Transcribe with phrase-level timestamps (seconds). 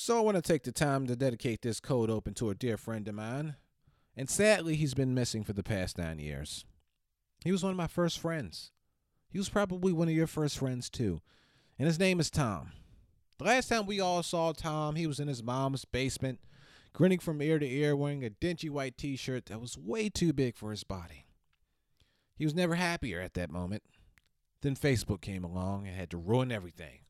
[0.00, 2.76] So I want to take the time to dedicate this cold open to a dear
[2.76, 3.56] friend of mine.
[4.16, 6.64] And sadly, he's been missing for the past nine years.
[7.44, 8.70] He was one of my first friends.
[9.28, 11.20] He was probably one of your first friends, too.
[11.80, 12.70] And his name is Tom.
[13.38, 16.38] The last time we all saw Tom, he was in his mom's basement,
[16.92, 20.32] grinning from ear to ear, wearing a dingy white t shirt that was way too
[20.32, 21.26] big for his body.
[22.36, 23.82] He was never happier at that moment.
[24.62, 27.00] Then Facebook came along and had to ruin everything.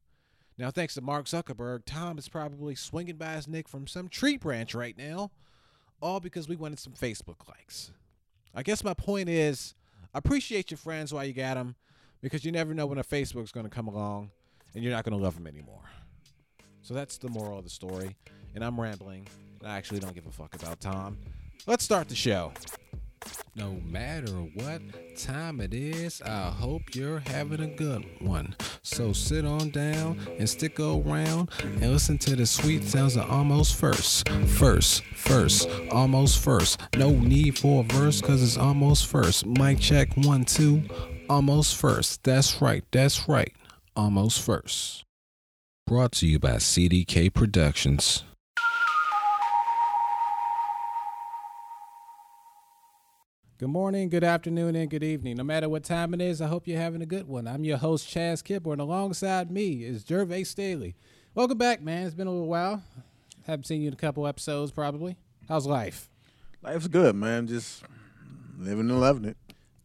[0.59, 4.37] Now, thanks to Mark Zuckerberg, Tom is probably swinging by his neck from some tree
[4.37, 5.31] branch right now,
[6.03, 7.93] all because we wanted some Facebook likes.
[8.55, 9.75] I guess my point is
[10.15, 11.77] appreciate your friends while you got them,
[12.21, 14.33] because you never know when a Facebook's going to come along
[14.75, 15.85] and you're not going to love them anymore.
[16.83, 18.17] So that's the moral of the story.
[18.55, 19.29] And I'm rambling.
[19.65, 21.19] I actually don't give a fuck about Tom.
[21.67, 22.53] Let's start the show.
[23.59, 24.81] No matter what
[25.17, 28.55] time it is, I hope you're having a good one.
[28.85, 33.75] So sit on down and stick around and listen to the sweet sounds of almost
[33.75, 34.29] first.
[34.29, 36.81] First, first, almost first.
[36.97, 39.45] No need for a verse because it's almost first.
[39.45, 40.85] Mic check one, two,
[41.29, 42.23] almost first.
[42.23, 43.53] That's right, that's right,
[43.97, 45.05] almost first.
[45.85, 48.23] Brought to you by CDK Productions.
[53.59, 55.37] Good morning, good afternoon, and good evening.
[55.37, 57.49] No matter what time it is, I hope you're having a good one.
[57.49, 60.95] I'm your host, Chaz Kipper, and alongside me is Gervais Staley.
[61.35, 62.07] Welcome back, man.
[62.07, 62.83] It's been a little while.
[63.47, 65.17] Haven't seen you in a couple episodes, probably.
[65.49, 66.09] How's life?
[66.63, 67.49] Life's good, man.
[67.49, 67.83] Just
[68.57, 69.37] living and loving it.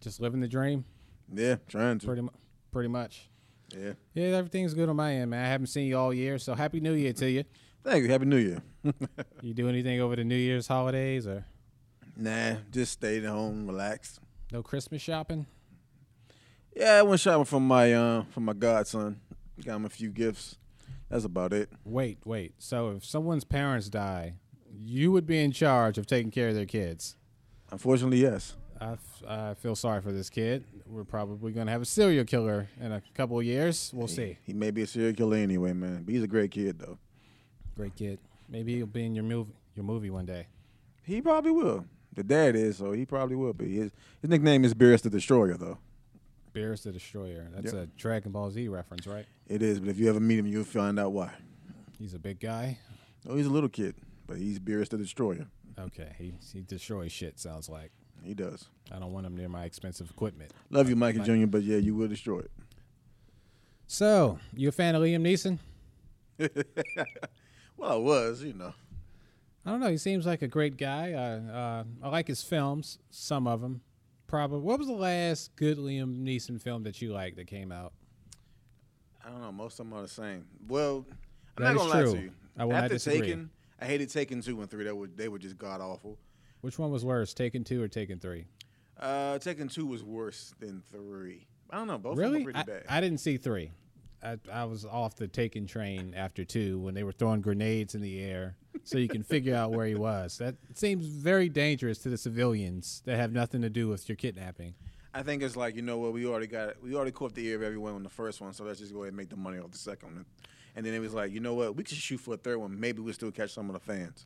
[0.02, 0.86] Just living the dream,
[1.34, 2.06] Yeah, trying to.
[2.06, 2.30] pretty mu-
[2.72, 3.30] pretty much.
[3.76, 3.94] Yeah.
[4.14, 5.44] Yeah, everything's good on my end, man.
[5.44, 7.44] I haven't seen you all year, so happy New Year to you.
[7.84, 8.10] Thank you.
[8.12, 8.62] Happy New Year.
[9.42, 11.46] You do anything over the New Year's holidays or
[12.16, 14.20] nah, just stayed at home, relaxed.
[14.52, 15.46] no Christmas shopping?
[16.76, 19.20] Yeah, I went shopping for my uh for my godson.
[19.64, 20.58] Got him a few gifts.
[21.10, 21.70] That's about it.
[21.86, 22.56] Wait, wait.
[22.58, 24.34] So if someone's parents die,
[24.76, 27.16] you would be in charge of taking care of their kids.
[27.72, 28.56] Unfortunately, yes.
[28.82, 30.66] I, f- I feel sorry for this kid.
[30.88, 33.92] We're probably going to have a serial killer in a couple of years.
[33.94, 34.38] We'll see.
[34.44, 36.02] He may be a serial killer anyway, man.
[36.04, 36.98] But he's a great kid though.
[37.76, 38.18] Great kid.
[38.50, 40.48] Maybe he'll be in your movie, your movie one day.
[41.04, 41.86] He probably will.
[42.16, 43.76] The dad is, so he probably will be.
[43.76, 43.92] His
[44.22, 45.78] his nickname is Beerus the Destroyer though.
[46.54, 47.48] Beerus the Destroyer.
[47.54, 47.84] That's Yep.
[47.84, 49.26] a Dragon Ball Z reference, right?
[49.48, 51.32] It is, but if you ever meet him, you'll find out why.
[51.98, 52.78] He's a big guy.
[53.28, 53.96] Oh, he's a little kid,
[54.28, 55.48] but he's Beerus the Destroyer.
[55.80, 57.40] Okay, he he destroys shit.
[57.40, 57.92] Sounds like
[58.24, 58.70] He does.
[58.92, 60.52] I don't want him near my expensive equipment.
[60.70, 61.28] Love you, Mikey Mike.
[61.28, 62.52] Jr., but yeah, you will destroy it.
[63.88, 65.58] So, you a fan of Liam Neeson?
[67.76, 68.74] Well, I was, you know.
[69.66, 69.88] I don't know.
[69.90, 71.14] He seems like a great guy.
[71.14, 73.82] Uh, uh, I like his films, some of them.
[74.28, 74.60] Probably.
[74.60, 77.94] What was the last good Liam Neeson film that you liked that came out?
[79.26, 79.52] I don't know.
[79.52, 80.46] Most of them are the same.
[80.68, 81.06] Well,
[81.58, 82.12] I'm That not gonna true.
[82.12, 82.32] lie to you.
[82.58, 83.22] I will not After disagree.
[83.22, 84.84] Taken, I hated Taken two and three.
[84.84, 86.18] They were they were just god awful.
[86.62, 88.46] Which one was worse, Taken Two or Taken Three?
[89.00, 91.46] Uh, Taken two was worse than three.
[91.70, 91.98] I don't know.
[91.98, 92.44] Both really?
[92.44, 92.86] were I, pretty bad.
[92.90, 93.72] I didn't see three.
[94.24, 98.02] I, I was off the Taken train after two when they were throwing grenades in
[98.02, 100.38] the air, so you can figure out where he was.
[100.38, 104.76] That seems very dangerous to the civilians that have nothing to do with your kidnapping.
[105.14, 106.82] I think it's like you know what we already got.
[106.82, 109.00] We already caught the ear of everyone on the first one, so let's just go
[109.00, 110.26] ahead and make the money off the second one.
[110.76, 111.76] And then it was like, you know what?
[111.76, 112.80] We could shoot for a third one.
[112.80, 114.26] Maybe we'll still catch some of the fans.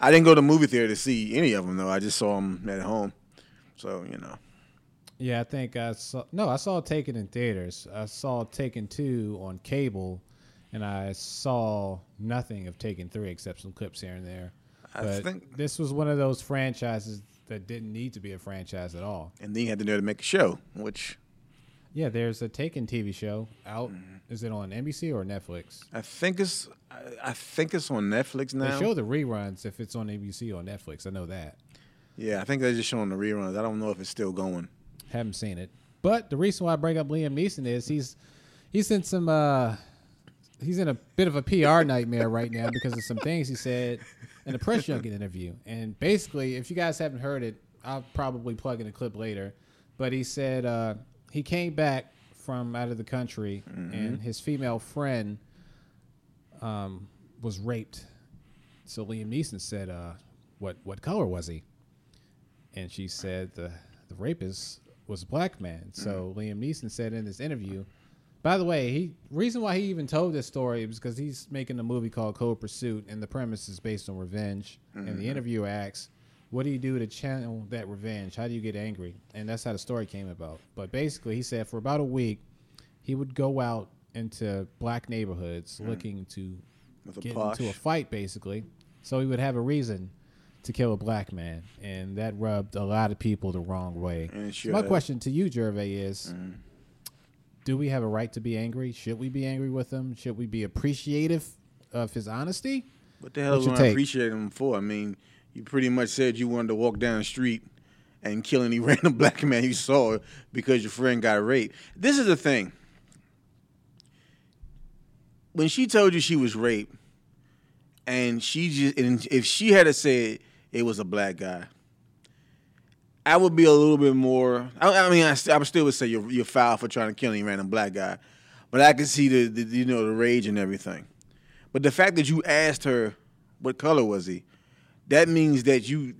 [0.00, 1.88] I didn't go to the movie theater to see any of them though.
[1.88, 3.12] I just saw them at home.
[3.76, 4.36] So you know,
[5.18, 6.24] Yeah, I think I saw.
[6.32, 7.86] No, I saw Taken in theaters.
[7.92, 10.20] I saw Taken two on cable,
[10.72, 14.52] and I saw nothing of Taken three except some clips here and there.
[14.94, 18.38] I But think- this was one of those franchises that didn't need to be a
[18.38, 19.32] franchise at all.
[19.40, 21.18] and then you had to know to make a show, which
[21.92, 23.90] Yeah, there's a Taken TV show out.
[23.92, 24.16] Mm-hmm.
[24.32, 25.84] Is it on NBC or Netflix?
[25.92, 28.70] I think it's I, I think it's on Netflix now.
[28.78, 31.06] They show the reruns if it's on ABC or Netflix.
[31.06, 31.58] I know that.
[32.16, 33.56] Yeah, I think they're just showing the reruns.
[33.58, 34.68] I don't know if it's still going.
[35.14, 35.70] Haven't seen it.
[36.02, 38.16] But the reason why I bring up Liam Neeson is he's
[38.72, 39.76] he's in some uh
[40.60, 43.54] he's in a bit of a PR nightmare right now because of some things he
[43.54, 44.00] said
[44.44, 45.54] in a press junket interview.
[45.66, 49.54] And basically, if you guys haven't heard it, I'll probably plug in a clip later.
[49.98, 50.94] But he said uh,
[51.30, 53.62] he came back from out of the country
[53.94, 55.38] and his female friend
[56.60, 57.06] um,
[57.40, 58.04] was raped.
[58.84, 60.14] So Liam Neeson said, uh,
[60.58, 61.62] "What what color was he?"
[62.74, 63.70] And she said the
[64.08, 65.90] the rapist was a black man.
[65.92, 66.36] So mm.
[66.36, 67.84] Liam Neeson said in this interview.
[68.42, 71.78] By the way, he reason why he even told this story was because he's making
[71.78, 74.78] a movie called Cold Pursuit, and the premise is based on revenge.
[74.94, 75.22] And the mm-hmm.
[75.22, 76.10] interviewer asks,
[76.50, 78.36] "What do you do to channel that revenge?
[78.36, 80.60] How do you get angry?" And that's how the story came about.
[80.74, 82.40] But basically, he said for about a week,
[83.00, 85.88] he would go out into black neighborhoods mm.
[85.88, 86.54] looking to
[87.20, 87.58] get posh.
[87.58, 88.64] into a fight, basically.
[89.00, 90.10] So he would have a reason
[90.64, 94.30] to kill a black man, and that rubbed a lot of people the wrong way.
[94.52, 96.52] So my question to you, Gervais, is: Mm-hmm.
[97.64, 98.92] Do we have a right to be angry?
[98.92, 100.14] Should we be angry with him?
[100.14, 101.46] Should we be appreciative
[101.92, 102.84] of his honesty?
[103.20, 104.76] What the hell do I appreciate him for?
[104.76, 105.16] I mean,
[105.54, 107.62] you pretty much said you wanted to walk down the street
[108.22, 110.18] and kill any random black man you saw
[110.52, 111.74] because your friend got raped.
[111.96, 112.72] This is the thing.
[115.52, 116.94] When she told you she was raped,
[118.06, 120.40] and she just, and if she had said
[120.74, 121.64] it was a black guy,
[123.24, 124.68] I would be a little bit more.
[124.78, 127.30] I, I mean, I, I still would say you're, you're foul for trying to kill
[127.30, 128.18] any random black guy,
[128.70, 131.06] but I can see the, the you know the rage and everything.
[131.72, 133.14] But the fact that you asked her
[133.60, 134.42] what color was he,
[135.08, 136.14] that means that you.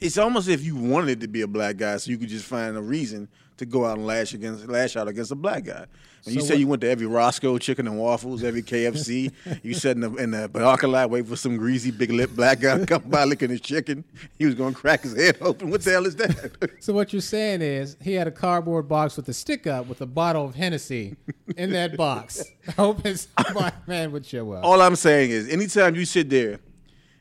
[0.00, 2.76] It's almost if you wanted to be a black guy, so you could just find
[2.76, 3.28] a reason
[3.58, 5.86] to go out and lash against lash out against a black guy.
[6.28, 9.32] When you So say what- you went to every Roscoe Chicken and Waffles, every KFC,
[9.62, 12.60] you sat in the in the parking lot waiting for some greasy big lip black
[12.60, 14.04] guy to come by licking his chicken.
[14.38, 15.70] He was gonna crack his head open.
[15.70, 16.70] What the hell is that?
[16.80, 20.00] So what you're saying is he had a cardboard box with a stick up with
[20.00, 21.16] a bottle of Hennessy
[21.56, 22.42] in that box,
[22.76, 24.64] hoping some black man would show up.
[24.64, 26.60] All I'm saying is, anytime you sit there,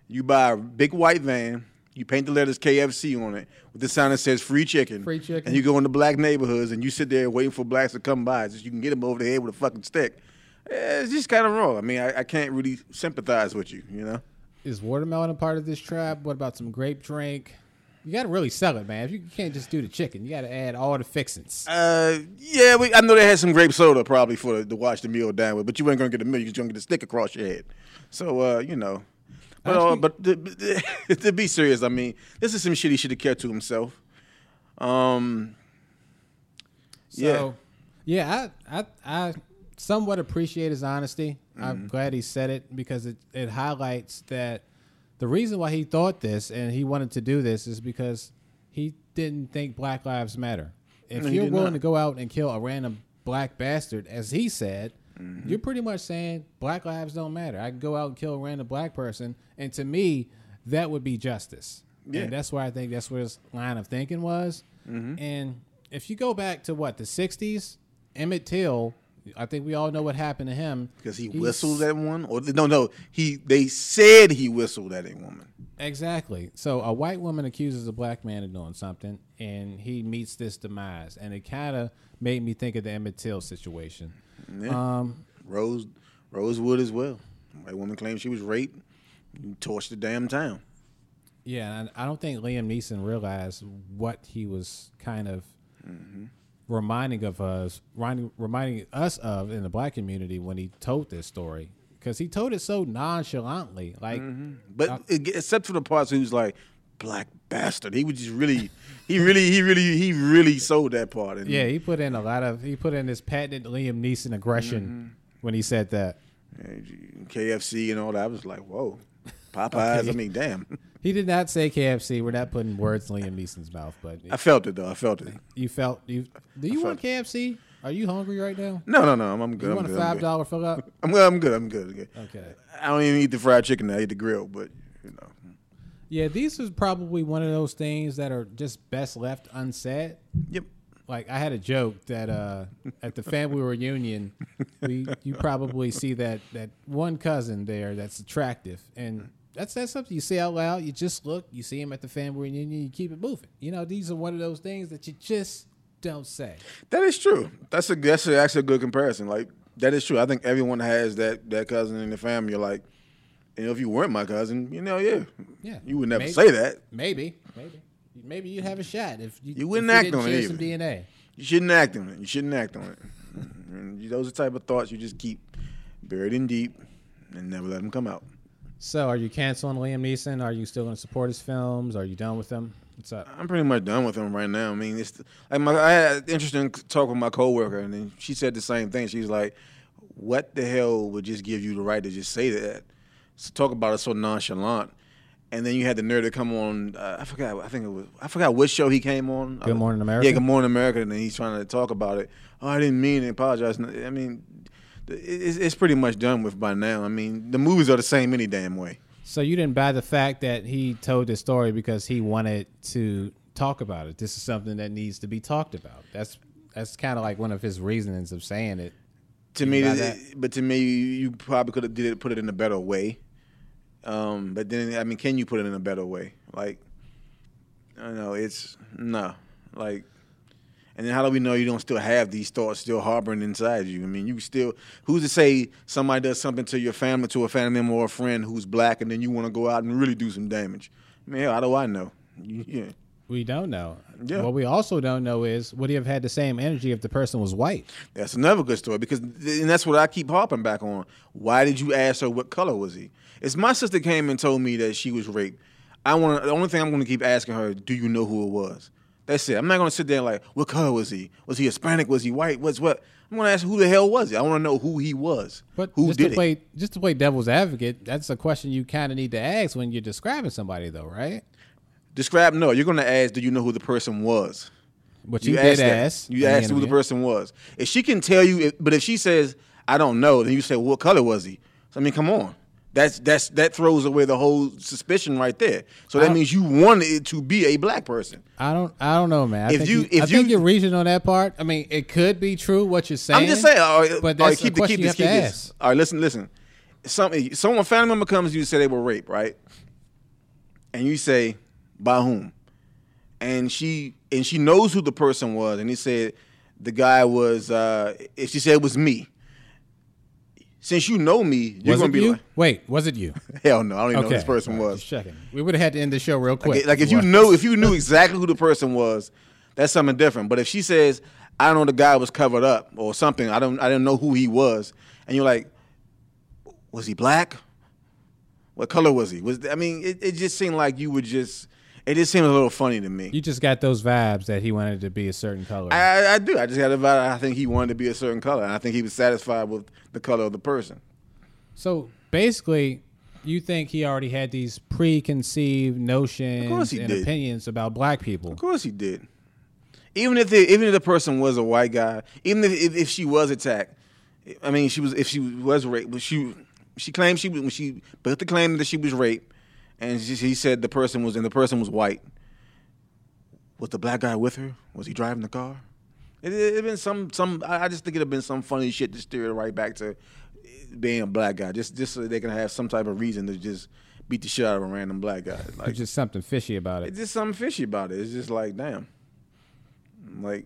[0.07, 1.65] you buy a big white van,
[1.97, 5.03] you paint the letters KFC on it with the sign that says free chicken.
[5.03, 5.47] Free chicken.
[5.47, 8.23] And you go into black neighborhoods and you sit there waiting for blacks to come
[8.25, 10.17] by so you can get them over the head with a fucking stick.
[10.69, 11.77] Eh, It's just kind of wrong.
[11.77, 14.21] I mean, I, I can't really sympathize with you, you know?
[14.63, 16.21] Is watermelon a part of this trap?
[16.23, 17.55] What about some grape drink?
[18.05, 19.03] You got to really sell it, man.
[19.05, 21.67] If you can't just do the chicken, you got to add all the fixings.
[21.67, 25.01] Uh, yeah, we, I know they had some grape soda probably for the, to wash
[25.01, 26.39] the meal down with, but you ain't gonna get a meal.
[26.39, 27.65] You're just gonna get a stick across your head.
[28.09, 29.03] So, uh, you know,
[29.67, 33.11] but uh, but to, to be serious, I mean, this is some shit he should
[33.11, 33.99] have kept to himself.
[34.79, 35.55] Um,
[37.09, 37.55] So,
[38.05, 39.33] yeah, I, I, I
[39.77, 41.37] somewhat appreciate his honesty.
[41.55, 41.63] Mm-hmm.
[41.63, 44.63] I'm glad he said it because it, it highlights that
[45.19, 48.31] the reason why he thought this and he wanted to do this is because
[48.69, 50.73] he didn't think Black Lives Matter.
[51.09, 51.73] If No, you're willing not.
[51.73, 55.49] to go out and kill a random black bastard, as he said, Mm-hmm.
[55.49, 57.59] you're pretty much saying Black lives don't matter.
[57.59, 60.27] I can go out and kill a random black person, and to me,
[60.65, 61.83] that would be justice.
[62.09, 62.21] Yeah.
[62.21, 64.63] And that's why I think that's where his line of thinking was.
[64.89, 65.19] Mm-hmm.
[65.19, 65.61] And
[65.91, 67.77] if you go back to what the '60s,
[68.15, 68.93] Emmett Till,
[69.35, 72.25] I think we all know what happened to him because he He's- whistled at one,
[72.25, 75.47] or no, no, he they said he whistled at a woman.
[75.79, 76.49] Exactly.
[76.55, 80.57] So a white woman accuses a black man of doing something, and he meets this
[80.57, 84.13] demise, and it kind of made me think of the Emmett Till situation.
[84.61, 84.99] Yeah.
[84.99, 85.87] Um, Rose
[86.31, 87.19] Rosewood as well.
[87.63, 88.79] White woman claimed she was raped.
[89.41, 90.61] You torched the damn town.
[91.43, 93.63] Yeah, and I don't think Liam Neeson realized
[93.95, 95.43] what he was kind of
[96.67, 101.69] reminding of us, reminding, us of in the black community when he told this story,
[101.99, 104.21] because he told it so nonchalantly, like
[104.75, 106.55] But it- except for the parts he was like,
[106.99, 107.93] black bastard.
[107.93, 108.69] He was just really,
[109.07, 111.37] he really, he really, he really sold that part.
[111.37, 114.33] And yeah, he put in a lot of he put in his patented Liam Neeson
[114.33, 115.37] aggression mm-hmm.
[115.41, 116.19] when he said that.
[117.27, 118.23] KFC and all that.
[118.23, 118.99] I was like, whoa,
[119.53, 119.99] Popeyes.
[119.99, 120.09] Okay.
[120.09, 120.65] I mean, damn.
[121.01, 122.23] He did not say KFC.
[122.23, 124.89] We're not putting words in Liam Neeson's mouth, but I felt it though.
[124.89, 125.35] I felt it.
[125.55, 126.25] you felt you.
[126.59, 127.57] Do you want KFC?
[127.83, 128.81] Are you hungry right now?
[128.85, 129.33] No, no, no.
[129.33, 129.67] I'm, I'm good.
[129.67, 130.01] You I'm want a good.
[130.01, 130.91] I'm five dollar fill up?
[131.03, 131.13] I'm.
[131.15, 131.53] I'm good.
[131.53, 131.87] I'm good.
[131.87, 132.09] I'm good.
[132.17, 132.43] Okay.
[132.81, 133.89] I don't even eat the fried chicken.
[133.89, 134.69] I eat the grill, but
[135.03, 135.27] you know.
[136.09, 140.17] Yeah, these is probably one of those things that are just best left unsaid.
[140.49, 140.63] Yep.
[141.07, 142.65] Like I had a joke that uh,
[143.01, 144.33] at the family reunion,
[144.81, 150.13] we you probably see that that one cousin there that's attractive, and that's that's something
[150.13, 150.83] you say out loud.
[150.83, 153.49] You just look, you see him at the family reunion, you keep it moving.
[153.61, 155.67] You know, these are one of those things that you just
[156.01, 156.57] don't say.
[156.89, 157.51] That is true.
[157.69, 159.27] That's a that's a, actually a good comparison.
[159.27, 159.47] Like
[159.77, 160.19] that is true.
[160.19, 162.51] I think everyone has that that cousin in the family.
[162.51, 162.83] You're like,
[163.57, 165.23] you know, if you weren't my cousin, you know, yeah,
[165.61, 166.31] Yeah, you would never maybe.
[166.33, 166.77] say that.
[166.91, 167.81] Maybe, maybe,
[168.23, 171.03] maybe you'd have a shot if you, You wouldn't if act on it some DNA.
[171.35, 172.19] You shouldn't act on it.
[172.19, 172.99] You shouldn't act on it.
[173.71, 175.39] And those are the type of thoughts you just keep
[176.03, 176.73] buried in deep
[177.35, 178.23] and never let them come out.
[178.79, 180.43] So, are you canceling Liam Neeson?
[180.43, 181.95] Are you still going to support his films?
[181.95, 182.73] Are you done with him?
[182.95, 183.27] What's up?
[183.37, 184.71] I'm pretty much done with him right now.
[184.71, 185.19] I mean, it's
[185.51, 188.61] like my, I had an interesting talk with my coworker, and then she said the
[188.61, 189.07] same thing.
[189.07, 189.55] She's like,
[190.15, 192.83] "What the hell would just give you the right to just say that?
[193.37, 194.91] So talk about it so nonchalant."
[195.49, 196.93] And then you had the nerd to come on.
[196.97, 197.63] Uh, I forgot.
[197.63, 198.05] I think it was.
[198.21, 199.59] I forgot which show he came on.
[199.59, 200.25] Good Morning America?
[200.27, 200.99] Yeah, Good Morning America.
[200.99, 202.29] And then he's trying to talk about it.
[202.61, 203.29] Oh, I didn't mean it.
[203.29, 203.79] Apologize.
[203.79, 204.43] I mean,
[205.07, 207.03] it's, it's pretty much done with by now.
[207.05, 208.99] I mean, the movies are the same any damn way.
[209.23, 213.31] So, you didn't buy the fact that he told this story because he wanted to
[213.55, 214.17] talk about it.
[214.17, 216.03] This is something that needs to be talked about.
[216.11, 216.37] That's
[216.73, 218.93] that's kind of like one of his reasonings of saying it.
[219.55, 222.37] to You me, it- but to me, you probably could have did it, put it
[222.37, 223.19] in a better way.
[224.07, 226.33] Um, but then, I mean, can you put it in a better way?
[226.53, 226.79] Like,
[227.99, 228.33] I don't know.
[228.33, 229.35] It's no,
[229.75, 230.05] like,
[230.95, 233.85] and then how do we know you don't still have these thoughts still harboring inside
[233.85, 234.03] you?
[234.03, 234.73] I mean, you still
[235.03, 238.09] who's to say somebody does something to your family, to a family member or a
[238.09, 240.89] friend who's black, and then you want to go out and really do some damage?
[241.27, 242.11] I mean, hell, how do I know?
[242.41, 242.91] Yeah.
[243.27, 243.97] We don't know.
[244.23, 244.41] Yeah.
[244.41, 247.09] What we also don't know is would he have had the same energy if the
[247.09, 247.89] person was white?
[248.13, 251.05] That's another good story because, and that's what I keep harping back on.
[251.33, 253.09] Why did you ask her what color was he?
[253.41, 255.61] If my sister came and told me that she was raped,
[256.05, 258.43] I want the only thing I'm going to keep asking her, do you know who
[258.43, 258.91] it was?
[259.25, 259.55] That's it.
[259.55, 261.29] I'm not going to sit there like, what color was he?
[261.45, 262.07] Was he Hispanic?
[262.07, 262.61] Was he white?
[262.61, 263.03] What's what?
[263.29, 264.37] I'm going to ask who the hell was he?
[264.37, 265.63] I want to know who he was.
[265.75, 266.77] But who just did to it?
[266.77, 269.91] just to play devil's advocate, that's a question you kind of need to ask when
[269.91, 271.43] you're describing somebody, though, right?
[272.17, 272.53] Describe.
[272.55, 274.71] No, you're going to ask, do you know who the person was?
[275.23, 276.29] But you, You, did ask.
[276.31, 277.53] You asked who the person was.
[277.77, 279.55] If she can tell you, if, but if she says
[279.87, 281.59] I don't know, then you say, what color was he?
[281.91, 282.55] So, I mean, come on.
[282.93, 285.83] That's that's that throws away the whole suspicion right there.
[286.07, 288.41] So that means you wanted it to be a black person.
[288.57, 288.91] I don't.
[288.99, 289.69] I don't know, man.
[289.69, 291.53] I If think you- if I think you- you're reaching on that part.
[291.59, 293.39] I mean, it could be true what you're saying.
[293.43, 293.77] I'm just saying.
[293.77, 295.71] All right, but all right, that's keep the, keep this, keep this.
[295.79, 296.49] All right, listen, listen.
[297.05, 299.55] Some someone family member comes to you and say they were raped, right?
[300.91, 301.55] And you say
[301.99, 302.51] by whom?
[303.39, 306.33] And she and she knows who the person was, and he said
[306.79, 307.69] the guy was.
[307.71, 309.27] uh If she said it was me,
[310.79, 312.31] since you know me, you're Was gonna be you?
[312.31, 313.33] like, Wait, was it you?
[313.63, 314.99] hell no, I don't even know who this person right, was.
[314.99, 315.35] Just checking.
[315.51, 316.77] We would have had to end the show real quick.
[316.77, 319.31] Like, like if you know, if you knew exactly who the person was,
[319.75, 320.49] that's something different.
[320.49, 321.21] But if she says,
[321.59, 324.17] "I don't know, the guy was covered up" or something, I don't, I didn't know
[324.17, 324.93] who he was,
[325.27, 325.69] and you're like,
[326.91, 327.57] was he black?
[328.75, 329.41] What color was he?
[329.41, 331.67] Was I mean, it, it just seemed like you were just.
[332.07, 333.29] It just seemed a little funny to me.
[333.33, 335.91] you just got those vibes that he wanted to be a certain color.
[335.93, 336.57] I, I- do.
[336.57, 337.29] I just had a vibe.
[337.29, 339.65] I think he wanted to be a certain color, and I think he was satisfied
[339.65, 341.01] with the color of the person.
[341.75, 343.03] so basically,
[343.43, 347.21] you think he already had these preconceived notions and did.
[347.21, 348.51] opinions about black people?
[348.53, 349.27] Of course he did.
[350.15, 353.09] Even if the, even if the person was a white guy, even if, if if
[353.09, 353.93] she was attacked,
[354.63, 356.53] I mean, she was if she was raped, but she
[356.97, 359.51] she claimed she was when she built the claim that she was raped,
[359.99, 362.21] and she, he said the person was and the person was white.
[363.79, 364.73] Was the black guy with her?
[364.93, 365.77] Was he driving the car?
[366.41, 367.63] It it been some some.
[367.65, 370.15] I just think it'd been some funny shit to steer it right back to
[370.99, 373.55] being a black guy, just just so they can have some type of reason to
[373.55, 373.89] just
[374.29, 375.59] beat the shit out of a random black guy.
[375.77, 377.09] Like There's just something fishy about it.
[377.09, 378.19] it's just something fishy about it.
[378.19, 379.07] It's just like, damn.
[380.41, 380.65] Like,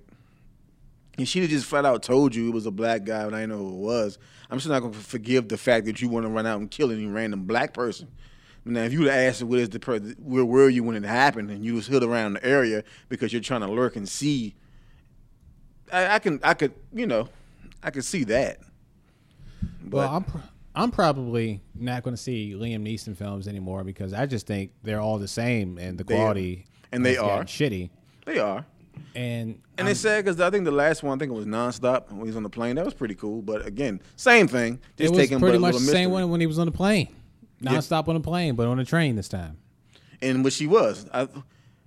[1.18, 3.42] if she'd have just flat out told you it was a black guy and I
[3.42, 4.18] didn't know who it was,
[4.50, 6.70] I'm just not going to forgive the fact that you want to run out and
[6.72, 8.08] kill any random black person.
[8.64, 11.66] Now, if you would have asked her the where were you when it happened and
[11.66, 14.54] you was hid around the area because you're trying to lurk and see,
[15.92, 17.28] I, I can, I could, you know,
[17.82, 18.60] I could see that.
[19.84, 20.38] But well, I'm pr-
[20.76, 25.02] I'm probably not going to see Liam Neeson films anymore because I just think they're
[25.02, 27.44] all the same and the quality And they are.
[27.44, 27.90] shitty.
[28.26, 28.66] they are.
[29.16, 31.46] And And I'm- it's sad because I think the last one, I think it was
[31.48, 32.76] nonstop when he was on the plane.
[32.76, 33.42] That was pretty cool.
[33.42, 34.80] But again, same thing.
[34.98, 36.72] it was taking pretty but a much the same one when he was on the
[36.72, 37.10] plane,
[37.62, 39.58] nonstop on the plane, but on a train this time.
[40.22, 41.28] And what she was, I,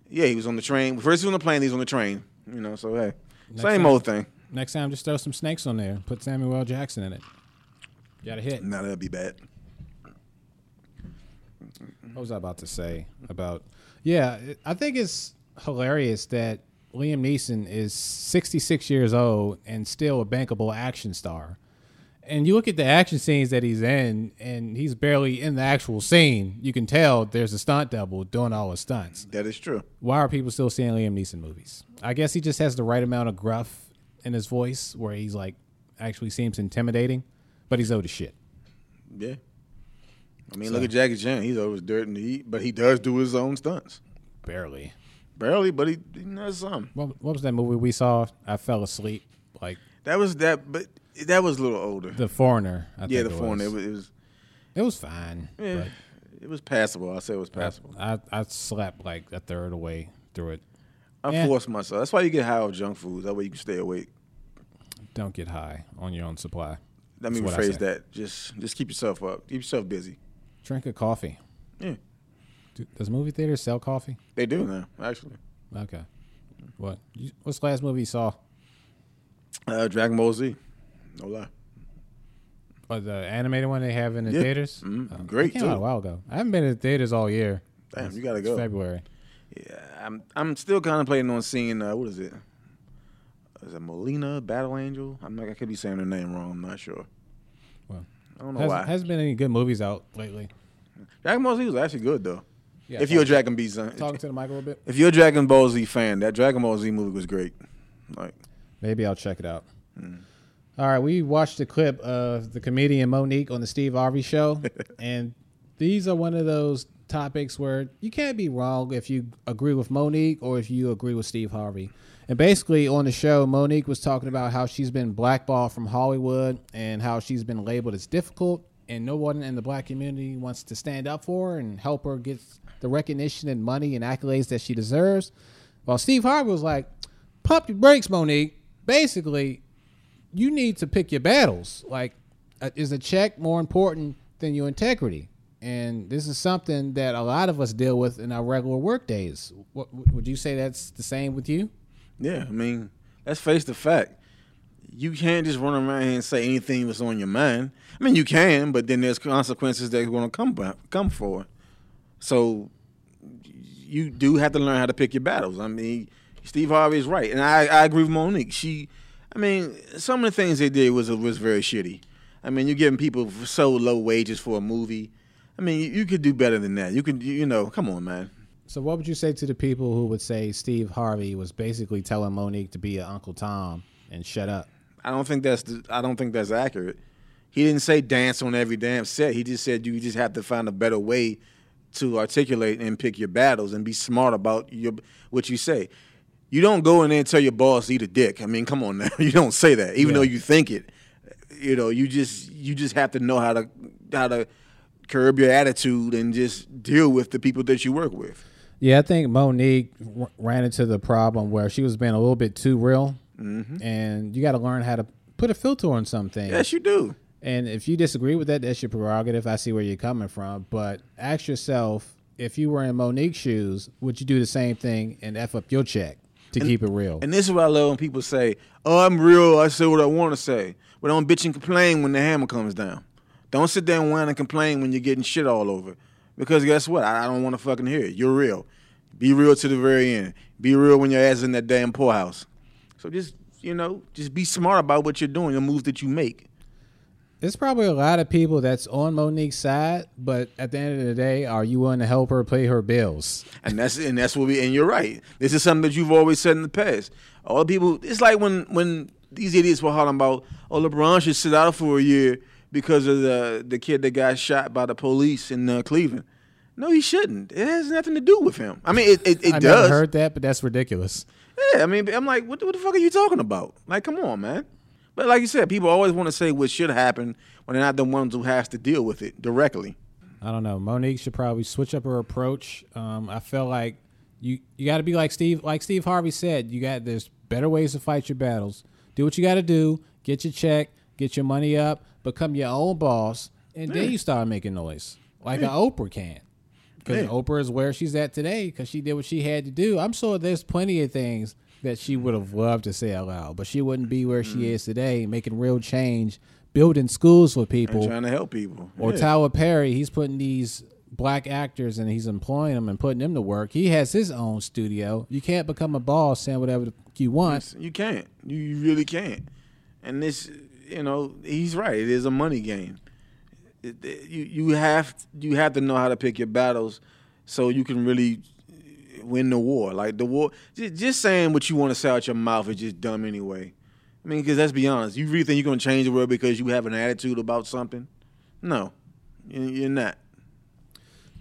[0.08, 0.98] yeah, he was on the train.
[0.98, 2.24] First he was on the plane, he was on the train.
[2.52, 3.12] You know, so hey,
[3.56, 3.86] same time.
[3.86, 4.26] old thing.
[4.50, 5.98] Next time, just throw some snakes on there.
[6.06, 6.64] Put Samuel L.
[6.64, 7.22] Jackson in it.
[8.24, 8.62] Got a hit.
[8.62, 9.34] Now that'd be bad.
[12.12, 13.62] What was I about to say about?
[14.02, 16.60] Yeah, I think it's hilarious that
[16.94, 21.58] Liam Neeson is 66 years old and still a bankable action star.
[22.26, 25.62] And you look at the action scenes that he's in, and he's barely in the
[25.62, 26.58] actual scene.
[26.60, 29.26] You can tell there's a stunt double doing all the stunts.
[29.26, 29.82] That is true.
[30.00, 31.84] Why are people still seeing Liam Neeson movies?
[32.02, 33.90] I guess he just has the right amount of gruff
[34.24, 35.54] in his voice where he's like
[36.00, 37.24] actually seems intimidating,
[37.68, 38.34] but he's old as shit.
[39.16, 39.34] Yeah.
[40.52, 41.42] I mean, look at Jackie Chan.
[41.42, 44.00] He's always dirt and he, but he does do his own stunts.
[44.46, 44.92] Barely.
[45.36, 46.90] Barely, but he, he knows some.
[46.94, 48.26] What, what was that movie we saw?
[48.46, 49.24] I fell asleep.
[49.60, 50.86] Like That was that, but
[51.26, 52.10] that was a little older.
[52.10, 52.88] The Foreigner.
[52.98, 53.58] I yeah, think the it phone.
[53.58, 53.66] Was.
[53.66, 54.10] It was, it was,
[54.76, 55.48] It was fine.
[55.58, 55.84] yeah,
[56.40, 57.14] it was passable.
[57.14, 57.94] I say it was passable.
[57.98, 60.62] I, I slept like a third of the way through it.
[61.22, 61.46] I yeah.
[61.46, 62.00] forced myself.
[62.00, 63.24] That's why you get high off junk foods.
[63.24, 64.08] That way you can stay awake.
[65.14, 66.76] Don't get high on your own supply.
[67.20, 68.10] Let me That's rephrase that.
[68.10, 69.46] Just just keep yourself up.
[69.48, 70.18] Keep yourself busy.
[70.64, 71.38] Drink a coffee.
[71.78, 71.94] Yeah,
[72.74, 74.16] Do, does movie theaters sell coffee?
[74.34, 74.86] they do now.
[75.02, 75.36] Actually,
[75.76, 76.02] Okay.
[76.76, 76.98] What?
[77.14, 78.32] You, what's the last movie you saw?
[79.66, 80.56] uh, Dragon Ball Z.
[81.20, 81.48] No lie.
[82.88, 84.40] Or the animated one they have in the Yeah.
[84.42, 84.82] theaters?
[84.84, 85.08] Mhm.
[85.12, 86.20] Oh, Great, it came out a while ago.
[86.28, 87.62] I haven't been in the theaters all year.
[87.94, 88.56] Damn, It's- you gotta it's go.
[88.56, 89.02] February.
[89.56, 92.32] Yeah, I'm I'm still contemplating on seeing uh, what is it?
[93.66, 95.18] is it Molina Battle Angel?
[95.22, 96.50] I'm like I could be saying her name wrong.
[96.50, 97.06] I'm not sure.
[97.88, 98.04] Well,
[98.38, 98.82] I don't know Has, why.
[98.84, 100.48] hasn't been any good movies out lately.
[101.22, 102.42] Dragon Ball Z was actually good though.
[102.88, 104.82] Yeah, if you're a Dragon B fan, talking to the mic a little bit.
[104.84, 107.54] if you're a Dragon Ball Z fan, that Dragon Ball Z movie was great.
[108.14, 108.34] Like,
[108.82, 109.64] Maybe I'll check it out.
[110.76, 114.60] All right, we watched a clip of the comedian Mo'Nique on the Steve Harvey show,
[114.98, 115.32] and
[115.78, 119.88] these are one of those topics where you can't be wrong if you agree with
[119.88, 121.90] Mo'Nique or if you agree with Steve Harvey.
[122.26, 126.58] And basically, on the show, Mo'Nique was talking about how she's been blackballed from Hollywood
[126.72, 130.64] and how she's been labeled as difficult, and no one in the black community wants
[130.64, 132.40] to stand up for her and help her get
[132.80, 135.30] the recognition and money and accolades that she deserves.
[135.84, 136.90] While Steve Harvey was like,
[137.44, 138.54] pump your brakes, Mo'Nique.
[138.86, 139.63] Basically,
[140.34, 141.84] you need to pick your battles.
[141.88, 142.14] Like,
[142.60, 145.28] uh, is a check more important than your integrity?
[145.62, 149.06] And this is something that a lot of us deal with in our regular work
[149.06, 149.52] days.
[149.72, 151.70] What, would you say that's the same with you?
[152.18, 152.90] yeah, I mean,
[153.26, 154.12] let's face the fact.
[154.96, 157.72] You can't just run around and say anything that's on your mind.
[158.00, 161.10] I mean, you can, but then there's consequences that are going to come by, come
[161.10, 161.46] for.
[162.20, 162.70] So
[163.80, 165.58] you do have to learn how to pick your battles.
[165.58, 166.08] I mean,
[166.44, 168.52] Steve Harvey is right, and I, I agree with Mo'Nique.
[168.52, 168.88] She,
[169.34, 172.00] I mean, some of the things they did was was very shitty.
[172.42, 175.10] I mean, you're giving people so low wages for a movie.
[175.58, 176.92] I mean, you, you could do better than that.
[176.92, 178.30] You could, you, you know, come on, man.
[178.66, 182.02] So, what would you say to the people who would say Steve Harvey was basically
[182.02, 184.68] telling Mo'Nique to be an Uncle Tom and shut up?
[185.04, 186.98] I don't think that's the, I don't think that's accurate.
[187.50, 189.34] He didn't say dance on every damn set.
[189.34, 191.38] He just said you just have to find a better way
[191.94, 194.92] to articulate and pick your battles and be smart about your
[195.30, 195.88] what you say.
[196.54, 198.40] You don't go in there and tell your boss eat a dick.
[198.40, 199.08] I mean, come on now.
[199.18, 200.18] You don't say that, even Yeah.
[200.18, 200.92] though you think it.
[201.60, 203.68] You know, you just you just have to know how to
[204.12, 204.46] how to
[205.08, 208.44] curb your attitude and just deal with the people that you work with.
[208.78, 209.88] Yeah, I think Mo'Nique
[210.20, 213.82] r- ran into the problem where she was being a little bit too real, mm-hmm.
[213.82, 215.06] and you got to learn how to
[215.36, 216.50] put a filter on something.
[216.50, 217.16] Yes, you do.
[217.42, 219.48] And if you disagree with that, that's your prerogative.
[219.48, 223.90] I see where you're coming from, but ask yourself: if you were in Mo'Nique's shoes,
[224.00, 226.18] would you do the same thing and f up your check
[226.54, 227.18] to keep it real?
[227.22, 229.58] And this is what I love when people say, "Oh, I'm real.
[229.58, 232.46] I say what I want to say." But don't bitch and complain when the hammer
[232.46, 233.04] comes down.
[233.50, 235.96] Don't sit there and whine and complain when you're getting shit all over.
[236.36, 237.04] Because guess what?
[237.04, 238.14] I, I don't want to fucking hear it.
[238.14, 238.66] You're real.
[239.16, 240.34] Be real to the very end.
[240.60, 242.46] Be real when your ass is in that damn poorhouse.
[242.96, 246.08] So just you know, just be smart about what you're doing, the moves that you
[246.08, 246.46] make.
[247.44, 251.06] There's probably a lot of people that's on Mo'Nique's side, but at the end of
[251.06, 253.44] the day, are you willing to help her pay her bills?
[253.62, 255.20] And that's and that's what we and you're right.
[255.40, 257.12] This is something that you've always said in the past.
[257.44, 261.36] All the people it's like when when these idiots were hollering about oh LeBron should
[261.36, 262.38] sit out for a year
[262.72, 266.24] because of the the kid that got shot by the police in uh, Cleveland.
[266.78, 267.52] No, he shouldn't.
[267.52, 268.80] It has nothing to do with him.
[268.86, 269.82] I mean, it it, it I does.
[269.82, 271.26] never heard that, but that's ridiculous.
[271.74, 273.74] Yeah, I mean, I'm like, what, what the fuck are you talking about?
[273.86, 274.64] Like, come on, man.
[275.14, 277.96] But like you said, people always want to say what should happen when they're not
[277.96, 279.96] the ones who has to deal with it directly.
[280.42, 280.78] I don't know.
[280.78, 282.84] Mo'Nique should probably switch up her approach.
[282.94, 283.96] Um, I feel like
[284.40, 286.70] you you got to be like Steve, like Steve Harvey said.
[286.70, 288.84] You got there's better ways to fight your battles.
[289.14, 290.02] Do what you got to do.
[290.22, 290.90] Get your check.
[291.16, 292.04] Get your money up.
[292.24, 296.40] Become your own boss, and then you start making noise like a Oprah can.
[296.98, 297.28] Because Yeah.
[297.28, 299.98] Oprah is where she's at today because she did what she had to do.
[299.98, 303.56] I'm sure there's plenty of things that she would have loved to say out loud,
[303.56, 304.64] but she wouldn't be where she mm-hmm.
[304.64, 306.40] is today, making real change,
[306.72, 308.90] building schools for people And trying to help people.
[308.98, 309.18] or Yeah.
[309.18, 313.40] Tyler Perry, he's putting these black actors and he's employing them and putting them to
[313.40, 313.72] work.
[313.72, 315.26] He has his own studio.
[315.30, 317.74] You can't become a boss saying whatever you want.
[317.78, 318.26] You can't.
[318.44, 319.48] You, you really can't.
[320.02, 320.50] And this,
[320.88, 321.94] you know, he's right.
[321.96, 322.98] It is a money game.
[323.82, 327.00] It- it- you you have you have to know how to pick your battles,
[327.46, 328.40] so you can really
[329.26, 329.92] win the war.
[329.92, 332.76] Like the war, just, just saying what you want to say out your mouth is
[332.76, 333.72] just dumb anyway.
[334.24, 336.58] I mean, because let's be honest, you really think you're gonna change the world because
[336.58, 338.06] you have an attitude about something?
[338.62, 338.92] No,
[339.48, 340.16] You- you're not.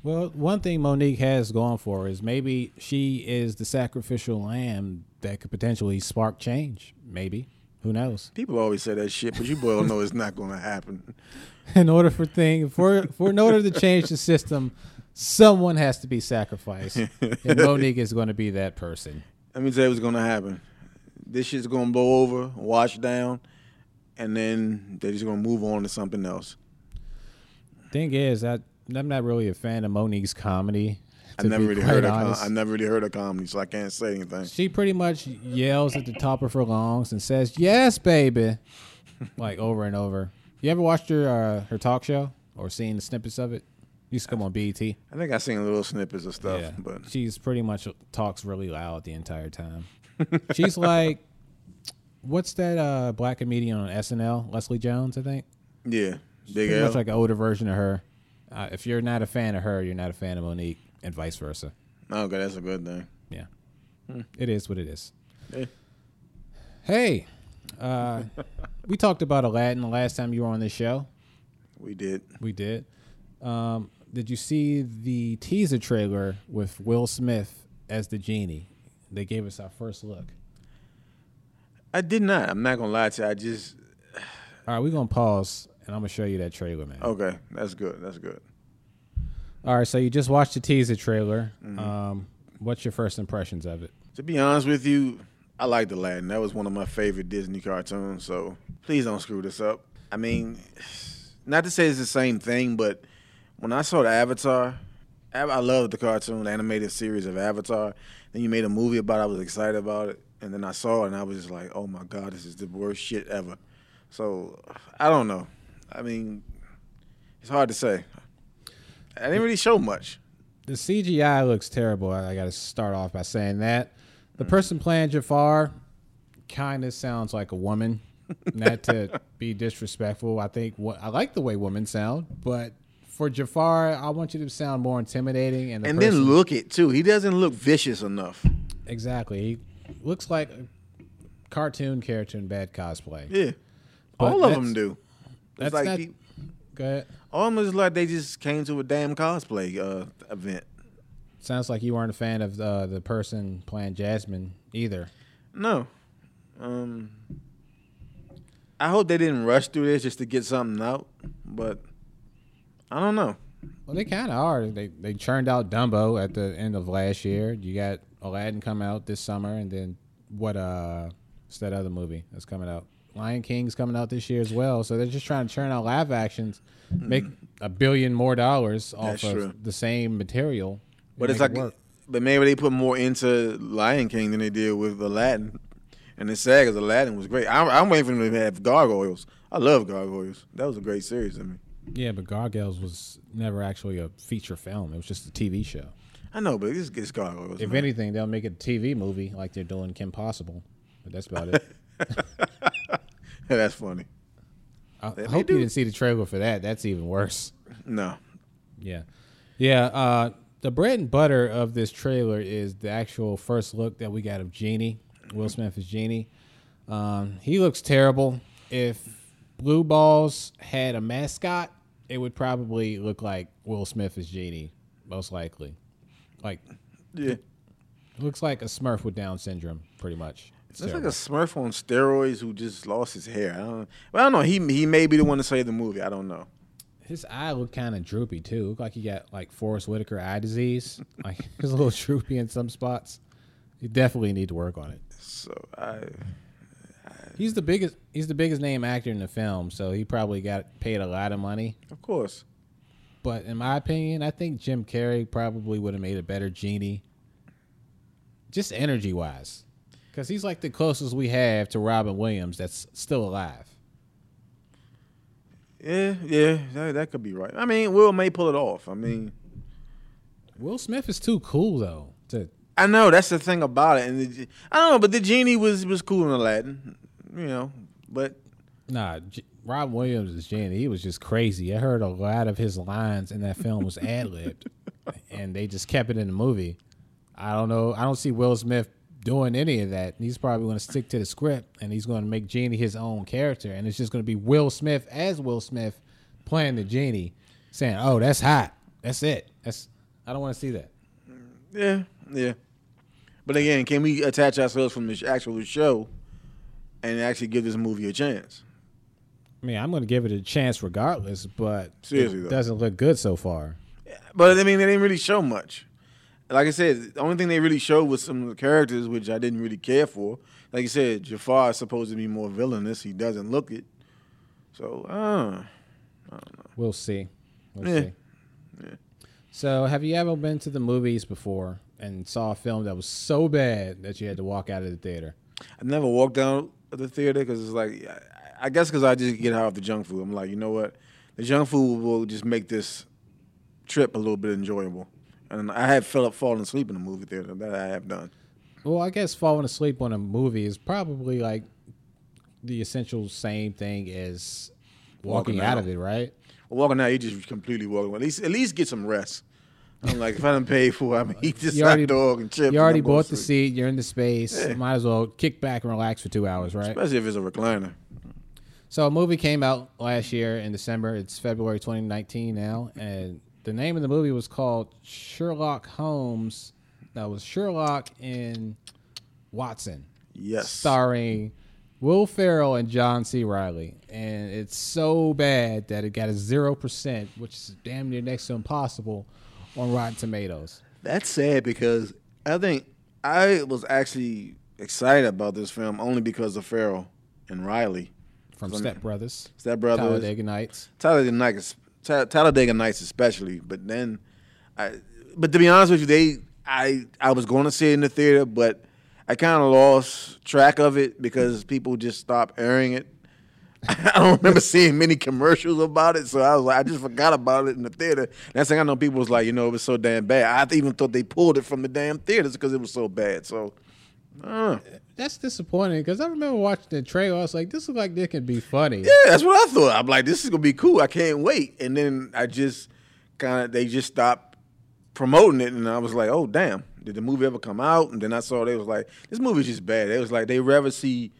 [0.03, 5.39] Well, one thing Mo'Nique has going for is maybe she is the sacrificial lamb that
[5.39, 6.93] could potentially spark change.
[7.09, 7.47] Maybe.
[7.83, 8.31] Who knows?
[8.33, 11.03] People always say that shit, but you boys know it's not gonna happen.
[11.75, 14.71] In order for thing for for in order to change the system,
[15.13, 16.97] someone has to be sacrificed.
[17.21, 19.23] And Mo'Nique is going to be that person.
[19.53, 20.61] Let me tell you what's gonna happen.
[21.25, 23.39] This shit's gonna blow over, wash down,
[24.17, 26.55] and then they're just gonna move on to something else.
[27.91, 28.59] Thing is, I
[28.93, 30.99] I'm not really a fan of Mo'Nique's comedy.
[31.37, 32.03] I never really heard.
[32.03, 34.45] Of com- I never really heard of comedy, so I can't say anything.
[34.45, 38.57] She pretty much yells at the top of her lungs and says, "Yes, baby,"
[39.37, 40.31] like over and over.
[40.61, 43.63] You ever watched her uh, her talk show or seen the snippets of it?
[44.13, 44.79] Used to come on BET.
[44.79, 48.69] I think I seen little snippets of stuff, yeah, but she's pretty much talks really
[48.69, 49.85] loud the entire time.
[50.53, 51.17] she's like,
[52.21, 54.53] what's that uh, black comedian on SNL?
[54.53, 55.45] Leslie Jones, I think.
[55.83, 56.85] Yeah, Big Pretty L.
[56.85, 58.03] much like an older version of her.
[58.51, 61.11] Uh, if you're not a fan of her, you're not a fan of Mo'Nique, and
[61.15, 61.73] vice versa.
[62.11, 63.07] okay, that's a good thing.
[63.31, 63.45] Yeah,
[64.37, 65.11] it is what it is.
[65.57, 65.65] Yeah.
[66.83, 67.25] Hey,
[67.81, 68.21] uh,
[68.85, 71.07] we talked about Aladdin the last time you were on this show.
[71.79, 72.21] We did.
[72.39, 72.85] We did.
[73.41, 78.69] Um, did you see the teaser trailer with Will Smith as the genie?
[79.11, 80.25] They gave us our first look.
[81.93, 82.49] I did not.
[82.49, 83.27] I'm not gonna lie to you.
[83.27, 83.75] I just
[84.67, 86.99] All right, we're gonna pause, and I'm gonna show you that trailer, man.
[87.01, 87.37] okay.
[87.51, 87.99] That's good.
[88.01, 88.39] That's good.
[89.65, 91.53] All right, so you just watched the teaser trailer.
[91.77, 92.27] Um,
[92.59, 93.91] what's your first impressions of it?
[94.15, 95.19] To be honest with you,
[95.59, 96.27] I liked Aladdin.
[96.27, 98.25] That was one of my favorite Disney cartoons.
[98.25, 99.85] So please don't screw this up.
[100.11, 100.59] I mean,
[101.45, 103.03] not to say it's the same thing, but
[103.63, 104.77] when I saw the Avatar,
[105.33, 107.95] I loved the cartoon, the animated series of Avatar.
[108.33, 109.23] Then you made a movie about it.
[109.23, 110.19] I was excited about it.
[110.41, 112.57] And then I saw it and I was just like, oh my God, this is
[112.57, 113.55] the worst shit ever.
[114.09, 114.61] So
[114.99, 115.47] I don't know.
[115.89, 116.43] I mean,
[117.39, 118.03] it's hard to say.
[119.15, 120.19] I didn't really show much.
[120.67, 122.11] The CGI looks terrible.
[122.11, 123.93] I, I got to start off by saying that.
[124.35, 124.49] The mm.
[124.49, 125.71] person playing Jafar
[126.49, 128.01] kind of sounds like a woman.
[128.53, 132.73] Not to be disrespectful, I think what I like the way women sound, but
[133.15, 135.71] for Jafar, I want you to sound more intimidating.
[135.71, 136.89] And And then look it too.
[136.89, 138.45] He doesn't look vicious enough.
[138.87, 139.57] exactly, he
[140.01, 140.65] looks like a
[141.49, 143.27] cartoon character in bad cosplay.
[143.29, 143.51] Yeah.
[144.17, 144.97] But All of them do.
[145.57, 146.09] that's It's like not- pe-
[146.75, 147.07] Go ahead.
[147.31, 150.63] all of them is like they just came to a damn cosplay uh, event.
[151.39, 155.09] Sounds like you weren't a fan of uh, the person playing Jasmine either.
[155.53, 155.85] No.
[156.59, 157.09] Um
[158.79, 161.07] I hope they didn't rush through this just to get something out,
[161.45, 161.83] but
[162.93, 163.35] I don't know.
[163.87, 164.67] Well, they kind of are.
[164.67, 167.53] They they churned out Dumbo at the end of last year.
[167.53, 169.97] You got Aladdin come out this summer, and then
[170.29, 170.55] what?
[170.55, 171.09] Uh,
[171.47, 172.85] what's that other movie that's coming out?
[173.15, 174.83] Lion King's coming out this year as well.
[174.83, 177.23] So they're just trying to churn out live actions, make
[177.61, 179.53] a billion more dollars off That's of true.
[179.61, 180.79] the same material.
[181.17, 181.73] But it's like it
[182.07, 185.59] but maybe they put more into Lion King than they did with Aladdin.
[186.17, 187.47] And it's sad because Aladdin was great.
[187.47, 189.25] I'm, I'm waiting for them to have gargoyles.
[189.51, 190.45] I love gargoyles.
[190.53, 191.55] That was a great series to me.
[191.93, 194.93] Yeah, but Gargoyles was never actually a feature film.
[194.93, 195.85] It was just a TV show.
[196.33, 197.61] I know, but it's, it's gargoyles.
[197.61, 197.77] If man.
[197.77, 200.63] anything, they'll make it a TV movie like they're doing Kim Possible.
[201.03, 201.63] But that's about it.
[203.47, 204.05] That's funny.
[205.01, 205.53] I They- hope do.
[205.53, 206.61] you didn't see the trailer for that.
[206.61, 207.51] That's even worse.
[207.85, 208.15] No.
[208.79, 209.01] Yeah,
[209.57, 209.85] yeah.
[209.87, 210.29] Uh,
[210.61, 214.41] the bread and butter of this trailer is the actual first look that we got
[214.41, 214.99] of Genie.
[215.33, 216.29] Will Smith as Genie.
[216.87, 218.39] Um, he looks terrible.
[218.69, 219.22] If
[219.63, 221.71] Blue Balls had a mascot,
[222.09, 224.73] it would probably look like Will Smith as Genie,
[225.07, 225.75] most likely.
[226.43, 226.59] Like,
[227.13, 227.35] Yeah.
[228.19, 230.51] looks like a Smurf with Down syndrome, pretty much.
[230.69, 233.53] It's like a Smurf on steroids who just lost his hair.
[233.53, 233.89] I don't.
[234.11, 234.41] Well, I don't know.
[234.41, 236.01] He he may be the one to save the movie.
[236.01, 236.47] I don't know.
[237.01, 238.69] His eye looked kind of droopy too.
[238.69, 240.99] Looked like he got like Forest Whitaker eye disease.
[241.23, 243.19] Like he's a little droopy in some spots.
[243.81, 245.01] You definitely need to work on it.
[245.19, 245.99] So I.
[247.37, 247.95] He's the biggest.
[248.13, 251.31] He's the biggest name actor in the film, so he probably got paid a lot
[251.31, 251.77] of money.
[251.91, 252.43] Of course.
[253.23, 257.03] But in my opinion, I think Jim Carrey probably would have made a better genie.
[258.51, 259.63] Just energy wise,
[260.11, 263.67] because he's like the closest we have to Robin Williams that's still alive.
[265.83, 267.51] Yeah, yeah, that, that could be right.
[267.55, 268.87] I mean, Will may pull it off.
[268.87, 269.31] I mean,
[270.59, 272.13] Will Smith is too cool though.
[272.29, 275.19] To I know that's the thing about it, and the, I don't know, but the
[275.19, 276.95] genie was was cool in Aladdin,
[277.35, 277.71] you know.
[278.09, 278.35] But
[278.89, 280.77] Nah, J- Robin Williams is Genie.
[280.77, 281.73] He was just crazy.
[281.73, 284.69] I heard a lot of his lines in that film was ad libbed,
[285.31, 286.77] and they just kept it in the movie.
[287.35, 287.93] I don't know.
[287.93, 288.89] I don't see Will Smith
[289.23, 290.15] doing any of that.
[290.19, 292.95] He's probably going to stick to the script, and he's going to make Genie his
[292.95, 295.99] own character, and it's just going to be Will Smith as Will Smith
[296.45, 297.33] playing the Genie,
[297.71, 298.75] saying, "Oh, that's hot.
[299.01, 299.49] That's it.
[299.63, 299.87] That's."
[300.27, 300.89] I don't want to see that.
[301.73, 302.53] yeah, yeah.
[303.45, 306.07] But again, can we attach ourselves from the actual show
[307.03, 308.63] and actually give this movie a chance?
[309.61, 312.49] I mean, I'm going to give it a chance regardless, but Seriously, it though.
[312.49, 313.75] doesn't look good so far.
[314.35, 315.85] But I mean, they didn't really show much.
[316.49, 319.29] Like I said, the only thing they really showed was some of the characters, which
[319.29, 320.37] I didn't really care for.
[320.71, 323.01] Like you said, Jafar is supposed to be more villainous.
[323.03, 323.85] He doesn't look it.
[324.73, 326.65] So, uh, I don't know.
[326.75, 327.27] We'll see.
[327.73, 328.01] We'll Yeah.
[328.01, 328.11] see.
[329.51, 333.05] So, have you ever been to the movies before and saw a film that was
[333.05, 335.35] so bad that you had to walk out of the theater?
[335.61, 338.07] I never walked down the theater because it's like,
[338.61, 340.21] I, guess because I just get high off the junk food.
[340.21, 340.95] I'm like, you know what?
[341.35, 343.05] The junk food will just make this
[343.87, 345.07] trip a little bit enjoyable.
[345.49, 347.53] And I have fell up falling asleep in the movie theater.
[347.53, 348.31] That I have done.
[348.83, 351.63] Well, I guess falling asleep on a movie is probably like
[352.63, 354.71] the essential same thing as
[355.23, 355.77] Walking walking, out out.
[355.79, 356.33] of it, right?
[356.69, 358.13] Walking out, you just completely walking.
[358.15, 359.43] At least, at least get some rest.
[360.03, 362.51] I'm like, if I don't pay for, it, I'm eat this You hot dog and
[362.51, 362.73] chips.
[362.73, 363.73] You already bought the seat.
[363.73, 364.57] You're in the space.
[364.67, 364.73] Yeah.
[364.73, 366.89] Might as well kick back and relax for two hours, right?
[366.89, 367.93] especially if it's a recliner.
[368.89, 371.15] So a movie came out last year in December.
[371.15, 376.73] It's February 2019 now, and the name of the movie was called Sherlock Holmes.
[377.13, 378.75] That was Sherlock and
[379.51, 380.69] Watson, Yes.
[380.69, 381.53] starring
[382.01, 383.43] Will Ferrell and John C.
[383.43, 383.95] Reilly.
[384.09, 388.47] And it's so bad that it got a zero percent, which is damn near next
[388.47, 389.25] to impossible,
[389.77, 390.81] on Rotten Tomatoes.
[391.01, 392.13] That's sad because
[392.45, 392.85] I think
[393.23, 397.07] I was actually excited about this film only because of Ferrell
[397.49, 398.11] and Reilly.
[398.57, 400.89] From Step Brothers, Step Brothers, Talladega Nights.
[400.97, 403.59] Talladega Nights, Ta- Talladega Nights especially.
[403.59, 404.19] But then,
[404.77, 404.93] I,
[405.35, 407.99] but to be honest with you, they I I was going to see it in
[408.01, 408.85] the theater, but
[409.27, 413.07] I kind of lost track of it because people just stopped airing it.
[413.89, 417.33] I don't remember seeing many commercials about it, so I was like, I just forgot
[417.33, 418.27] about it in the theater.
[418.55, 420.71] Next thing I know, people was like, you know, it was so damn bad.
[420.71, 423.45] I even thought they pulled it from the damn theaters because it was so bad.
[423.45, 423.73] So,
[424.43, 424.79] uh,
[425.15, 427.37] That's disappointing because I remember watching the trailer.
[427.37, 429.95] I was like, "This looks like this could be funny." yeah, that's what I thought.
[429.95, 431.01] I'm like, this is gonna be cool.
[431.01, 431.79] I can't wait.
[431.81, 432.89] And then I just
[433.37, 434.57] kind of they just stopped
[435.13, 438.11] promoting it, and I was like, oh damn, did the movie ever come out?
[438.11, 440.09] And then I saw they was like, this movie's just bad.
[440.09, 441.31] It was like they rather see,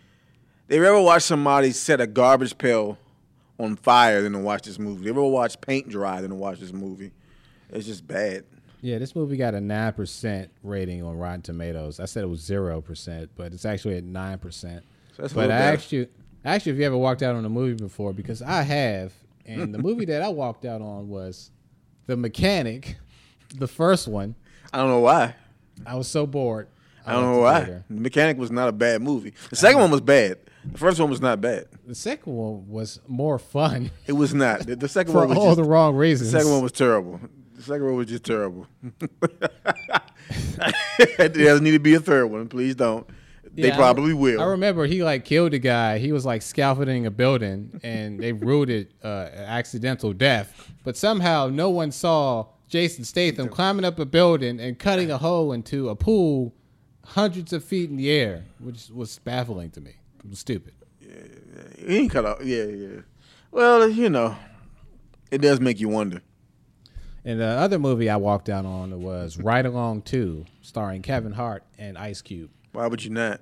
[0.68, 2.98] they rather watch somebody set a garbage pail
[3.60, 5.04] on fire than to watch this movie.
[5.04, 7.12] They ever watch paint dry than to watch this movie.
[7.70, 8.46] It's just bad.
[8.82, 12.00] Yeah, this movie got a nine percent rating on Rotten Tomatoes.
[12.00, 14.84] I said it was zero percent, but it's actually at nine percent.
[15.18, 16.08] So But I asked you,
[16.44, 19.14] I asked you if you ever walked out on a movie before because I have,
[19.46, 21.52] and the movie that I walked out on was
[22.08, 22.98] The Mechanic,
[23.56, 24.36] the first one.
[24.74, 25.36] I don't know why.
[25.86, 26.68] I was so bored.
[27.06, 27.60] I don't know the why.
[27.60, 27.86] theater.
[27.90, 29.34] The Mechanic was not a bad movie.
[29.50, 30.38] The second one was bad.
[30.72, 31.66] The first one was not bad.
[31.86, 34.62] The second one was more fun It was not.
[34.66, 36.32] The, the second one was all just, the wrong reasons.
[36.32, 37.20] The second one was terrible.
[37.56, 38.68] The second one was just terrible.
[41.18, 42.48] there doesn't need to be a third one.
[42.48, 43.08] Please don't.
[43.54, 44.42] They Yeah, I- probably will.
[44.42, 45.98] I remember he like killed a guy.
[46.00, 50.72] He was like scaffolding a building, and they ruled it uh, accidental death.
[50.84, 55.52] But somehow, no one saw Jason Statham climbing up a building and cutting a hole
[55.54, 56.54] into a pool
[57.06, 59.96] hundreds of feet in the air, which was baffling to me.
[60.24, 60.74] It was stupid.
[61.00, 62.44] he ain't cut off.
[62.44, 63.02] Yeah, yeah.
[63.52, 64.36] Well, you know,
[65.32, 66.22] it does make you wonder.
[67.26, 71.64] And the other movie I walked out on was Ride Along 2, starring Kevin Hart
[71.78, 72.50] and Ice Cube.
[72.74, 73.42] Why would you not?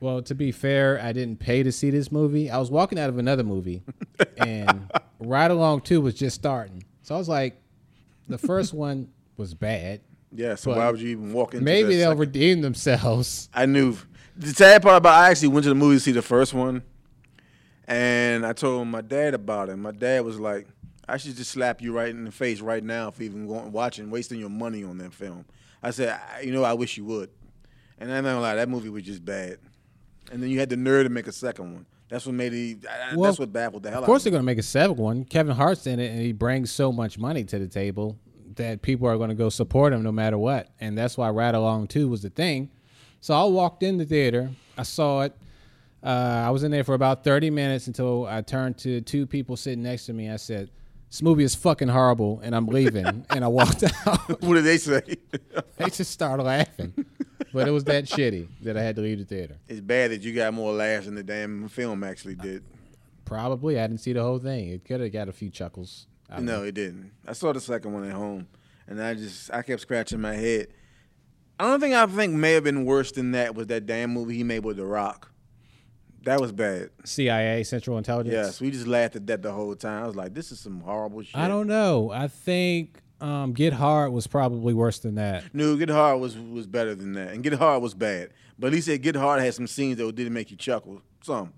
[0.00, 2.50] Well, to be fair, I didn't pay to see this movie.
[2.50, 3.82] I was walking out of another movie,
[4.36, 6.84] and Ride Along 2 was just starting.
[7.02, 7.60] So I was like,
[8.28, 10.00] the first one was bad.
[10.32, 10.54] Yeah.
[10.54, 11.64] So But why would you even walk into?
[11.64, 13.48] Maybe they'll second- redeem themselves.
[13.54, 13.96] I knew.
[14.36, 16.82] The sad part about I actually went to the movie to see the first one,
[17.86, 19.76] and I told my dad about it.
[19.76, 20.66] My dad was like,
[21.08, 24.10] "I should just slap you right in the face right now for even going watching,
[24.10, 25.44] wasting your money on that film."
[25.82, 27.30] I said, I, "You know, I wish you would."
[27.98, 29.58] And I'm not gonna lie, that movie was just bad.
[30.30, 31.86] And then you had the nerve to make a second one.
[32.08, 32.78] That's what made it.
[33.14, 35.24] Well, that's what baffled the hell Of course, they're going to make a seventh one.
[35.24, 38.18] Kevin Hart's in it, and he brings so much money to the table
[38.58, 40.68] that people are going to go support him no matter what.
[40.80, 42.70] And that's why Ride Along 2 was the thing.
[43.20, 44.50] So I walked in the theater.
[44.76, 45.34] I saw it.
[46.04, 49.56] Uh, I was in there for about 30 minutes until I turned to two people
[49.56, 50.30] sitting next to me.
[50.30, 50.70] I said,
[51.10, 53.06] This movie is fucking horrible, and I'm leaving.
[53.30, 54.40] and I walked out.
[54.42, 55.02] What did they say?
[55.76, 56.92] they just started laughing.
[57.52, 59.56] But it was that shitty that I had to leave the theater.
[59.66, 62.62] it's bad that you got more laughs than the damn film actually did.
[63.24, 63.78] Probably.
[63.80, 64.68] I didn't see the whole thing.
[64.68, 66.06] It could have got a few chuckles.
[66.30, 67.12] I No, it didn't.
[67.26, 68.48] I saw the second one at home,
[68.86, 70.68] and I just I kept scratching my head.
[71.60, 74.36] I don't think I think may have been worse than that was that damn movie
[74.36, 75.30] he made with The Rock.
[76.22, 76.90] That was bad.
[77.04, 78.34] CIA, Central Intelligence.
[78.34, 80.02] Yes, we just laughed at that the whole time.
[80.02, 81.36] I was like, this is some horrible shit.
[81.36, 82.10] I don't know.
[82.10, 85.44] I think um, Get Hard was probably worse than that.
[85.54, 88.30] No, Get Hard was was better than that, and Get Hard was bad.
[88.58, 91.02] But he said Get Hard had some scenes that didn't make you chuckle.
[91.22, 91.52] Some.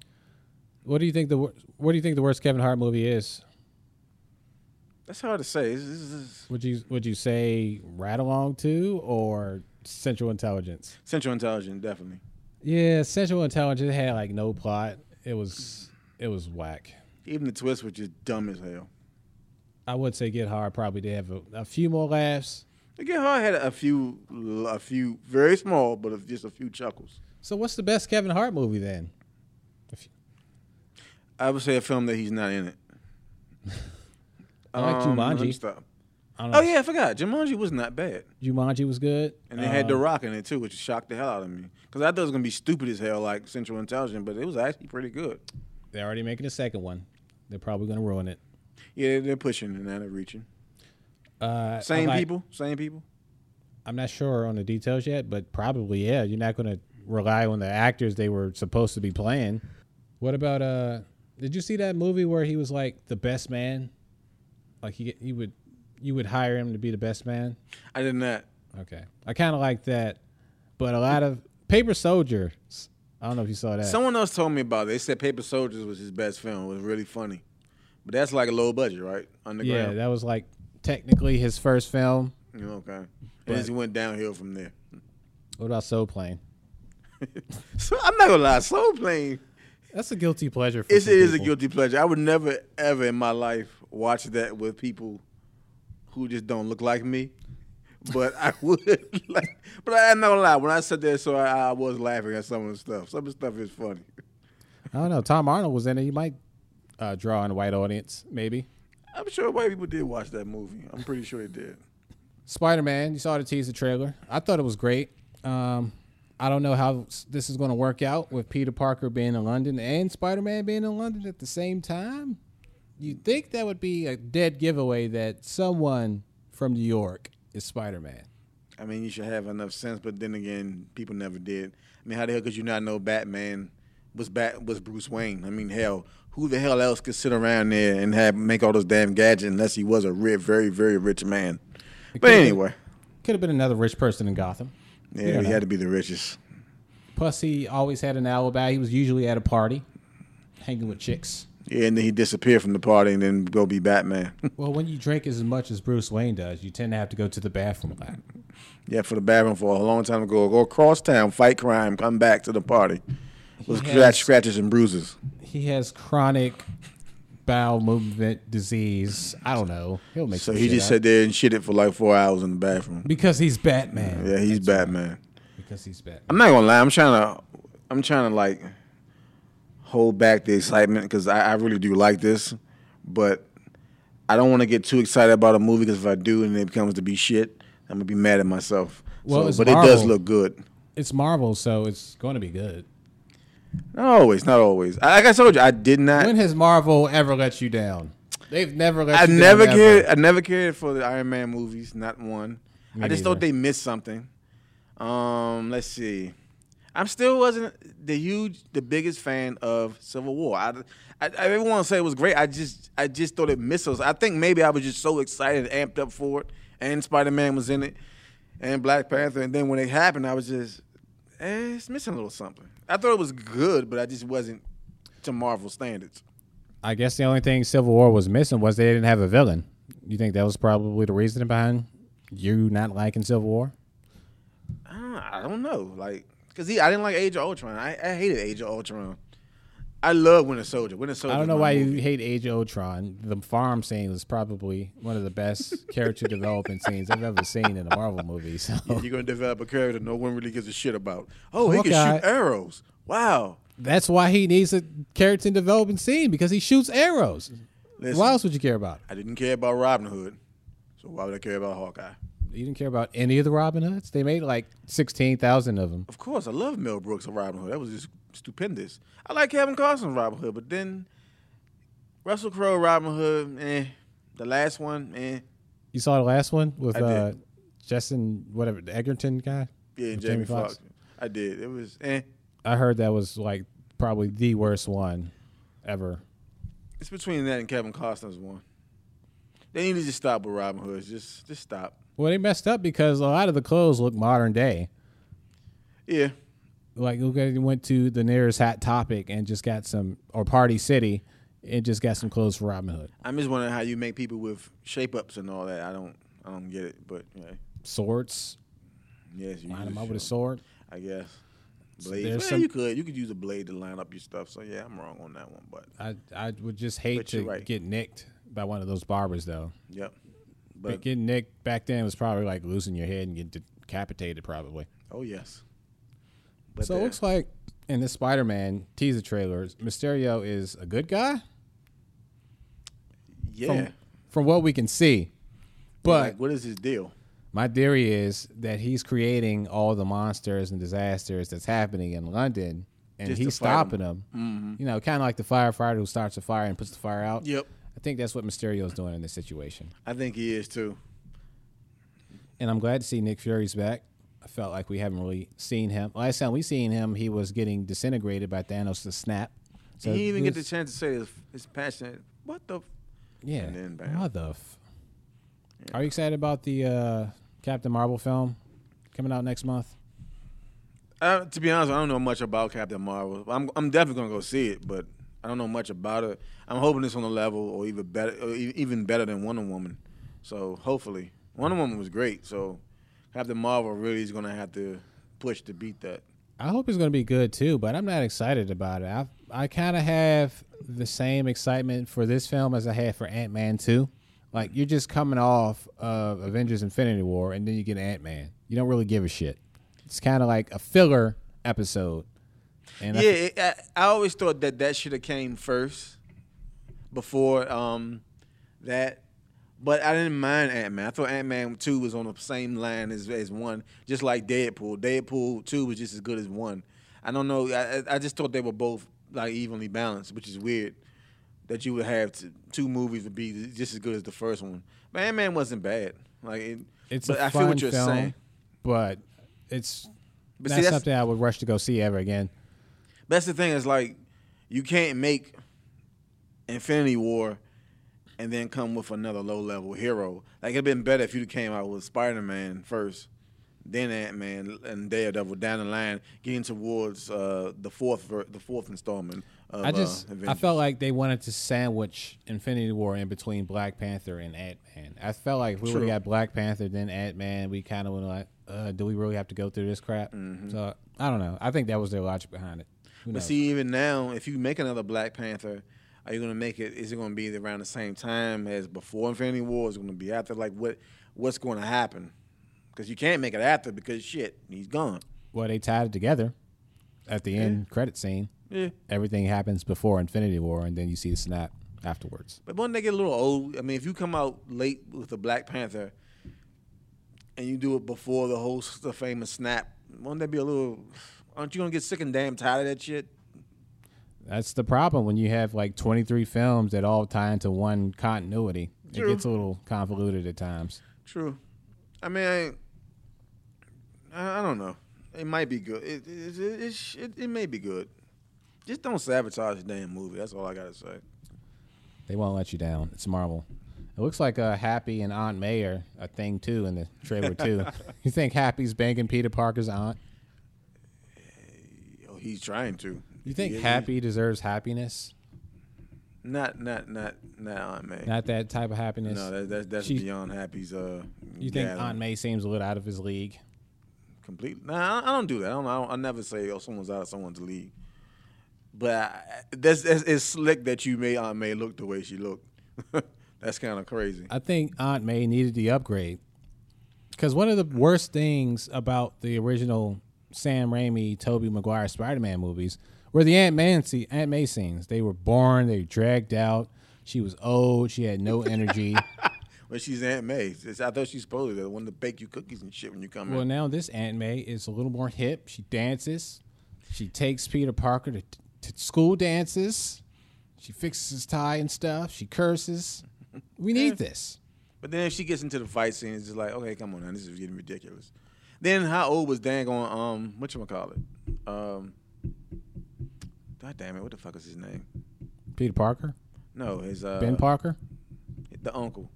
[0.85, 3.43] What do you think the What do you think the worst Kevin Hart movie is?
[5.11, 5.73] That's hard to say.
[5.73, 10.99] Is- this is Would you Would you say Ride Along Two or Central Intelligence?
[11.03, 12.21] Central Intelligence, definitely.
[12.63, 14.99] Yeah, Central Intelligence had like no plot.
[15.25, 16.95] It was it was whack.
[17.27, 18.89] Even the twist was just dumb as hell.
[19.85, 22.65] I would say Get Hard probably did have a, a few more laughs.
[22.97, 24.21] Get Hard had a few,
[24.69, 27.19] a few very small, but just a few chuckles.
[27.41, 29.11] So what's the best Kevin Hart movie then?
[31.37, 32.77] I would say a film that he's not in it.
[34.75, 35.55] I like Um, Jumanji.
[35.55, 35.85] stop.
[36.39, 36.59] I don't know.
[36.59, 37.17] Oh yeah, I forgot.
[37.17, 39.35] Jumanji was not bad, Jumanji was good.
[39.51, 41.51] and they had The Uh, Rock in it too, which shocked the hell out of
[41.51, 41.65] me.
[41.83, 44.45] Because I thought it was gonna be stupid as hell, like Central Intelligence, but it
[44.47, 45.39] was actually pretty good.
[45.93, 47.05] They're already making a second one.
[47.49, 48.39] They're probably going to ruin it.
[48.95, 50.45] Yeah, they're pushing and now they're reaching.
[51.41, 53.03] Uh, Same like- people, same people.
[53.85, 56.23] I'm not sure on the details yet, but probably yeah.
[56.23, 59.63] You're not going to rely on the actors they were supposed to be playing.
[60.21, 61.01] What about uh?
[61.41, 63.91] Did you see that movie where he was like the best man?
[64.83, 65.53] Like he he would
[66.01, 67.57] you would hire him to be the best man.
[67.95, 68.45] I did not.
[68.75, 68.81] that.
[68.83, 70.19] Okay, I kind of like that,
[70.79, 72.53] but a lot of Paper Soldiers.
[73.21, 73.85] I don't know if you saw that.
[73.87, 74.87] Someone else told me about it.
[74.93, 76.65] They said Paper Soldiers was his best film.
[76.65, 77.43] It was really funny,
[78.07, 79.29] but that's like a low budget, right?
[79.45, 79.93] Underground.
[79.93, 80.47] Yeah, that was like
[80.83, 82.33] technically his first film.
[82.57, 83.07] Mm, okay.
[83.45, 84.73] But- and he went downhill from there.
[85.59, 86.39] What about Soul Plane?
[87.77, 89.39] So I'm not gonna lie, Soul Plane.
[89.93, 90.85] That's a guilty pleasure.
[90.85, 91.99] For It's, it is a guilty pleasure.
[91.99, 95.21] I would never, ever in my life watch that with people
[96.13, 97.31] who just don't look like me.
[98.13, 98.81] But I would,
[99.29, 100.57] like, but I'm not gonna lie.
[100.57, 103.11] When I sat there, so I, I was laughing at some of the stuff.
[103.11, 104.01] Some of the stuff is funny.
[104.93, 105.21] I don't know.
[105.21, 106.03] Tom Arnold was in it.
[106.03, 106.35] He might
[106.99, 108.67] uh, draw in a white audience, maybe.
[109.15, 110.85] I'm sure white people did watch that movie.
[110.93, 111.77] I'm pretty sure they did.
[112.47, 113.13] Spider Man.
[113.13, 114.15] You saw the teaser trailer.
[114.29, 115.11] I thought it was great.
[115.45, 115.93] Um,
[116.39, 119.45] I don't know how this is going to work out with Peter Parker being in
[119.45, 122.39] London and Spider Man being in London at the same time.
[123.01, 127.99] You'd think that would be a dead giveaway that someone from New York is Spider
[128.01, 128.25] Man.
[128.79, 131.73] I mean, you should have enough sense, but then again, people never did.
[132.05, 133.71] I mean, how the hell could you not know Batman
[134.15, 135.45] was Bat was Bruce Wayne?
[135.47, 138.73] I mean, hell, who the hell else could sit around there and have make all
[138.73, 141.59] those damn gadgets unless he was a ri very, very rich man?
[142.21, 142.75] But anyway,
[143.25, 144.73] Could have been another rich person in Gotham.
[145.15, 145.55] yeah, don't he know.
[145.55, 146.39] had to be the richest.
[147.17, 148.73] Plus, he always had an alibi.
[148.73, 149.83] He was usually at a party,
[150.61, 151.47] hanging with chicks.
[151.71, 154.33] Yeah, and then he disappeared from the party and then go be Batman.
[154.57, 157.17] Well, when you drink as much as Bruce Wayne does, you tend to have to
[157.17, 158.17] go to the bathroom a lot.
[158.89, 160.49] yeah, for the bathroom for a long time ago.
[160.49, 163.01] Go across town, fight crime, come back to the party
[163.67, 165.17] with scratch, has- scratches and bruises.
[165.41, 166.65] He has chronic
[167.47, 169.35] bowel movement disease.
[169.45, 169.99] I don't know.
[170.15, 170.97] He'll make So he just up.
[170.97, 173.03] sat there and shit it for like four hours in the bathroom.
[173.07, 174.27] because he's Batman.
[174.27, 175.19] Yeah, he's Batman.
[175.57, 176.23] Because he's Batman.
[176.31, 176.81] I'm not gonna lie.
[176.81, 177.43] I'm trying to,
[177.91, 178.63] I'm trying to like
[179.91, 182.55] hold back the excitement because I, I really do like this,
[183.05, 183.45] but
[184.29, 186.57] I don't want to get too excited about a movie because if I do and
[186.57, 189.03] it becomes to be shit, I'm gonna be mad at myself.
[189.25, 190.63] Well, So- but it does look good.
[190.97, 192.85] It's Marvel, so it's going to be good.
[193.95, 194.99] Not always, not always.
[194.99, 196.27] I- Like I told you, I did not.
[196.27, 198.13] When has Marvel ever let you down?
[198.51, 199.77] They've never let I you never down.
[199.77, 200.05] cared.
[200.05, 200.11] ever.
[200.11, 201.95] I never cared for the Iron Man movies.
[201.95, 202.59] Not one.
[202.95, 203.35] Me I just neither.
[203.35, 204.27] thought they missed something.
[204.99, 206.35] Um, let's see.
[207.01, 207.73] I'm still wasn't
[208.05, 210.59] the huge, the biggest fan of Civil War.
[210.59, 210.75] I,
[211.19, 212.37] I, I didn't want to say it was great.
[212.37, 214.01] I just, I just thought it missed us.
[214.01, 217.31] I think maybe I was just so excited, and amped up for it, and Spider
[217.31, 217.97] Man was in it,
[218.61, 220.83] and Black Panther, and then when it happened, I was just,
[221.41, 222.69] eh, it's missing a little something.
[222.87, 224.63] I thought it was good, but I just wasn't
[225.23, 226.23] to Marvel standards.
[226.85, 229.65] I guess the only thing Civil War was missing was they didn't have a villain.
[230.07, 231.87] You think that was probably the reason behind
[232.31, 233.73] you not liking Civil War?
[234.87, 237.77] I don't know, like, cause he, I didn't like Age of Ultron.
[237.77, 239.17] I, I hated Age of Ultron.
[240.03, 240.97] I love Winter Soldier.
[240.97, 241.35] Winter Soldier.
[241.35, 241.97] I don't know why movie.
[241.97, 243.19] you hate Age of Ultron.
[243.23, 247.77] The farm scene was probably one of the best character development scenes I've ever seen
[247.77, 248.57] in a Marvel movie.
[248.57, 251.29] So You're gonna develop a character no one really gives a shit about.
[251.53, 252.83] Oh, he can shoot arrows.
[253.07, 253.59] Wow.
[253.77, 254.83] that's why he needs a
[255.15, 257.51] character development scene because he shoots arrows.
[257.99, 259.01] Listen, Why else would you care about?
[259.11, 260.39] I didn't care about Robin Hood,
[261.03, 262.13] so why would I care about Hawkeye?
[262.53, 264.11] You didn't care about any of the Robin Hoods.
[264.11, 266.07] They made like sixteen thousand of them.
[266.09, 267.73] Of course, I love Mel Brooks of Robin Hood.
[267.73, 268.99] That was just stupendous.
[269.27, 271.07] I like Kevin Costner's Robin Hood, but then
[272.25, 273.85] Russell Crowe Robin Hood, eh.
[274.37, 275.41] The last one, eh.
[275.93, 277.33] You saw the last one with uh,
[277.87, 279.69] Justin, whatever the Egerton guy.
[279.97, 280.75] Yeah, Jamie, Jamie Foxx.
[280.77, 280.89] Foxx?
[281.19, 281.61] I did.
[281.61, 282.23] It was eh.
[282.65, 283.65] I heard that was like
[283.99, 285.31] probably the worst one
[285.85, 286.21] ever.
[287.01, 288.63] It's between that and Kevin Costner's one.
[289.73, 291.05] They need to just stop with Robin Hood.
[291.05, 291.97] Just, just stop.
[292.21, 294.91] Well, they messed up because a lot of the clothes look modern day.
[296.07, 296.29] Yeah.
[296.95, 300.77] Like look at went to the nearest hot topic and just got some or Party
[300.77, 301.23] City
[301.67, 303.11] and just got some clothes for Robin Hood.
[303.25, 305.81] I'm just wondering how you make people with shape ups and all that.
[305.81, 306.15] I don't,
[306.45, 306.97] I don't get it.
[307.07, 307.53] But yeah,
[307.85, 308.59] Swords,
[309.35, 310.61] yes, you line them up with a sword.
[310.93, 311.25] I guess.
[312.01, 312.25] So Blades.
[312.29, 314.51] there's Well, some- you could, you could use a blade to line up your stuff.
[314.51, 315.63] So yeah, I'm wrong on that one.
[315.71, 317.65] But I I would just hate to right.
[317.65, 319.73] get nicked by one of those barbers though.
[319.89, 320.13] yep.
[320.81, 324.43] But But getting nicked back then was probably like losing your head and getting decapitated
[324.45, 324.87] probably.
[325.13, 325.63] oh yes.
[326.75, 327.49] But so it uh, looks like
[327.89, 331.43] in this Spider-Man teaser trailers, Mysterio is a good guy
[333.53, 333.67] yeah.
[333.67, 333.89] from
[334.29, 335.33] from what we can see.
[336.03, 337.13] But like, what is his deal?
[337.53, 342.87] my theory is that he's creating all the monsters and disasters that's happening in London,
[343.19, 343.89] and Just he's to fight 'em.
[343.89, 344.77] stopping them.
[344.79, 347.25] You know, kind of like the firefighter who starts a fire and puts the fire
[347.25, 347.45] out.
[347.45, 347.67] Yep.
[347.97, 349.91] I think that's what Mysterio is doing in this situation.
[350.07, 350.97] I think he is too.
[352.59, 354.03] and I'm glad to see Nick Fury's back.
[354.43, 356.11] I felt like we haven't really seen him.
[356.15, 359.51] Last time we seen him, he was getting disintegrated by Thanos' to snap.
[359.99, 362.23] So he didn't even get the chance to say his, his passionate.
[362.45, 362.77] What the?
[362.77, 362.83] F-?
[363.43, 363.59] yeah.
[363.65, 364.19] and then bam.
[364.19, 364.51] What the?
[364.51, 364.79] F-
[365.93, 367.27] Are you excited about the uh,
[367.61, 368.57] Captain Marvel film
[369.15, 369.95] coming out next month?
[371.21, 373.45] Uh, to be honest, I don't know much about Captain Marvel.
[373.47, 375.05] I'm I'm definitely gonna go see it, but
[375.43, 376.41] I don't know much about it.
[376.69, 379.99] I'm hoping it's on the level or even better, or even better than Wonder Woman.
[380.43, 382.47] So hopefully, Wonder Woman was great.
[382.47, 382.79] So
[383.33, 385.01] Captain Marvel really is gonna have to
[385.39, 386.23] push to beat that.
[386.61, 389.07] I hope it's going to be good too, but I'm not excited about it.
[389.07, 393.27] I I kind of have the same excitement for this film as I had for
[393.27, 394.09] Ant Man 2.
[394.53, 398.51] Like you're just coming off of Avengers Infinity War and then you get Ant Man.
[398.69, 399.59] You don't really give a shit.
[400.05, 402.27] It's kind of like a filler episode.
[403.03, 406.17] And I yeah, it, I, I always thought that that should have came first
[407.13, 408.21] before um
[408.83, 409.23] that.
[409.83, 411.07] But I didn't mind Ant Man.
[411.07, 414.47] I thought Ant Man two was on the same line as as one, just like
[414.47, 414.99] Deadpool.
[414.99, 416.83] Deadpool two was just as good as one.
[417.25, 417.69] I don't know.
[417.73, 420.95] I I- just thought they were both like evenly balanced, which is weird
[421.69, 424.61] that you would have to, two movies would be just as good as the first
[424.61, 424.83] one.
[425.13, 426.13] But Ant Man wasn't bad.
[426.43, 426.79] Like it,
[427.09, 428.35] it's but a I fun feel what you're film, saying.
[428.83, 429.19] but
[429.71, 430.09] it's
[430.59, 432.51] But not see, something I would rush to go see ever again.
[433.31, 434.17] That's the thing is like
[434.69, 435.55] you can't make
[436.69, 437.59] Infinity War
[438.41, 440.43] and then come with another low level hero.
[440.61, 443.29] Like it'd been better if you came out with Spider Man first,
[443.87, 448.59] then Ant Man and Daredevil down the line, getting towards uh, the fourth ver- the
[448.59, 449.45] fourth installment.
[449.71, 453.65] Of, I just uh, I felt like they wanted to sandwich Infinity War in between
[453.65, 455.15] Black Panther and Ant Man.
[455.23, 458.09] I felt like if we would have got Black Panther then Ant Man, we kind
[458.09, 460.33] of would like, uh, do we really have to go through this crap?
[460.33, 461.59] So I don't know.
[461.61, 462.89] I think that was their logic behind it.
[463.27, 465.83] But see, even now, if you make another Black Panther,
[466.27, 466.95] are you gonna make it?
[466.95, 469.89] Is it gonna be around the same time as before Infinity War?
[469.89, 470.55] Is it gonna be after?
[470.55, 470.99] Like what?
[471.35, 472.33] What's going to happen?
[472.91, 475.21] Because you can't make it after because shit, he's gone.
[475.53, 476.53] well, they tied it together
[477.29, 478.49] at the end credit scene.
[478.69, 478.89] Yeah.
[479.09, 481.73] Everything happens before Infinity War, and then you see the snap
[482.05, 482.61] afterwards.
[482.65, 485.29] But when they get a little old, I mean, if you come out late with
[485.29, 486.13] the Black Panther
[487.57, 490.99] and you do it before the whole the famous snap, won't that be a little?
[491.61, 493.27] Aren't you gonna get sick and damn tired of that shit?
[494.47, 498.89] That's the problem when you have like 23 films that all tie into one continuity.
[499.13, 499.29] True.
[499.29, 501.03] It gets a little convoluted at times.
[501.27, 501.59] True.
[502.23, 502.79] I mean,
[504.35, 504.97] I, I, don't know.
[505.39, 506.03] It might be good.
[506.03, 508.09] It it, it, it, sh- it it may be good.
[508.87, 510.39] Just don't sabotage the damn movie.
[510.39, 511.19] That's all I gotta say.
[512.27, 513.11] They won't let you down.
[513.13, 513.67] It's Marvel.
[514.17, 517.53] It looks like uh, Happy and Aunt May are a thing too in the trailer
[517.53, 517.85] too.
[518.23, 520.17] you think Happy's banging Peter Parker's aunt?
[522.41, 523.23] He's trying to.
[523.45, 525.35] You think Happy deserves happiness?
[526.43, 528.25] Not not not not Aunt May.
[528.27, 529.37] Not that type of happiness.
[529.37, 530.93] no, that, that's that's She's- beyond Happy's.
[530.95, 531.23] Uh,
[531.59, 531.91] you think.
[531.91, 533.59] Aunt May seems a little out of his league?
[534.43, 534.83] completely.
[534.85, 535.67] Nah, I I don't do that.
[535.67, 535.87] I don't.
[535.87, 537.93] I, don't, I never say, "Oh, someone's out of someone's league."
[538.93, 542.37] But I, that's, that's it's slick that you made Aunt May look the way she
[542.37, 542.67] looked.
[543.61, 544.47] that's kind of crazy.
[544.51, 546.41] I think Aunt May needed the upgrade.
[547.31, 550.21] Because one of the worst things about the original
[550.51, 552.99] Sam Raimi, Tobey Maguire Spider Man movies
[553.33, 555.07] were the Aunt, Man se- Aunt May scenes.
[555.07, 556.89] They were boring, they were dragged out.
[557.25, 559.17] She was old, she had no energy.
[559.91, 562.47] When she's Aunt May, I thought she's supposed to be the one to bake you
[562.47, 563.67] cookies and shit when you come well, in.
[563.69, 565.67] now this Aunt May is a little more hip.
[565.67, 566.61] She dances,
[567.11, 568.43] she takes Peter Parker to,
[568.83, 570.23] to school dances,
[570.79, 573.25] she fixes his tie and stuff, she curses.
[573.79, 574.61] We need this.
[575.01, 577.25] But then if she gets into the fight scene, it's just like, okay, come on
[577.25, 578.31] now, this is getting ridiculous.
[578.81, 581.19] Then how old was dang on um what you wanna call it?
[581.69, 582.15] Um,
[583.81, 585.05] God damn it, what the fuck is his name?
[585.77, 586.35] Peter Parker?
[586.75, 587.97] No, his uh Ben Parker?
[588.83, 589.31] the uncle.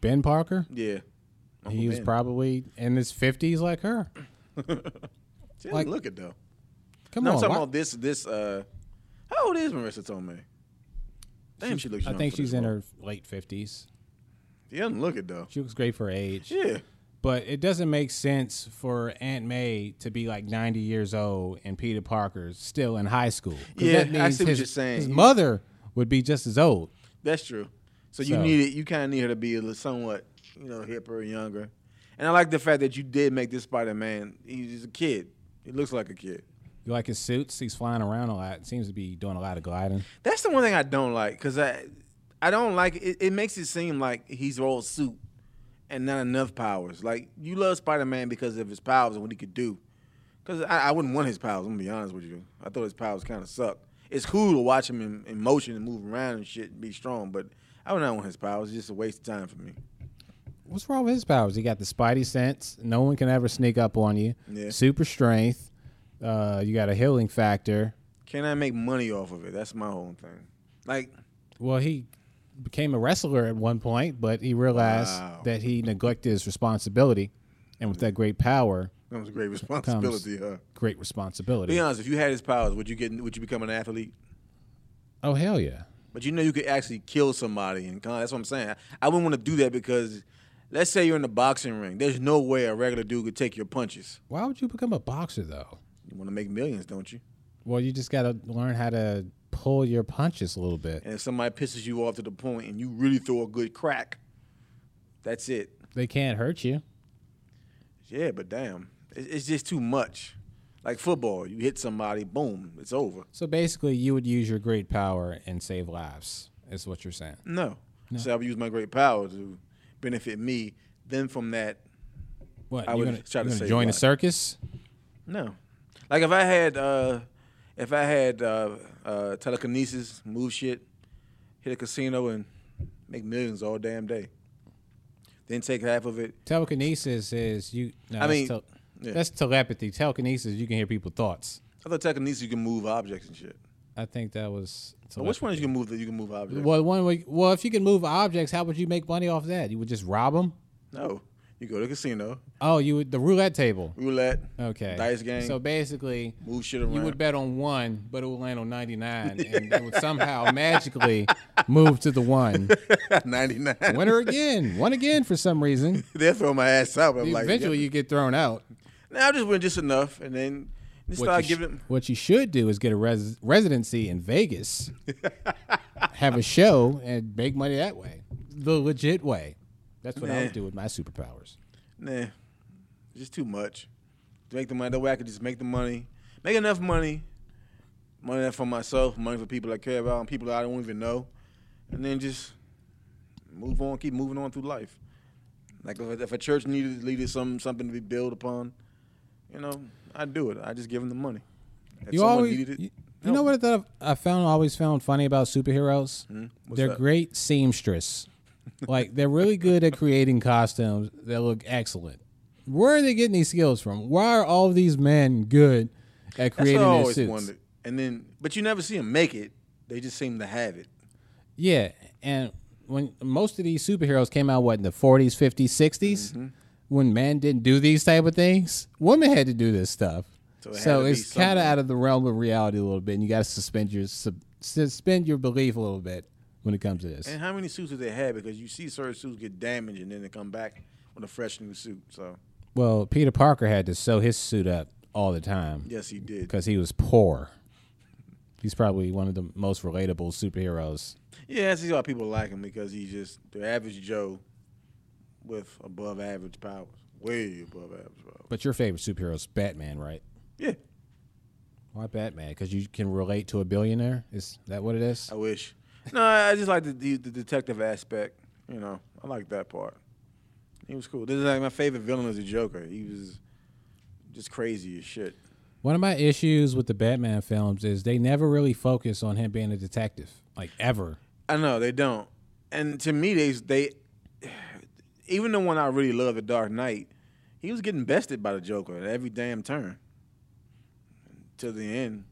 [0.00, 0.66] Ben Parker?
[0.72, 0.98] Yeah.
[1.64, 4.10] Uncle he was probably in his fifties, like her.
[5.62, 6.32] She like- look it though.
[7.10, 8.62] Come no, on, I'm talking why- about this this uh
[9.30, 10.40] how old is Marisa Tomei?
[11.58, 12.76] Damn, she looks I think she's in role.
[12.76, 13.86] her late fifties.
[14.70, 15.46] She doesn't look it though.
[15.50, 16.50] She looks great for her age.
[16.50, 16.78] Yeah.
[17.22, 21.76] But it doesn't make sense for Aunt May to be like ninety years old and
[21.76, 23.58] Peter Parker's still in high school.
[23.76, 24.96] Yeah, that I see what his, you're saying.
[25.00, 25.62] His mother
[25.94, 26.90] would be just as old.
[27.22, 27.68] That's true.
[28.10, 28.72] So you So- need it.
[28.72, 30.24] You kind of need her to be a little somewhat,
[30.58, 31.68] you know, hipper, younger.
[32.18, 34.34] And I like the fact that you did make this Spider Man.
[34.46, 35.28] He's a kid.
[35.64, 36.42] He looks like a kid.
[36.86, 37.58] You like his suits?
[37.58, 38.66] He's flying around a lot.
[38.66, 40.02] Seems to be doing a lot of gliding.
[40.22, 41.84] That's the one thing I don't like because I,
[42.40, 43.18] I don't like it.
[43.20, 45.14] It makes it seem like he's all suit,
[45.90, 47.04] and not enough powers.
[47.04, 49.78] Like you love Spider Man because of his powers and what he could do.
[50.42, 51.66] Because I, I wouldn't want his powers.
[51.66, 52.42] I'm gonna be honest with you.
[52.64, 53.84] I thought his powers kind of sucked.
[54.08, 56.92] It's cool to watch him in, in motion and move around and shit and be
[56.92, 57.46] strong, but
[57.84, 58.70] I would not want his powers.
[58.70, 59.72] It's just a waste of time for me.
[60.64, 61.54] What's wrong with his powers?
[61.56, 62.76] He got the Spidey sense.
[62.82, 64.34] No one can ever sneak up on you.
[64.48, 64.70] Yeah.
[64.70, 65.70] Super strength.
[66.22, 67.94] Uh, you got a healing factor.
[68.26, 69.52] Can I make money off of it?
[69.52, 70.46] That's my whole thing.
[70.86, 71.10] Like,
[71.58, 72.06] Well, he
[72.62, 75.40] became a wrestler at one point, but he realized Wow.
[75.44, 77.30] that he neglected his responsibility,
[77.80, 80.56] and with that great power, that was a great responsibility, huh?
[80.74, 81.72] great responsibility.
[81.74, 83.12] Be honest, if you had his powers, would you get?
[83.20, 84.12] Would you become an athlete?
[85.22, 85.82] Oh hell yeah!
[86.12, 88.74] But you know you could actually kill somebody, and that's what I'm saying.
[89.02, 90.22] I wouldn't want to do that because,
[90.70, 91.98] let's say you're in the boxing ring.
[91.98, 94.20] There's no way a regular dude could take your punches.
[94.28, 95.78] Why would you become a boxer though?
[96.10, 97.20] You want to make millions, don't you?
[97.64, 101.04] Well, you just got to learn how to pull your punches a little bit.
[101.04, 103.72] And if somebody pisses you off to the point, and you really throw a good
[103.74, 104.18] crack,
[105.22, 105.70] that's it.
[105.94, 106.82] They can't hurt you.
[108.06, 110.36] Yeah, but damn, it's just too much.
[110.82, 113.22] Like football, you hit somebody, boom, it's over.
[113.32, 116.50] So basically, you would use your great power and save lives.
[116.70, 117.36] Is what you're saying?
[117.44, 117.76] No.
[118.16, 119.58] So I would use my great power to
[120.00, 120.74] benefit me.
[121.06, 121.78] Then from that,
[122.68, 124.58] What I would gonna, try to you gonna save join a circus?
[125.26, 125.54] no.
[126.08, 127.20] Like if I had, uh,
[127.76, 128.70] if I had uh,
[129.10, 130.80] uh, telekinesis, move shit,
[131.60, 132.44] hit a casino and
[133.08, 134.28] make millions all damn day.
[135.48, 136.34] Then take half of it.
[136.46, 137.92] Telekinesis is you.
[138.08, 138.64] No, I that's mean, tel-
[139.00, 139.12] yeah.
[139.12, 139.90] that's telepathy.
[139.90, 141.60] Telekinesis, you can hear people's thoughts.
[141.84, 143.56] I thought telekinesis you can move objects and shit.
[143.96, 144.94] I think that was.
[145.16, 146.64] But which one is you can move that you can move objects?
[146.64, 149.44] Well, one way, well, if you can move objects, how would you make money off
[149.46, 149.70] that?
[149.70, 150.52] You would just rob them.
[150.92, 151.20] No.
[151.60, 153.92] You go to the casino, Oh, you would the roulette table.
[153.94, 156.94] roulette, Okay, dice game, So basically, move shit around.
[156.94, 159.94] you would bet on one, but it would land on ninety nine, and it would
[160.00, 161.26] somehow magically
[161.68, 162.70] move to the one.
[163.26, 163.76] 99.
[163.94, 166.02] Winner again, won again for some reason.
[166.14, 167.14] They'll throw my ass out.
[167.14, 167.82] but I'm like, Eventually, yeah.
[167.84, 168.62] you get thrown out.
[169.10, 170.70] Now I just win just enough, and then
[171.10, 174.08] just What start you, sh- giving what you should do is get a res- residency
[174.08, 174.90] in Vegas,
[176.12, 179.56] have a show, and make money that way, the legit way.
[180.02, 181.56] That's what I would do with my superpowers.
[181.98, 182.26] Nah,
[183.16, 183.86] just too much.
[184.48, 186.06] To make the money, that way I could just make the money,
[186.42, 187.22] make enough money,
[188.22, 190.98] money for myself, money for people I care about, and people that I don't even
[190.98, 191.26] know,
[191.92, 192.52] and then just
[193.52, 194.98] move on, keep moving on through life.
[195.84, 198.72] Like if, if a church needed needed some something to be built upon,
[199.52, 199.80] you know,
[200.14, 200.58] I'd do it.
[200.62, 201.40] I just give them the money.
[202.02, 202.90] If You always, needed it, you,
[203.24, 206.26] you know what I thought I found always found funny about superheroes?
[206.26, 206.46] Hmm?
[206.68, 206.98] They're that?
[206.98, 208.26] great seamstress.
[208.86, 212.20] Like they're really good at creating costumes that look excellent.
[212.66, 214.08] Where are they getting these skills from?
[214.08, 215.88] Why are all these men good
[216.38, 217.30] at That's creating what I their always suits?
[217.30, 217.58] wondered.
[217.84, 219.52] And then, but you never see them make it.
[219.88, 220.86] They just seem to have it.
[221.56, 221.90] Yeah,
[222.22, 222.52] and
[222.86, 226.46] when most of these superheroes came out, what in the forties, fifties, 60s Mm-hmm.
[226.88, 230.26] when men didn't do these type of things, women had to do this stuff.
[230.60, 233.14] So it So it's kind of out of the realm of reality a little bit,
[233.14, 236.28] and you got to suspend your sub, suspend your belief a little bit
[236.62, 237.26] when it comes to this.
[237.26, 238.34] And how many suits do they have?
[238.34, 240.82] Because you see certain suits get damaged and then they come back
[241.14, 242.02] with a fresh new suit.
[242.10, 242.36] So
[242.74, 246.42] Well, Peter Parker had to sew his suit up all the time yes, he did.
[246.42, 247.48] because he was poor.
[248.62, 251.16] He's probably one of the most relatable superheroes.
[251.48, 254.38] Yeah, see why people like him because he's just the average Joe
[255.44, 256.86] with above average powers,
[257.20, 258.46] way above average powers.
[258.50, 260.22] But your favorite superhero is Batman, right?
[260.58, 260.74] Yeah,
[261.94, 262.50] Why Batman?
[262.50, 264.24] Because you can relate to a billionaire.
[264.30, 265.30] Is that what it is?
[265.32, 265.74] I wish.
[266.12, 268.38] No, I just like the, the the detective aspect.
[268.68, 269.96] You know, I like that part.
[270.86, 271.26] He was cool.
[271.26, 272.84] This is like my favorite villain is the Joker.
[272.84, 273.38] He was
[274.32, 275.36] just crazy as shit.
[275.82, 279.50] One of my issues with the Batman films is they never really focus on him
[279.50, 281.18] being a detective, like ever.
[281.48, 282.28] I know they don't,
[282.70, 283.90] and to me, they they
[285.28, 287.08] even the one I really love, The Dark Knight,
[287.60, 289.98] he was getting bested by the Joker at every damn turn
[291.58, 292.24] to the end.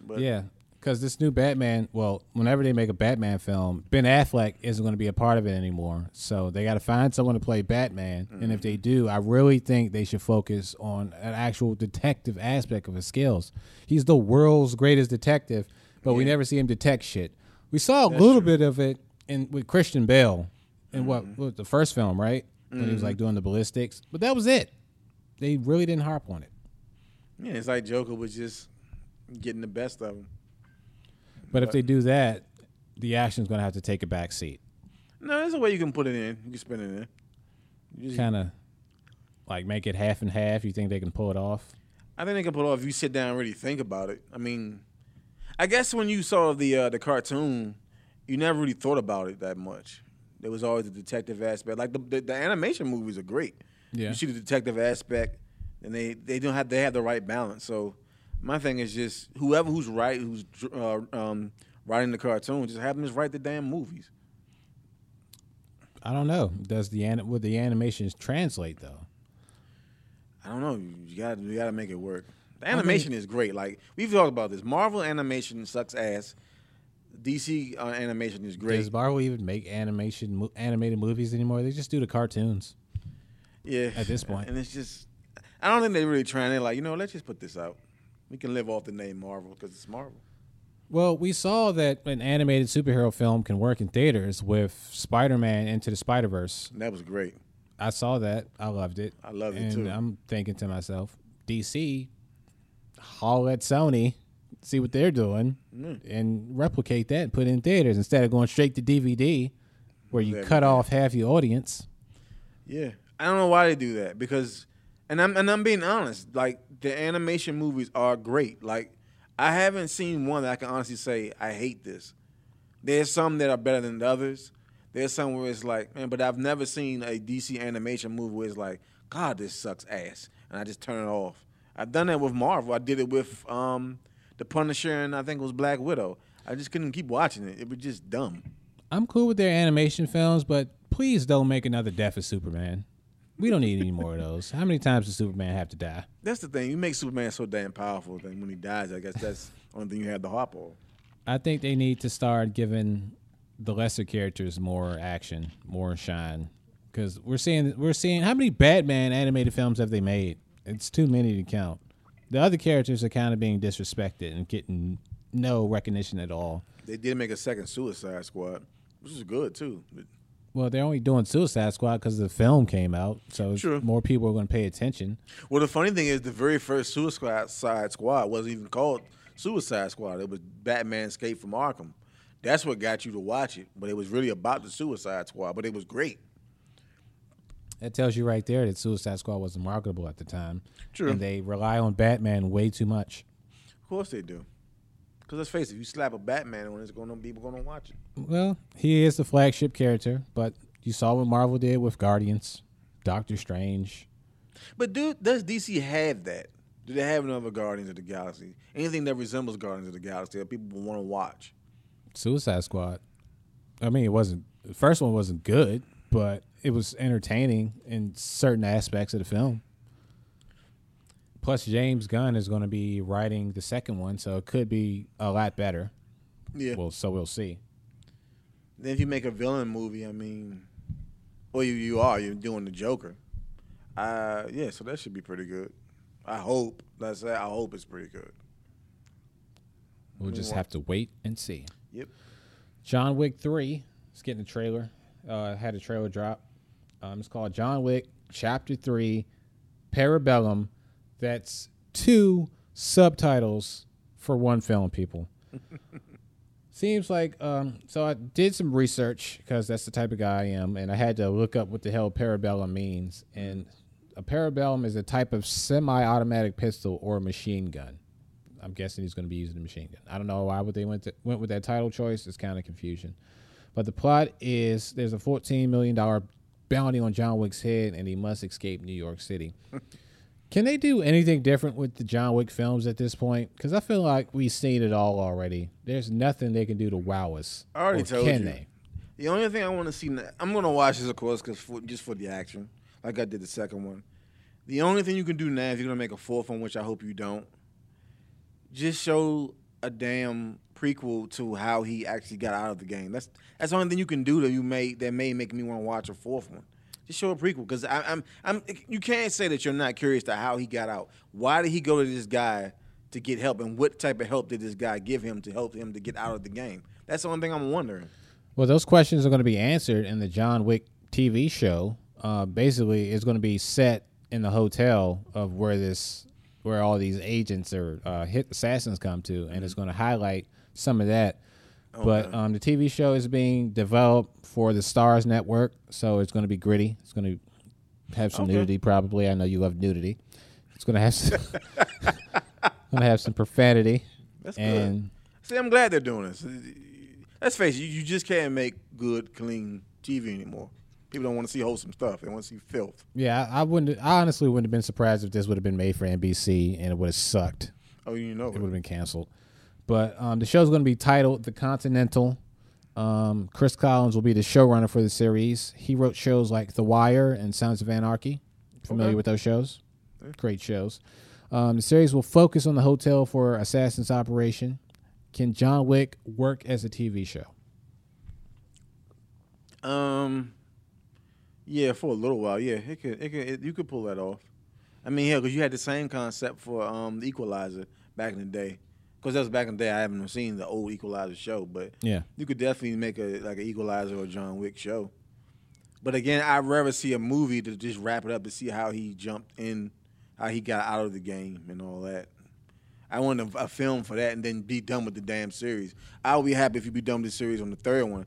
[0.00, 0.42] But yeah,
[0.82, 4.94] because this new Batman, well, whenever they make a Batman film, Ben Affleck isn't going
[4.94, 6.08] to be a part of it anymore.
[6.12, 8.26] So they got to find someone to play Batman.
[8.32, 12.88] And if they do, I really think they should focus on an actual detective aspect
[12.88, 13.52] of his skills.
[13.86, 15.68] He's the world's greatest detective,
[16.02, 17.32] but we never see him detect shit.
[17.70, 18.58] We saw a That's little true.
[18.58, 20.50] bit of it in with Christian Bale
[20.92, 21.40] in what, mm-hmm.
[21.40, 22.44] what was the first film, right?
[22.70, 23.24] When he was like mm-hmm.
[23.24, 24.72] doing the ballistics, but that was it.
[25.38, 26.50] They really didn't harp on it.
[27.38, 28.68] yeah, it's like Joker was just
[29.40, 30.26] getting the best of him.
[31.52, 32.44] But if they do that,
[32.96, 34.60] the action's going to have to take a back seat.
[35.20, 36.38] No, there's a way you can put it in.
[36.44, 37.08] You can spin it in.
[37.98, 38.50] You just- Kind of
[39.48, 40.64] like make it half and half.
[40.64, 41.72] You think they can pull it off?
[42.16, 44.10] I think they can pull it off if you sit down and really think about
[44.10, 44.22] it.
[44.32, 44.80] I mean,
[45.58, 47.74] I guess when you saw the uh, the cartoon,
[48.26, 50.02] you never really thought about it that much.
[50.40, 51.78] There was always the detective aspect.
[51.78, 53.54] Like the the, the animation movies are great.
[53.92, 54.08] Yeah.
[54.08, 55.38] You see the detective aspect,
[55.82, 57.64] and they they don't have they have the right balance.
[57.64, 57.94] So
[58.42, 61.52] my thing is just whoever who's right who's uh, um,
[61.86, 64.10] writing the cartoon, just have them just write the damn movies.
[66.02, 66.52] I don't know.
[66.62, 69.06] Does the an- would the animations translate though?
[70.44, 70.80] I don't know.
[71.06, 72.26] You got you got to make it work.
[72.60, 73.54] The animation is great.
[73.54, 74.64] Like we've talked about this.
[74.64, 76.34] Marvel animation sucks ass.
[77.22, 78.78] DC uh, animation is great.
[78.78, 81.62] Does Marvel even make animation mo- animated movies anymore?
[81.62, 82.74] They just do the cartoons.
[83.62, 83.90] Yeah.
[83.94, 84.48] At this point.
[84.48, 85.06] and it's just,
[85.60, 86.50] I don't think they're really trying.
[86.50, 87.76] They're like, you know, let's just put this out.
[88.32, 90.14] We can live off the name Marvel because it's Marvel.
[90.88, 95.90] Well, we saw that an animated superhero film can work in theaters with Spider-Man Into
[95.90, 96.70] the Spider-Verse.
[96.76, 97.34] That was great.
[97.78, 98.46] I saw that.
[98.58, 99.14] I loved it.
[99.22, 99.88] I loved it, and too.
[99.90, 101.14] I'm thinking to myself,
[101.46, 102.08] DC,
[102.98, 104.14] haul at Sony,
[104.62, 106.00] see what they're doing, Mm.
[106.08, 109.50] and replicate that and put it in theaters instead of going straight to DVD,
[110.10, 110.48] where you Exactly.
[110.48, 111.86] cut off half your audience.
[112.66, 114.66] Yeah, I don't know why they do that because,
[115.12, 116.34] and I'm and I'm being honest.
[116.34, 118.64] Like the animation movies are great.
[118.64, 118.92] Like
[119.38, 122.14] I haven't seen one that I can honestly say I hate this.
[122.82, 124.52] There's some that are better than the others.
[124.94, 128.48] There's some where it's like, man, but I've never seen a DC animation movie where
[128.48, 131.36] it's like, God, this sucks ass, and I just turn it off.
[131.76, 132.72] I've done that with Marvel.
[132.72, 133.98] I did it with um,
[134.38, 136.16] the Punisher, and I think it was Black Widow.
[136.46, 137.60] I just couldn't keep watching it.
[137.60, 138.42] It was just dumb.
[138.90, 142.84] I'm cool with their animation films, but please don't make another Death of Superman.
[143.38, 144.50] We don't need any more of those.
[144.50, 146.04] How many times does Superman have to die?
[146.22, 146.70] That's the thing.
[146.70, 149.88] You make Superman so damn powerful that when he dies, I guess that's the only
[149.88, 150.72] thing you have to hop on.
[151.26, 153.12] I think they need to start giving
[153.58, 156.50] the lesser characters more action, more shine,
[156.90, 160.38] because we're seeing we're seeing how many Batman animated films have they made?
[160.64, 161.80] It's too many to count.
[162.30, 164.98] The other characters are kind of being disrespected and getting
[165.32, 166.64] no recognition at all.
[166.86, 168.64] They did make a second Suicide Squad,
[169.00, 169.84] which is good too.
[170.54, 173.80] Well, they're only doing Suicide Squad because the film came out, so True.
[173.80, 175.16] more people are going to pay attention.
[175.48, 177.48] well, the funny thing is, the very first Suicide
[177.90, 179.00] Squad wasn't even called
[179.34, 180.20] Suicide Squad.
[180.20, 181.92] It was Batman Escape from Arkham.
[182.42, 183.68] That's what got you to watch it.
[183.76, 185.54] But it was really about the Suicide Squad.
[185.54, 186.18] But it was great.
[187.80, 190.62] That tells you right there that Suicide Squad wasn't marketable at the time.
[190.92, 191.10] True.
[191.10, 193.24] And they rely on Batman way too much.
[193.82, 194.44] Of course they do.
[195.32, 197.62] Because let's face it, if you slap a Batman on it, it's gonna people gonna
[197.62, 197.96] watch it.
[198.16, 200.52] Well, he is the flagship character, but
[200.82, 202.60] you saw what Marvel did with Guardians,
[203.02, 204.10] Doctor Strange.
[204.76, 206.48] But do does DC have that?
[206.84, 208.56] Do they have another Guardians of the Galaxy?
[208.74, 211.54] Anything that resembles Guardians of the Galaxy that people want to watch?
[212.12, 213.00] Suicide Squad.
[213.80, 218.64] I mean, it wasn't the first one wasn't good, but it was entertaining in certain
[218.64, 219.62] aspects of the film.
[221.42, 225.08] Plus, James Gunn is going to be writing the second one, so it could be
[225.18, 225.90] a lot better.
[226.54, 226.74] Yeah.
[226.76, 227.58] Well, so we'll see.
[228.78, 230.62] Then if you make a villain movie, I mean,
[231.52, 233.16] well, you you are you're doing the Joker.
[233.96, 235.72] Uh, yeah, so that should be pretty good.
[236.24, 236.82] I hope.
[236.98, 238.32] Let's say I hope it's pretty good.
[240.18, 241.66] We'll mean, just what- have to wait and see.
[241.92, 242.08] Yep.
[242.84, 243.84] John Wick 3
[244.14, 244.90] is getting a trailer.
[245.28, 246.40] Uh, had a trailer drop.
[247.02, 249.24] Um, it's called John Wick Chapter 3
[249.94, 250.68] Parabellum.
[251.22, 255.28] That's two subtitles for one film, people.
[256.72, 260.44] Seems like, um, so I did some research because that's the type of guy I
[260.46, 263.24] am, and I had to look up what the hell parabellum means.
[263.36, 263.66] And
[264.16, 268.00] a parabellum is a type of semi automatic pistol or machine gun.
[268.60, 270.02] I'm guessing he's going to be using a machine gun.
[270.12, 272.26] I don't know why would they went to, went with that title choice.
[272.26, 273.14] It's kind of confusion.
[273.76, 276.24] But the plot is there's a 14 million dollar
[276.68, 279.54] bounty on John Wick's head, and he must escape New York City.
[280.52, 283.50] Can they do anything different with the John Wick films at this point?
[283.56, 285.70] Because I feel like we've seen it all already.
[285.86, 287.64] There's nothing they can do to wow us.
[287.74, 288.44] I already Or told can you.
[288.44, 288.66] they?
[289.16, 291.58] The only thing I want to see, now, I'm gonna watch this, of course, because
[291.58, 292.68] for, just for the action,
[293.02, 294.02] like I did the second one.
[294.66, 296.76] The only thing you can do now, if you're gonna make a fourth one, which
[296.76, 297.46] I hope you don't,
[298.74, 303.12] just show a damn prequel to how he actually got out of the game.
[303.12, 305.62] That's that's the only thing you can do that you may that may make me
[305.62, 306.64] want to watch a fourth one.
[307.12, 310.34] Just show a prequel because I'm I'm you can't say that you're not curious to
[310.34, 311.10] how he got out.
[311.32, 312.72] Why did he go to this guy
[313.10, 315.74] to get help, and what type of help did this guy give him to help
[315.74, 316.84] him to get out of the game?
[317.04, 318.08] That's the only thing I'm wondering.
[318.56, 321.98] Well, those questions are going to be answered in the John Wick TV show.
[322.22, 326.26] Uh, basically, it's going to be set in the hotel of where this,
[326.62, 330.46] where all these agents or uh, hit assassins come to, and it's going to highlight
[330.72, 331.41] some of that.
[331.92, 336.42] But um, the TV show is being developed for the Starz Network, so it's going
[336.44, 336.96] to be gritty.
[337.02, 338.54] It's going to have some Okay.
[338.54, 339.28] nudity, probably.
[339.28, 340.16] I know you love nudity.
[340.74, 341.40] It's going to have some,
[342.90, 344.04] going to have some profanity,
[344.42, 345.10] That's good.
[345.42, 346.44] See, I'm glad they're doing this.
[347.40, 350.70] Let's face it, you, you just can't make good, clean TV anymore.
[351.10, 352.20] People don't want to see wholesome stuff.
[352.22, 353.04] They want to see filth.
[353.14, 353.98] Yeah, I, I wouldn't.
[354.02, 356.86] I honestly wouldn't have been surprised if this would have been made for NBC and
[356.90, 357.72] it would have sucked.
[358.06, 358.52] Oh, you know it.
[358.54, 359.28] would have been canceled.
[359.86, 362.38] But um, the show's going to be titled The Continental.
[362.94, 365.72] Um, Chris Collins will be the showrunner for the series.
[365.76, 368.42] He wrote shows like The Wire and Sons of Anarchy.
[368.84, 369.16] Familiar Okay.
[369.16, 369.80] with those shows?
[370.36, 371.00] Great shows.
[371.50, 374.78] Um, the series will focus on the hotel for Assassin's Operation.
[375.32, 377.44] Can John Wick work as a TV show?
[379.82, 380.54] Um,
[381.66, 384.18] yeah, for a little while, yeah, it could, it could, it, you could pull that
[384.18, 384.38] off.
[385.04, 388.38] I mean, yeah, because you had the same concept for um the Equalizer back in
[388.38, 388.78] the day.
[389.22, 389.90] Because that was back in the day.
[389.90, 392.22] I haven't seen the old Equalizer show, but Yeah.
[392.36, 395.10] you could definitely make a like an Equalizer or John Wick show.
[396.02, 398.90] But again, I'd rather see a movie to just wrap it up to see how
[398.90, 399.92] he jumped in,
[400.36, 402.26] how he got out of the game and all that.
[403.08, 405.94] I want a, a film for that and then be done with the damn series.
[406.24, 408.26] I'll be happy if you be done with the series on the third one.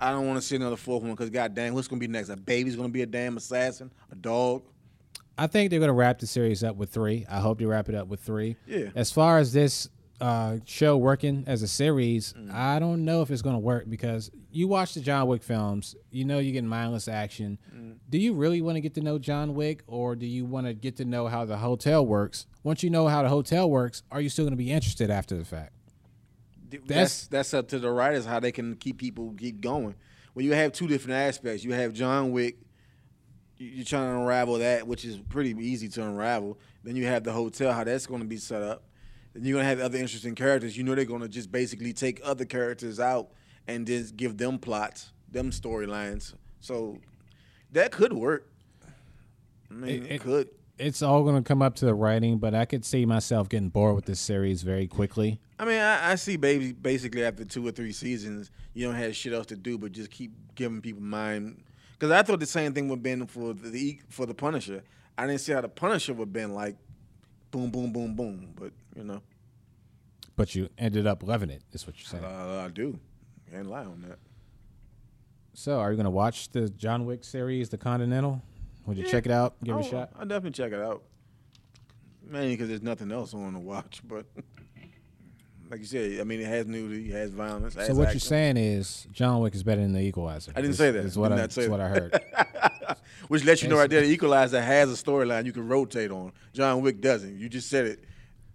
[0.00, 2.30] I don't want to see another fourth one because goddamn, what's gonna be next?
[2.30, 4.64] A baby's gonna be a damn assassin, a dog.
[5.38, 7.24] I think they're going to wrap the series up with three.
[7.28, 8.54] I hope they wrap it up with three.
[8.66, 8.90] Yeah.
[8.94, 9.88] As far as this
[10.22, 14.30] uh, show working as a series, I don't know if it's going to work because
[14.52, 17.58] you watch the John Wick films, you know you're getting mindless action.
[18.08, 20.74] Do you really want to get to know John Wick or do you want to
[20.74, 22.46] get to know how the hotel works?
[22.62, 25.36] Once you know how the hotel works, are you still going to be interested after
[25.36, 25.72] the fact?
[26.86, 29.96] That's that's up to the writers how they can keep people keep going.
[30.34, 32.58] When you have two different aspects, you have John Wick.
[33.58, 36.58] You're trying to unravel that, which is pretty easy to unravel.
[36.84, 38.84] Then you have the hotel, how that's going to be set up.
[39.34, 40.76] Then you're to have other interesting characters.
[40.76, 43.28] You know they're to just basically take other characters out
[43.66, 46.34] and just give them plots, them storylines.
[46.60, 46.98] So
[47.72, 48.48] that could work.
[49.70, 50.48] I mean, It- it, could.
[50.78, 53.94] It's all to come up to the writing, but I could see myself getting bored
[53.94, 55.38] with this series very quickly.
[55.58, 59.14] I mean, I, I see baby basically after two or three seasons, you don't have
[59.14, 61.62] shit else to do but just keep giving people mind.
[61.92, 64.82] Because I thought the same thing would have been for the E, for the Punisher.
[65.16, 66.76] I didn't see how the Punisher would been like,
[67.52, 68.48] boom, boom, boom, boom.
[68.56, 69.22] But you know,
[70.34, 72.24] But you ended up loving it, is what you're saying.
[72.24, 72.98] uh, I do.
[73.50, 74.18] Can't lie on that.
[75.54, 78.42] So, are you going to watch the John Wick series, The Continental?
[78.86, 79.10] Would you Yeah.
[79.10, 79.54] check it out?
[79.62, 80.10] Give it a I'll- shot.
[80.18, 81.02] I'll definitely check it out.
[82.26, 84.00] Mainly because there's nothing else I want to watch.
[84.08, 84.24] But
[85.70, 87.74] like you said, I mean, it has nudity, it has violence.
[87.76, 90.52] it So has what you're saying is John Wick is better than the Equalizer.
[90.56, 91.04] I didn't Is- say that.
[91.04, 92.18] Is what I, say what I heard.
[93.28, 96.32] Which lets you know right there, the Equalizer has a storyline you can rotate on.
[96.52, 97.38] John Wick doesn't.
[97.38, 98.04] You just said it.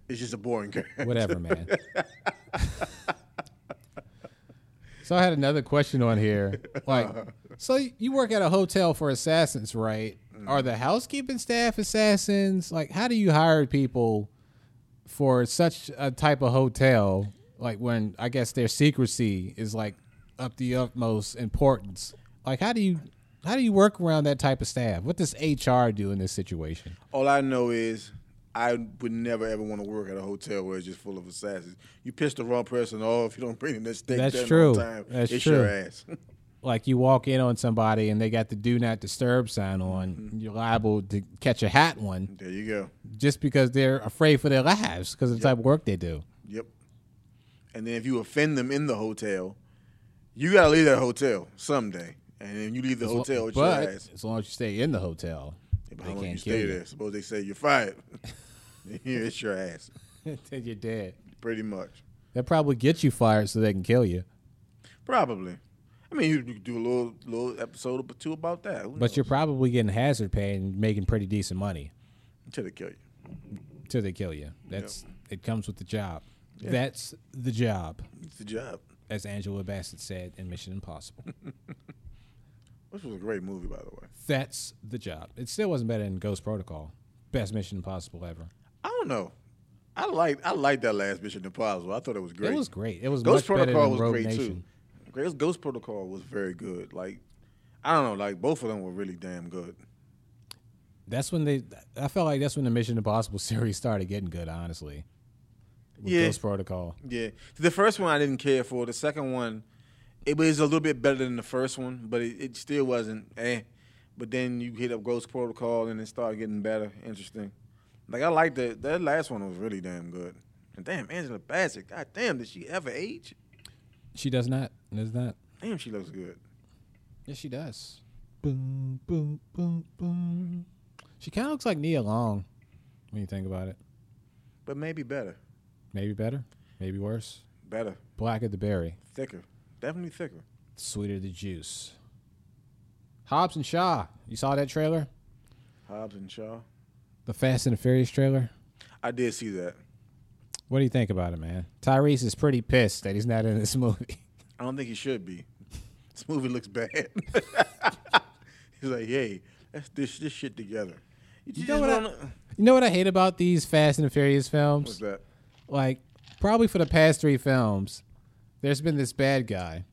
[0.08, 1.04] It's just a boring character.
[1.04, 1.68] Whatever, man.
[5.02, 6.60] so I had another question on here.
[6.86, 7.24] Like, uh-huh.
[7.58, 10.18] so you work at a hotel for assassins, right?
[10.34, 10.48] Mm-hmm.
[10.48, 12.72] Are the housekeeping staff assassins?
[12.72, 14.30] Like, how do you hire people
[15.06, 17.30] for such a type of hotel?
[17.58, 19.96] Like, when I guess their secrecy is like
[20.38, 22.14] up the utmost importance.
[22.46, 23.00] Like, how do you
[23.44, 25.02] how do you work around that type of staff?
[25.02, 26.96] What does HR do in this situation?
[27.12, 28.12] All I know is
[28.54, 31.26] I would never ever want to work at a hotel where it's just full of
[31.26, 31.76] assassins.
[32.02, 33.36] You piss the wrong person off.
[33.38, 34.74] You don't bring in that steak That's true.
[34.74, 35.04] time.
[35.08, 35.56] That's it's true.
[35.58, 36.04] your ass.
[36.62, 40.14] like you walk in on somebody and they got the do not disturb sign on,
[40.16, 40.38] Mm-hmm.
[40.38, 42.90] you're liable to catch a hat one there you go.
[43.16, 46.22] just because they're afraid for their lives because of the type of work they do.
[46.48, 46.66] Yep.
[47.74, 49.54] And then if you offend them in the hotel,
[50.34, 52.16] you got to leave that hotel someday.
[52.40, 54.10] And then you leave the hotel with but your ass.
[54.14, 55.54] as long as you stay in the hotel,
[55.88, 56.66] But they how long can't you kill stay you.
[56.68, 56.84] there?
[56.86, 57.96] Suppose they say you're fired.
[59.04, 59.90] Here it's your ass,
[60.24, 61.14] Then you're dead.
[61.40, 62.02] pretty much.
[62.32, 64.24] They'll probably get you fired so they can kill you.
[65.04, 65.56] Probably.
[66.10, 68.82] I mean, you could do a little little episode or two about that.
[68.82, 71.90] Who But you're probably getting hazard pay and making pretty decent money
[72.46, 73.58] until they kill you.
[73.88, 74.52] till they kill you.
[74.68, 76.22] That's it comes with the job.
[76.62, 78.80] That's the job, It's the job.
[79.10, 81.24] as Angela Bassett said in Mission Impossible.
[82.90, 84.08] Which was a great movie, by the way.
[84.26, 85.28] That's the job.
[85.36, 86.92] It still wasn't better than Ghost Protocol.
[87.32, 88.48] Best Mission Impossible ever.
[88.82, 89.32] I don't know.
[89.96, 91.92] I like I like that last Mission Impossible.
[91.92, 92.52] I thought it was great.
[92.52, 93.00] It was great.
[93.02, 94.64] It was Ghost much Protocol than was Rogue great Nation.
[95.04, 95.10] too.
[95.12, 96.92] Ghost- Ghost Protocol was very good.
[96.92, 97.18] Like
[97.84, 99.76] I don't know, like both of them were really damn good.
[101.06, 101.62] That's when they.
[101.96, 104.48] I felt like that's when the Mission Impossible series started getting good.
[104.48, 105.04] Honestly,
[106.00, 106.26] with Yeah.
[106.26, 106.94] Ghost Protocol.
[107.08, 108.86] Yeah, the first one I didn't care for.
[108.86, 109.64] The second one,
[110.28, 113.32] it was a little bit better than the first one, but it, it still wasn't
[113.36, 113.62] eh.
[114.16, 117.52] But then you hit up Ghost Protocol and it started getting better, interesting.
[118.08, 118.82] Like I liked that.
[118.82, 120.34] That last one was really damn good.
[120.76, 123.34] And damn, Angela Bassett, god damn, did she ever age?
[124.14, 124.72] She does not.
[124.94, 125.36] Does not.
[125.60, 126.38] Damn, she looks good.
[127.26, 128.00] Yes, she does.
[128.42, 130.64] Boom, boom, boom, boom.
[131.18, 132.44] She kind of looks like Nia Long
[133.10, 133.76] when you think about it.
[134.64, 135.36] But maybe better,
[135.92, 136.44] Maybe better.
[136.78, 137.40] Maybe worse.
[137.68, 139.42] better, Black of the berry, thicker,
[139.80, 140.40] definitely thicker.
[140.76, 141.92] sweeter the juice.
[143.24, 144.06] Hobbs and Shaw.
[144.28, 145.06] You saw that trailer?
[145.88, 146.60] Hobbs and Shaw.
[147.26, 148.50] The Fast and the Furious trailer?
[149.02, 149.74] I did see that.
[150.68, 151.66] What do you think about it, man?
[151.82, 154.18] Tyrese is pretty pissed that he's not in this movie.
[154.58, 155.44] I don't think he should be.
[156.12, 156.88] This movie looks bad.
[158.80, 159.42] He's like, hey,
[159.74, 160.94] let's dish this shit together.
[161.46, 164.10] You, know what I- wanna- You know what I hate about these Fast and the
[164.10, 164.86] Furious films?
[164.88, 165.20] What's that?
[165.68, 166.00] like
[166.40, 168.02] probably for the past three films,
[168.60, 169.84] there's been this bad guy,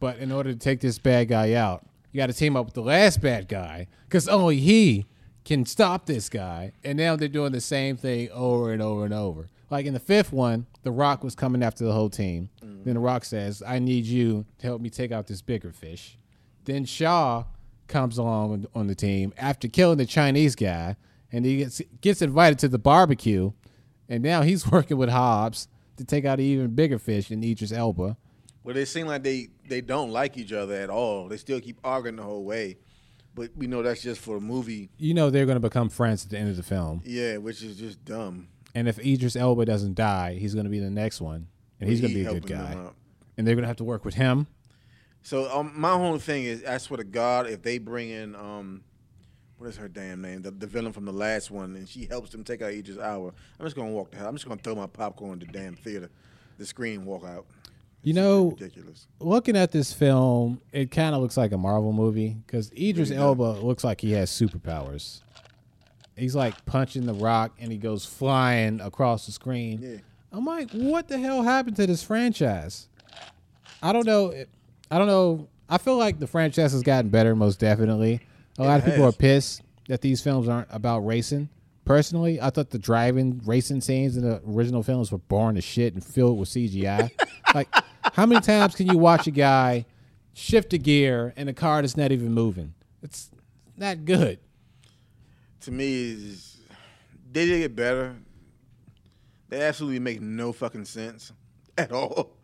[0.00, 2.74] but in order to take this bad guy out, you got to team up with
[2.74, 5.06] the last bad guy because only he
[5.44, 6.72] can stop this guy.
[6.84, 9.48] And now they're doing the same thing over and over and over.
[9.70, 12.50] Like in the fifth one, The Rock was coming after the whole team.
[12.62, 12.84] Mm.
[12.84, 16.18] Then The Rock says, "I need you to help me take out this bigger fish."
[16.64, 17.44] Then Shaw
[17.88, 20.96] comes along on- on the team after killing the Chinese guy,
[21.32, 23.52] and he gets gets invited to the barbecue,
[24.10, 27.72] and now he's working with Hobbs to take out an even bigger fish than Idris
[27.72, 28.16] Elba.
[28.64, 31.28] Well, they seem like they they don't like each other at all.
[31.28, 32.76] They still keep arguing the whole way,
[33.34, 34.88] but we know that's just for a movie.
[34.98, 37.62] You know they're going to become friends at the end of the film, Yeah, which
[37.62, 38.48] is just dumb.
[38.74, 41.48] and if Idris Elba doesn't die, he's going to be the next one,
[41.80, 42.76] and he's going to He be a good guy,
[43.36, 44.46] and they're going to have to work with him.
[45.22, 48.82] So um, my whole thing is, I swear to God, if they bring in um,
[49.62, 52.30] what is her damn name, the, the villain from the last one, and she helps
[52.30, 54.26] them take out Idris Hour, I'm just gonna walk the hell.
[54.26, 56.10] I'm just gonna throw my popcorn in the damn theater,
[56.58, 57.46] the screen, walk out.
[58.02, 59.06] You know, Ridiculous.
[59.20, 63.22] looking at this film, it kind of looks like a Marvel movie because Idris Really
[63.22, 65.20] Elba looks like he has superpowers.
[66.16, 69.78] He's like punching the rock and he goes flying across the screen.
[69.80, 69.96] Yeah.
[70.32, 72.88] I'm like, what the hell happened to this franchise?
[73.80, 74.34] I don't know.
[74.90, 75.46] I don't know.
[75.68, 78.20] I feel like the franchise has gotten better, most definitely.
[78.58, 79.14] A lot It of people has.
[79.14, 81.48] are pissed that these films aren't about racing.
[81.84, 85.94] Personally, I thought the driving racing scenes in the original films were boring as shit
[85.94, 87.10] and filled with CGI.
[87.54, 87.68] like,
[88.12, 89.84] how many times can you watch a guy
[90.32, 92.74] shift a gear in a car that's not even moving?
[93.02, 93.30] It's
[93.76, 94.38] not good.
[95.62, 96.58] To me, is
[97.32, 98.16] they did get better.
[99.48, 101.32] They absolutely make no fucking sense
[101.76, 102.36] at all.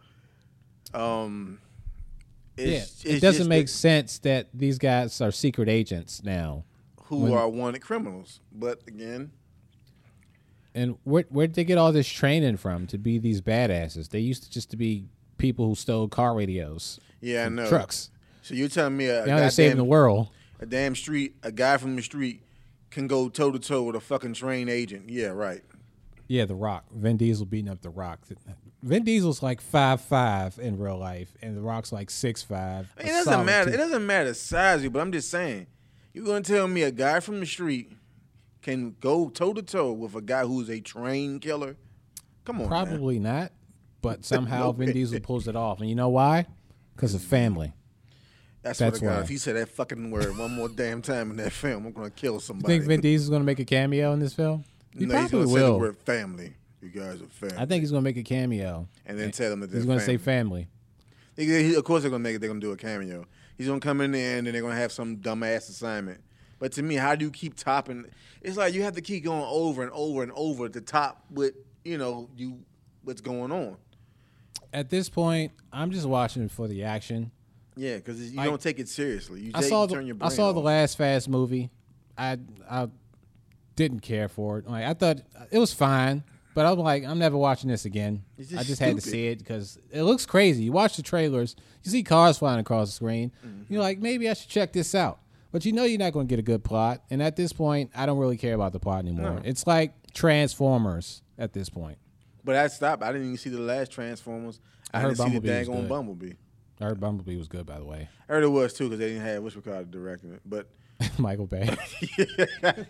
[0.93, 1.61] Um,
[2.59, 6.65] it's, yeah, it it's doesn't make that- sense that these guys are secret agents now.
[7.05, 8.41] who when- are wanted criminals.
[8.53, 9.31] But again,
[10.75, 14.11] And where where did they get all this training from to be these badasses?
[14.11, 15.07] They used to just to be
[15.39, 17.69] people who stole car radios, yeah, I know.
[17.69, 18.11] trucks.
[18.43, 20.29] So you're telling me a, Now they're saving the world.
[20.61, 22.43] a damn street, a guy from the street
[22.91, 25.09] can go toe to toe with a fucking trained agent?
[25.11, 25.63] Yeah, right.
[26.27, 26.85] Yeah, The Rock.
[26.95, 28.21] Vin Diesel beating up The Rock.
[28.83, 32.93] Vin Diesel's like five five in real life, and The Rock's like six five.
[32.99, 33.71] It doesn't matter.
[33.73, 35.67] It doesn't matter size you, but I'm just saying.
[36.13, 37.93] You're gonna tell me a guy from the street
[38.63, 41.77] can go toe to toe with a guy who's a trained killer?
[42.45, 42.69] Come on.
[42.69, 43.53] Probably not,
[44.03, 44.93] but somehow Vin.
[44.93, 45.81] Diesel pulls it off.
[45.81, 46.47] And you know why?
[46.95, 47.73] Because of family.
[48.63, 49.17] That's, That's what I got.
[49.19, 49.23] why.
[49.23, 52.11] If he said that fucking word one more damn time in that film, I'm gonna
[52.11, 52.75] kill somebody.
[52.75, 54.65] You think Vin Diesel's going to make a cameo in this film?
[54.97, 55.79] He no, he's gonna say the will.
[55.79, 56.55] word family.
[56.81, 57.57] You guys are family.
[57.59, 58.89] I think he's going to make a cameo.
[59.07, 60.69] and then tell them that He's going to say family.
[61.37, 61.55] family.
[61.63, 62.41] He- he- of course, they're gonna make it.
[62.41, 63.25] They're gonna do a cameo.
[63.57, 66.21] He's gonna come in there and then they're gonna have some dumbass assignment.
[66.59, 68.07] But to me, how do you keep topping?
[68.43, 71.53] It's like you have to keep going over and over and over to top what
[71.85, 72.59] you know you
[73.05, 73.77] what's going on.
[74.73, 77.31] At this point, I'm just watching for the action.
[77.77, 79.43] Yeah, because you Like- don't take it seriously.
[79.43, 81.71] You I saw turn your the I saw the last Fast movie.
[82.17, 82.37] I
[82.69, 82.89] I
[83.77, 84.67] didn't care for it.
[84.69, 85.19] Like I thought
[85.53, 86.25] it was fine,
[86.55, 88.23] but I'm like I'm never watching this again.
[88.39, 90.65] I just just had to see it because it looks crazy.
[90.65, 93.33] You watch the trailers, you see cars flying across the screen.
[93.47, 93.73] Mm-hmm.
[93.73, 95.21] You're like, maybe I should check this out.
[95.51, 97.03] But you know you're not going to get a good plot.
[97.11, 99.37] And at this point, I don't really care about the plot anymore.
[99.37, 99.43] No.
[99.45, 101.97] It's like Transformers at this point.
[102.45, 103.03] But I stopped.
[103.03, 104.61] I didn't even see the last Transformers.
[104.93, 105.89] I, I heard didn't see the Bumblebee daggone good.
[105.89, 106.33] Bumblebee.
[106.81, 108.09] I heard Bumblebee was good, by the way.
[108.29, 110.43] I heard it was too because they didn't have what's called directing it.
[110.45, 110.69] But
[111.19, 111.69] Michael Bay.
[112.63, 112.85] God,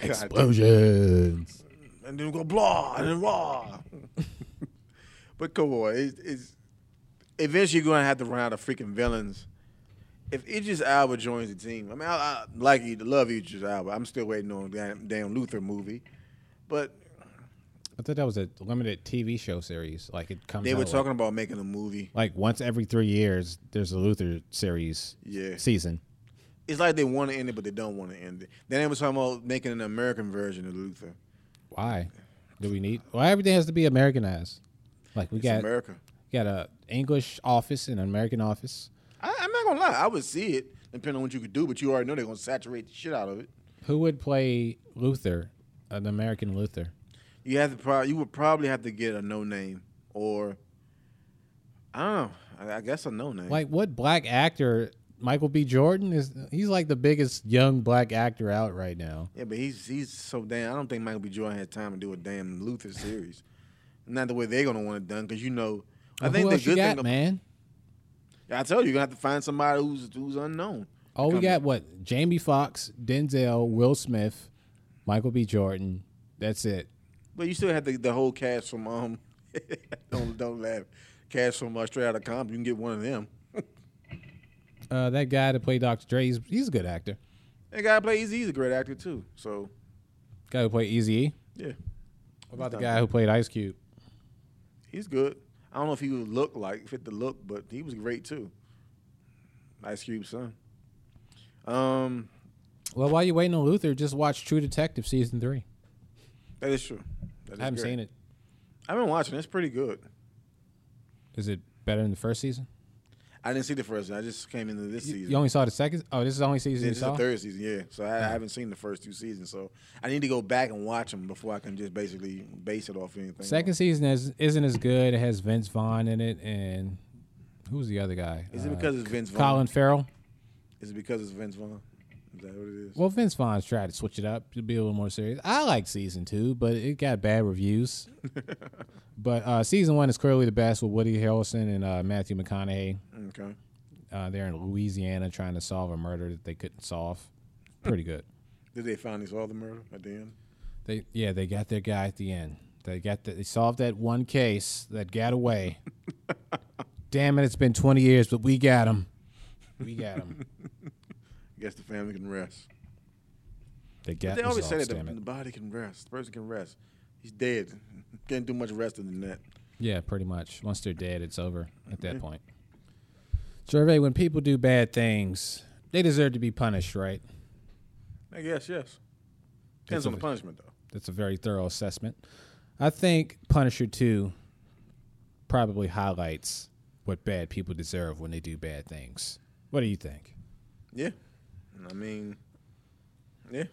[0.00, 1.64] Explosions.
[2.06, 3.78] And then go blah and then raw.
[5.38, 6.52] but come on, it's, it's
[7.38, 9.46] eventually you're gonna have to run out of freaking villains.
[10.30, 13.90] If Idris Elba joins the team, I mean, I, I like you, love Idris Elba.
[13.90, 16.02] I'm still waiting on the damn, damn Luther movie,
[16.68, 16.92] but
[17.98, 20.10] I thought that was a limited TV show series.
[20.12, 20.64] Like it comes.
[20.64, 22.10] they were out, like- talking about making a movie.
[22.14, 26.00] like once every three years there's a luther series Yeah, season
[26.68, 28.50] it's like they want to end it, but they don't want to end it.
[28.68, 31.14] Then they were talking about making an American version of Luther.
[31.76, 32.08] Why
[32.60, 34.60] do we need well everything has to be americanized
[35.14, 35.94] like we It's got America.
[36.32, 40.24] got a english office and an american office I, I'm not gonna lie, I would
[40.24, 42.88] see it depending on what you could do, but you already know they're gonna saturate
[42.88, 43.48] the shit out of it.
[43.84, 45.50] who would play luther
[45.90, 46.92] an american luther
[47.44, 49.82] You have to pro- you would probably have to get a no name
[50.14, 50.56] or
[51.94, 52.30] I don't know.
[52.72, 53.48] I, I guess a no name.
[53.48, 55.64] like what black actor Michael B.
[55.64, 59.30] Jordan is he's like the biggest young black actor out right now.
[59.34, 60.72] Yeah, but he's he's so damn.
[60.72, 61.28] I don't think Michael B.
[61.30, 63.42] Jordan has time to do a damn Luther series.
[64.06, 65.84] Not the way they're gonna want it done, because you know.
[66.20, 67.40] I Well, think who the good got, thing, man.
[68.50, 70.86] I tell you, you're gonna have to find somebody who's who's unknown.
[71.16, 72.04] Oh, we got what?
[72.04, 74.48] Jamie Foxx, Denzel, Will Smith,
[75.06, 75.44] Michael B.
[75.44, 76.04] Jordan.
[76.38, 76.88] That's it.
[77.34, 79.18] But you still have the, the whole cast from um.
[80.10, 80.82] don't don't laugh.
[81.30, 82.50] Cast from uh, Straight Outta Compton.
[82.50, 83.26] You can get one of them.
[84.90, 86.06] Uh, that guy that played Dr.
[86.06, 87.16] Dre, he's, he's a good actor.
[87.70, 89.24] That guy play Eazy, He's a great actor too.
[89.36, 89.68] So
[90.50, 91.72] Guy who played Eazy yeah,
[92.50, 93.74] What about the guy who played Ice Cube?
[94.92, 95.36] he's good.
[95.72, 98.24] I don't know if he would look like fit the look, but he was great
[98.24, 98.50] too.
[99.82, 100.54] Ice Cube's son.
[101.66, 102.28] Um,
[102.94, 105.64] Well, while you're waiting on Luther, just watch True Detective season three.
[106.60, 107.00] that is true.
[107.46, 107.90] That is I haven't great.
[107.90, 108.10] seen it.
[108.88, 109.34] I've been watching.
[109.36, 109.98] It's pretty good.
[111.36, 112.66] Is it better than the first season?
[113.46, 114.18] I didn't see the first one.
[114.18, 115.30] I just came into this You, season.
[115.30, 116.02] you only saw the second?
[116.10, 117.82] Oh, this is the only season Yeah, you this is the third season, yeah.
[117.90, 119.70] So I, I haven't seen the first two seasons, so
[120.02, 122.96] I need to go back and watch them before I can just basically base it
[122.96, 123.46] off anything.
[123.46, 125.14] Second season is, isn't as good.
[125.14, 126.96] It has Vince Vaughn in it, and
[127.70, 128.46] who's the other guy?
[128.52, 129.38] Is it Uh, because it's Vince Vaughn?
[129.40, 130.06] Colin Farrell?
[130.80, 131.80] Is it because it's Vince Vaughn?
[132.36, 132.96] Is that what it is?
[132.96, 135.40] Well, Vince Vaughn's tried to switch it up to be a little more serious.
[135.44, 138.08] I like season two, but it got bad reviews.
[139.18, 142.98] but uh, season one is clearly the best with Woody Harrelson and uh, Matthew McConaughey.
[143.28, 143.54] okay.
[144.12, 147.20] Uh, they're in Louisiana trying to solve a murder that they couldn't solve.
[147.82, 148.24] Pretty good.
[148.74, 150.32] Did they finally solve the murder at the end?
[150.84, 152.56] They yeah, they got their guy at the end.
[152.84, 155.78] They got the, they solved that one case that got away.
[157.10, 157.44] Damn it!
[157.44, 159.06] It's been twenty years, but we got him.
[159.80, 160.46] We got him.
[161.56, 162.68] I guess the family can rest.
[164.04, 166.04] They But they always say that the, the body can rest.
[166.04, 166.76] The person can rest.
[167.20, 167.72] He's dead.
[168.28, 169.38] Can't do much resting than that.
[169.78, 170.62] Yeah, pretty much.
[170.62, 172.40] Once they're dead, it's over at that point.
[173.68, 177.20] Survey: When people do bad things, they deserve to be punished, right?
[178.32, 178.98] I guess yes.
[179.88, 180.72] That's Depends on the punishment though.
[180.92, 182.16] That's a very thorough assessment.
[182.78, 184.32] I think Punisher 2
[185.48, 186.68] probably highlights
[187.04, 189.38] what bad people deserve when they do bad things.
[189.70, 190.34] What do you think?
[190.92, 191.10] Yeah.
[191.88, 192.36] I mean,
[193.50, 193.64] yeah.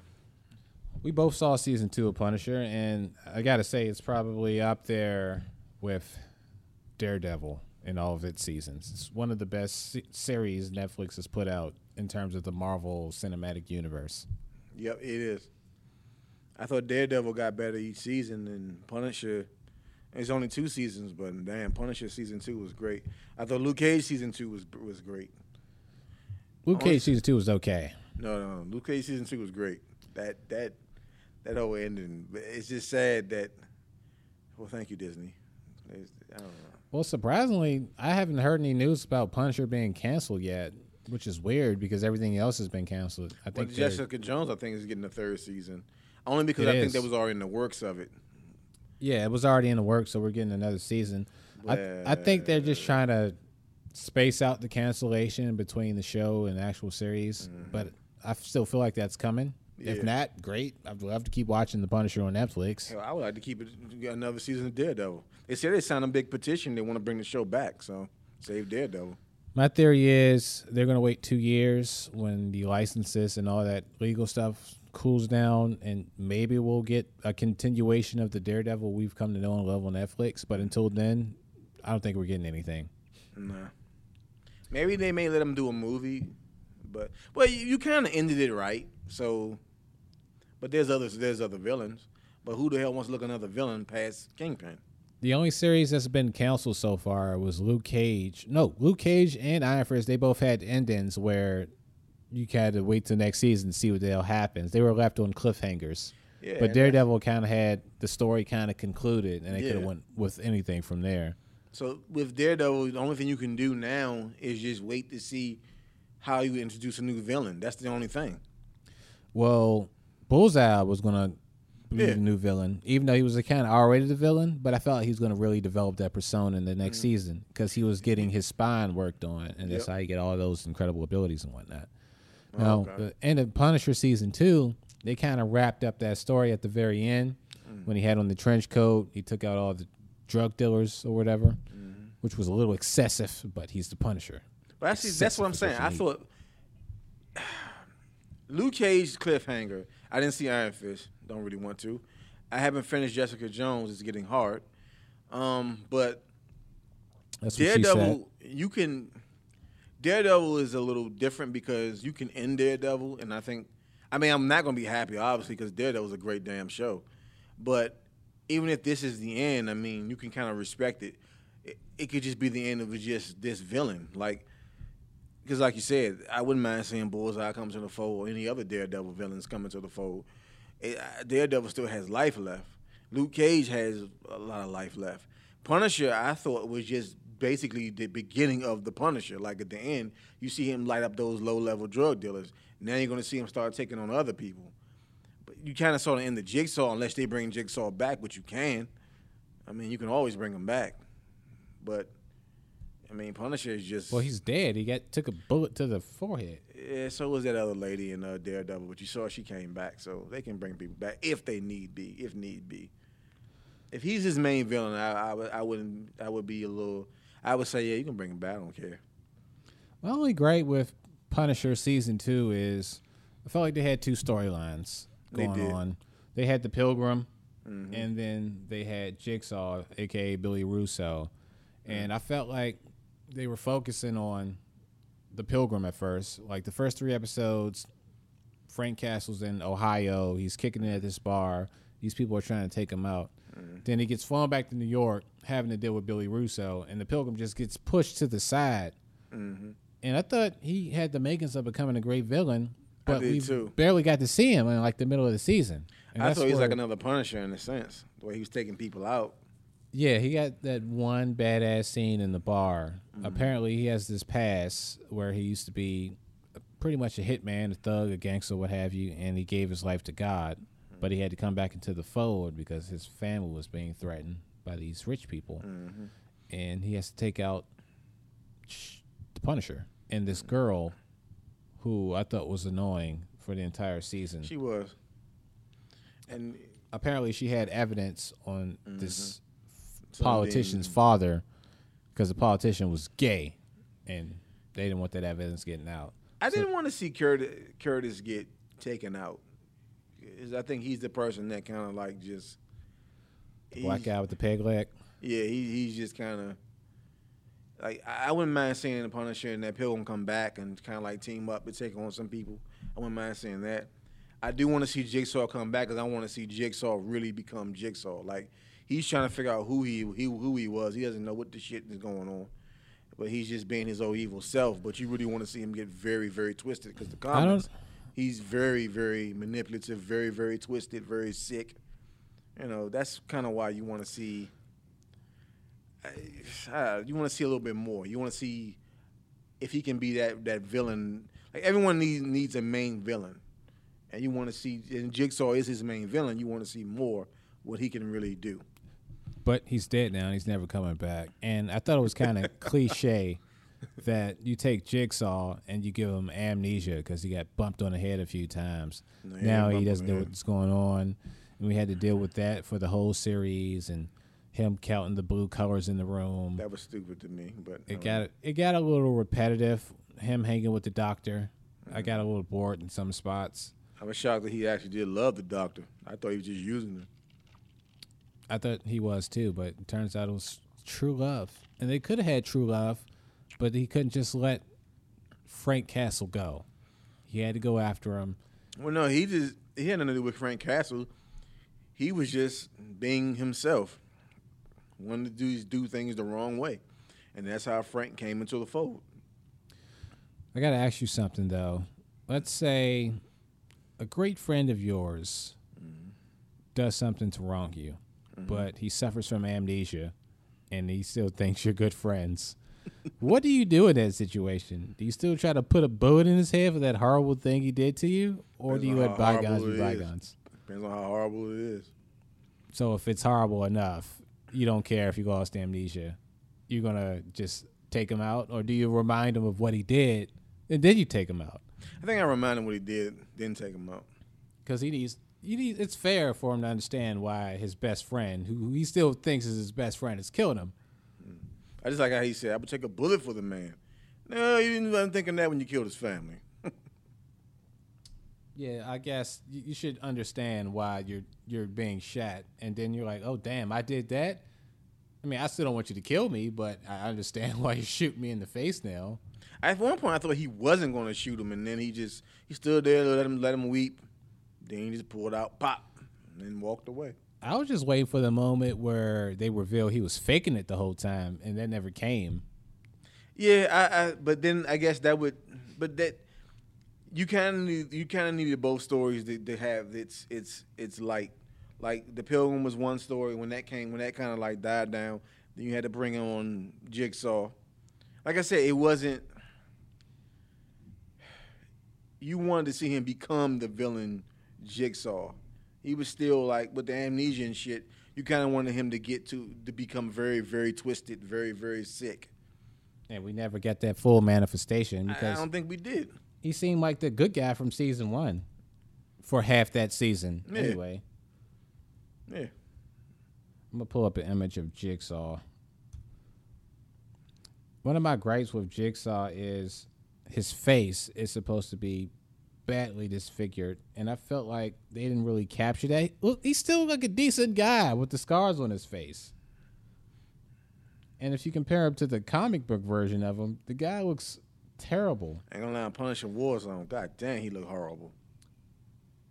[1.01, 4.85] We both saw season 2 of Punisher, and I got to say, it's probably up
[4.85, 5.43] there
[5.81, 6.17] with
[6.97, 8.89] Daredevil in all of its seasons.
[8.93, 12.51] It's one of the best se- series Netflix has put out in terms of the
[12.51, 14.27] Marvel Cinematic Universe.
[14.77, 15.47] Yep, it is.
[16.57, 19.47] I thought Daredevil got better each season than Punisher.
[20.13, 23.03] It's only two seasons, but damn, Punisher season two was great.
[23.37, 25.31] I thought Luke Cage season two was was great.
[26.65, 27.93] Luke Cage season 2 was okay.
[28.19, 28.65] No, no, no.
[28.69, 29.81] Luke Cage season two was great.
[30.13, 30.73] That that
[31.43, 32.27] that whole ending.
[32.31, 33.51] but It's just sad that.
[34.57, 35.33] Well, thank you, Disney.
[35.89, 36.53] It's, I don't know.
[36.91, 40.73] Well, surprisingly, I haven't heard any news about Punisher being canceled yet,
[41.09, 43.35] which is weird because everything else has been canceled.
[43.45, 45.83] I think they're- Jessica Jones, I think, is getting the third season.
[46.27, 48.11] Only because I think that was already in the works of it.
[48.99, 51.27] yeah, it was already in the works, so we're getting another season.
[51.67, 53.33] I I think they're just trying to
[53.93, 57.71] space out the cancellation between the show and the actual series, mm-hmm.
[57.71, 57.89] but
[58.23, 59.53] I still feel like that's coming.
[59.77, 60.75] If not, great.
[60.85, 62.89] I'd love to keep watching the Punisher on Netflix.
[62.91, 63.67] Hell, I would like to keep it
[64.07, 65.23] another season of Daredevil.
[65.47, 66.75] They said they signed a big petition.
[66.75, 67.83] They want to bring the show back.
[67.83, 68.07] So
[68.39, 69.17] save Daredevil.
[69.55, 73.83] My theory is they're going to wait two years when the licenses and all that
[73.99, 79.33] legal stuff cools down, and maybe we'll get a continuation of the Daredevil we've come
[79.33, 80.45] to know and love on Netflix.
[80.47, 81.35] But until then,
[81.83, 82.89] I don't think we're getting anything.
[83.35, 83.67] Nah.
[84.73, 86.25] Maybe they may let him do a movie,
[86.91, 88.87] but well, you, you kind of ended it right.
[89.07, 89.59] So,
[90.59, 91.17] but there's others.
[91.17, 92.07] There's other villains.
[92.43, 94.79] But who the hell wants to look at another villain past Kingpin?
[95.21, 98.45] The only series that's been canceled so far was Luke Cage.
[98.49, 101.67] No, Luke Cage and Iron Fist, they both had endings where
[102.31, 104.71] you had to wait till next season to see what the hell happens.
[104.71, 106.11] They were left on cliffhangers.
[106.41, 109.83] Yeah, but Daredevil kind of had the story kind of concluded, and they could have
[109.83, 111.37] went with anything from there.
[111.73, 115.59] So with Daredevil, the only thing you can do now is just wait to see
[116.19, 117.59] how you introduce a new villain.
[117.59, 118.39] That's the only thing.
[119.33, 119.89] Well,
[120.29, 121.33] Bullseye was gonna
[121.89, 122.05] be Yeah.
[122.11, 124.59] the new villain, even though he was a kind of already the villain.
[124.61, 127.43] But I felt like he was gonna really develop that persona in the next season
[127.49, 129.91] because he was getting his spine worked on, and that's Mm-hmm.
[129.91, 131.89] How you get all those incredible abilities and whatnot.
[132.55, 132.91] Oh, Now, okay.
[132.97, 136.67] the end of Punisher season two, they kind of wrapped up that story at the
[136.67, 137.35] very end
[137.71, 137.85] Mm.
[137.85, 139.09] when he had on the trench coat.
[139.11, 139.87] He took out all the
[140.33, 142.05] drug dealers or whatever, Mm-hmm.
[142.21, 144.41] which was a little excessive, but he's the Punisher.
[144.79, 145.77] But actually, that's what I'm saying.
[145.79, 146.25] I thought
[148.49, 149.85] Luke Cage cliffhanger.
[150.11, 151.09] I didn't see Iron Fist.
[151.27, 152.01] Don't really want to.
[152.51, 153.91] I haven't finished Jessica Jones.
[153.91, 154.61] It's getting hard.
[155.31, 156.23] Um, but
[157.41, 157.81] That's what she.
[157.81, 159.09] Daredevil, you can.
[160.01, 163.67] Daredevil is a little different because you can end Daredevil, and I think,
[164.11, 167.03] I mean, I'm not gonna be happy obviously because Daredevil was a great damn show,
[167.57, 168.02] but
[168.49, 171.15] even if this is the end, I mean, you can kind of respect it.
[171.63, 171.77] it.
[171.97, 174.45] It could just be the end of just this villain, like.
[175.43, 178.47] Because, like you said, I wouldn't mind seeing Bullseye come to the fold or any
[178.47, 180.23] other Daredevil villains coming to the fold.
[180.79, 182.63] It, uh, Daredevil still has life left.
[183.11, 185.25] Luke Cage has a lot of life left.
[185.65, 189.37] Punisher, I thought was just basically the beginning of the Punisher.
[189.37, 192.53] Like at the end, you see him light up those low level drug dealers.
[192.79, 194.71] Now you're going to see him start taking on other people.
[195.63, 198.41] You kind of sort of end the Jigsaw unless they bring Jigsaw back, which you
[198.43, 198.87] can.
[199.67, 200.99] I mean, you can always bring him back.
[201.83, 202.09] But
[203.09, 204.75] I mean, Punisher is just Well, he's dead.
[204.75, 206.59] He got took a bullet to the forehead.
[206.75, 207.09] yeah.
[207.09, 210.27] So was that other lady in uh, Daredevil, but you saw she came back, so
[210.29, 212.89] they can bring people back if they need be, if need be.
[213.91, 217.07] If he's his main villain, I, I would I wouldn't I would be a little.
[217.43, 218.55] I would say yeah, you can bring him back.
[218.55, 218.99] I don't care.
[220.01, 220.93] My only gripe with
[221.29, 223.01] Punisher season two is
[223.45, 225.71] I felt like they had two storylines going did.
[225.71, 225.97] on.
[226.35, 227.27] They had the Pilgrim,
[227.67, 227.93] Mm-hmm.
[227.93, 231.29] and then they had Jigsaw, aka Billy Russo,
[231.85, 232.15] and mm.
[232.15, 232.77] I felt like
[233.33, 234.57] they were focusing on
[235.33, 236.39] the Pilgrim at first.
[236.39, 237.87] Like the first three episodes,
[238.67, 240.35] Frank Castle's in Ohio.
[240.35, 241.69] He's kicking it at this bar.
[242.01, 243.29] These people are trying to take him out.
[243.57, 243.85] Mm.
[243.85, 246.99] Then he gets flown back to New York, having to deal with Billy Russo, and
[246.99, 248.91] the Pilgrim just gets pushed to the side.
[249.33, 249.71] Mm-hmm.
[250.03, 252.75] And I thought he had the makings of becoming a great villain,
[253.05, 253.71] but we too.
[253.75, 255.85] barely got to see him in like the middle of the season.
[256.13, 258.49] And I thought he was like another Punisher in a sense, the way he was
[258.49, 259.33] taking people out.
[259.91, 263.01] Yeah, he got that one badass scene in the bar.
[263.15, 263.25] Mm-hmm.
[263.25, 266.13] Apparently, he has this past where he used to be
[266.79, 269.83] pretty much a hitman, a thug, a gangster, what have you, and he gave his
[269.83, 270.57] life to God.
[270.99, 274.37] But he had to come back into the fold because his family was being threatened
[274.65, 276.05] by these rich people, Mm-hmm.
[276.51, 277.65] and he has to take out
[279.33, 280.93] the Punisher and this girl,
[281.83, 284.95] who I thought was annoying for the entire season She was,
[286.29, 286.57] and
[286.91, 288.99] apparently she had evidence on mm-hmm.
[288.99, 289.41] this
[290.11, 291.43] something- politician's father
[292.13, 293.55] because the politician was gay
[294.07, 294.35] and
[294.75, 296.13] they didn't want that evidence getting out.
[296.41, 298.47] I didn't want to see Curtis, Curtis get
[298.79, 299.39] taken out.
[300.55, 302.57] I think he's the person that kind of like just
[303.81, 304.87] Black guy with the peg leg.
[305.21, 306.55] Yeah, he, he's just kind of
[307.83, 311.03] like I wouldn't mind seeing the Punisher and that Pilgrim come back and kind of
[311.03, 312.57] like team up and take on some people.
[312.95, 313.87] I wouldn't mind seeing that.
[314.41, 317.31] I do want to see Jigsaw come back because I want to see Jigsaw really
[317.33, 318.21] become Jigsaw.
[318.21, 318.49] Like
[318.85, 320.95] he's trying to figure out who he, he who he was.
[320.95, 322.47] He doesn't know what the shit is going on,
[323.17, 324.81] but he's just being his old evil self.
[324.81, 327.67] But you really want to see him get very very twisted because the comics,
[328.13, 331.75] he's very very manipulative, very very twisted, very sick.
[332.61, 334.49] You know that's kind of why you want to see
[336.71, 338.05] uh, you want to see a little bit more.
[338.05, 338.77] You want to see
[339.61, 341.27] if he can be that that villain.
[341.53, 343.39] Like everyone needs needs a main villain,
[344.11, 344.83] and you want to see.
[344.91, 346.39] And Jigsaw is his main villain.
[346.39, 347.27] You want to see more
[347.63, 348.61] what he can really do.
[349.45, 351.29] But he's dead now and he's never coming back.
[351.41, 353.39] And I thought it was kind of cliche
[354.05, 357.97] that you take Jigsaw and you give him amnesia because he got bumped on the
[357.97, 359.03] head a few times.
[359.23, 361.15] No, he now he doesn't know what's going on.
[361.59, 364.07] And we had to deal with that for the whole series and
[364.53, 366.57] him counting the blue colors in the room.
[366.57, 369.83] That was stupid to me, but It got it got a little repetitive.
[370.19, 371.49] Him hanging with the doctor.
[371.91, 373.73] I got a little bored in some spots.
[373.99, 375.83] I was shocked that he actually did love the doctor.
[376.05, 377.07] I thought he was just using him.
[378.47, 381.49] I thought he was too, but it turns out it was true love.
[381.79, 383.03] And they could have had true love,
[383.57, 384.61] but he couldn't just let
[385.47, 386.65] Frank Castle go.
[387.25, 388.35] He had to go after him.
[388.77, 391.07] Well, no, he just he had nothing to do with Frank Castle.
[391.95, 392.69] He was just
[392.99, 393.99] being himself.
[394.99, 396.79] Wanted to do do things the wrong way,
[397.35, 399.01] and that's how Frank came into the fold.
[400.55, 401.85] I got to ask you something though.
[402.27, 403.11] Let's say
[403.99, 406.09] a great friend of yours mm-hmm.
[406.75, 407.97] does something to wrong you,
[408.37, 408.45] mm-hmm.
[408.45, 410.13] but he suffers from amnesia
[410.71, 412.55] and he still thinks you're good friends.
[413.19, 414.95] what do you do in that situation?
[414.97, 417.61] Do you still try to put a bullet in his head for that horrible thing
[417.61, 419.79] he did to you, or do you let bygones be is.
[419.79, 420.35] bygones?
[420.51, 421.91] Depends on how horrible it is.
[422.71, 424.21] So if it's horrible enough,
[424.53, 426.17] you don't care if you lost amnesia.
[426.67, 430.31] You're gonna just take him out, or do you remind him of what he did,
[430.69, 431.61] and then you take him out?
[432.01, 434.05] I think I remind him what he did, didn't take him out.
[434.63, 435.79] Because he needs, he needs.
[435.79, 439.57] It's fair for him to understand why his best friend, who he still thinks is
[439.57, 440.73] his best friend, is killing him.
[441.83, 443.75] I just like how he said, I would take a bullet for the man.
[444.29, 446.37] No, you didn't wasn't thinking that when you killed his family.
[448.55, 453.05] Yeah, I guess you, you should understand why you're you're being shot, and then you're
[453.05, 454.43] like, oh damn, I did that.
[455.23, 457.83] I mean, I still don't want you to kill me, but I understand why you
[457.83, 459.19] shoot me in the face now.
[459.61, 462.23] At one point, I thought he wasn't going to shoot him, and then he just
[462.47, 463.99] he stood there, let him let him weep.
[464.61, 465.83] Then he just pulled out, pop,
[466.35, 467.13] and then walked away.
[467.41, 470.77] I was just waiting for the moment where they reveal he was faking it the
[470.77, 472.43] whole time, and that never came.
[473.35, 475.35] Yeah, I, I but then I guess that would,
[475.77, 476.19] but that
[477.13, 480.65] you kind of need you kind of needed both stories to, to have it's it's
[480.77, 481.31] it's like
[481.79, 484.91] like the Pilgrim was one story when that came when that kind of like died
[484.91, 485.21] down.
[485.55, 487.51] Then you had to bring on Jigsaw.
[488.25, 489.23] Like I said, it wasn't.
[492.19, 494.23] You wanted to see him become the villain,
[494.63, 495.33] Jigsaw.
[495.83, 497.85] He was still like with the amnesia and shit.
[498.15, 501.83] You kind of wanted him to get to to become very very twisted, very very
[501.83, 502.29] sick.
[503.09, 506.09] And we never get that full manifestation I, I don't think we did.
[506.43, 508.43] He seemed like the good guy from season one
[509.23, 510.43] for half that season.
[510.51, 510.59] Yeah.
[510.59, 511.01] Anyway,
[512.29, 512.39] Yeah.
[513.71, 515.39] I'm gonna pull up an image of Jigsaw.
[517.83, 519.87] One of my gripes with Jigsaw is
[520.29, 522.09] his face is supposed to be
[522.65, 526.11] badly disfigured, and I felt like they didn't really capture that.
[526.21, 529.31] Look, he's still like a decent guy with the scars on his face.
[531.21, 534.39] And if you compare him to the comic book version of him, the guy looks
[534.83, 535.41] terrible.
[535.53, 536.87] Ain't gonna lie, Punisher Warzone.
[536.89, 538.11] God damn, he looked horrible.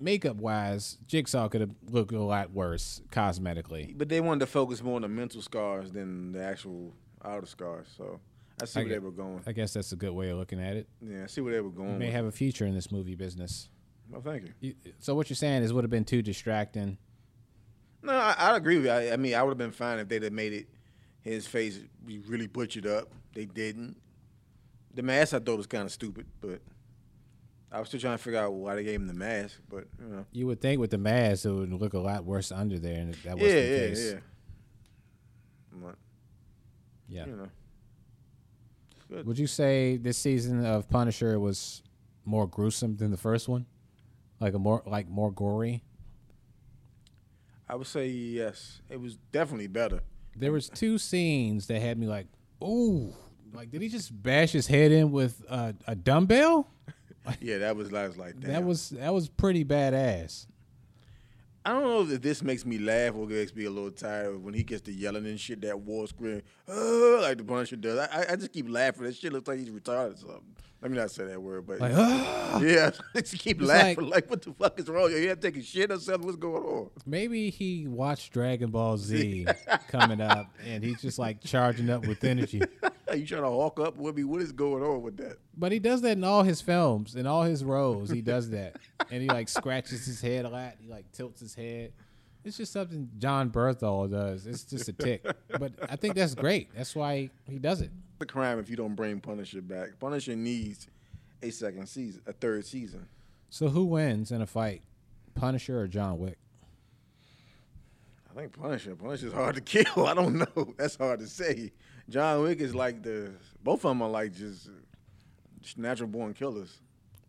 [0.00, 3.96] Makeup wise, Jigsaw could have looked a lot worse cosmetically.
[3.96, 6.92] But they wanted to focus more on the mental scars than the actual
[7.24, 7.86] outer scars.
[7.96, 8.18] So
[8.60, 9.42] I see I where they were going.
[9.46, 10.88] I guess that's a good way of looking at it.
[11.00, 11.98] Yeah, I see where they were going.
[11.98, 13.68] may with have a future in this movie business.
[14.08, 14.12] it.
[14.12, 14.52] Well, thank you.
[14.60, 16.98] You- So what you're saying is would have been too distracting.
[18.02, 18.90] No, I, I agree with you.
[18.90, 20.68] I, I mean, I would have been fine if they'd have made it
[21.20, 23.12] his face be really butchered up.
[23.34, 23.96] They didn't.
[24.94, 26.60] The mask I thought was kind of stupid, but
[27.70, 29.58] I was still trying to figure out why they gave him the mask.
[29.70, 32.52] But you know, You would think with the mask it would look a lot worse
[32.52, 34.12] under there, and that wasn't yeah, the yeah, case.
[34.12, 34.18] yeah.
[35.72, 35.94] But,
[37.08, 37.26] Yeah.
[37.26, 37.48] You know,
[39.08, 39.26] good.
[39.26, 41.82] Would you say this season of Punisher was
[42.24, 43.66] more gruesome than the first one?
[44.40, 45.82] Like a more like more gory?
[47.68, 48.82] I would say yes.
[48.90, 50.00] It was definitely better.
[50.36, 52.26] There was two scenes that had me like,
[52.62, 53.14] ooh,
[53.54, 56.68] like did he just bash his head in with a, a dumbbell?
[57.40, 58.50] Yeah, that was, I was like, damn.
[58.50, 60.46] That was that was pretty badass.
[61.64, 64.54] I don't know if this makes me laugh or makes me a little tired when
[64.54, 67.96] he gets to yelling and shit, that war scream, "Ah," like the Punisher does.
[68.10, 69.04] I- I just keep laughing.
[69.04, 70.42] That shit looks like he's retarded or something.
[70.82, 72.60] Let me not say that word, but Like, ah!
[72.60, 74.04] yeah, just keep It's laughing.
[74.06, 75.12] like- Like, what the fuck is wrong?
[75.12, 76.26] You head taking shit or something?
[76.26, 76.90] What's going on?
[77.06, 79.46] Maybe he watched Dragon Ball Z
[79.88, 82.62] coming up, and he's just like charging up with energy.
[83.08, 84.24] Are you trying to hawk up with me?
[84.24, 85.36] What is going on with that?
[85.56, 88.10] But he does that in all his films, in all his roles.
[88.10, 88.76] He does that,
[89.10, 90.74] and he like scratches his head a lot.
[90.80, 91.92] He like tilts his head.
[92.44, 94.48] It's just something Jon Bernthal does.
[94.48, 95.24] It's just a tick,
[95.60, 96.74] but I think that's great.
[96.74, 97.90] That's why he does it.
[98.22, 99.98] The crime if you don't bring Punisher back.
[99.98, 100.86] Punisher needs
[101.42, 103.08] a second season, a third season.
[103.50, 104.82] So who wins in a fight,
[105.34, 106.38] Punisher or John Wick?
[108.30, 108.94] I think Punisher.
[108.94, 110.06] Punisher's hard to kill.
[110.06, 110.72] I don't know.
[110.78, 111.72] That's hard to say.
[112.08, 113.32] John Wick is like the
[113.64, 114.70] both of them are like just
[115.60, 116.78] just natural born killers.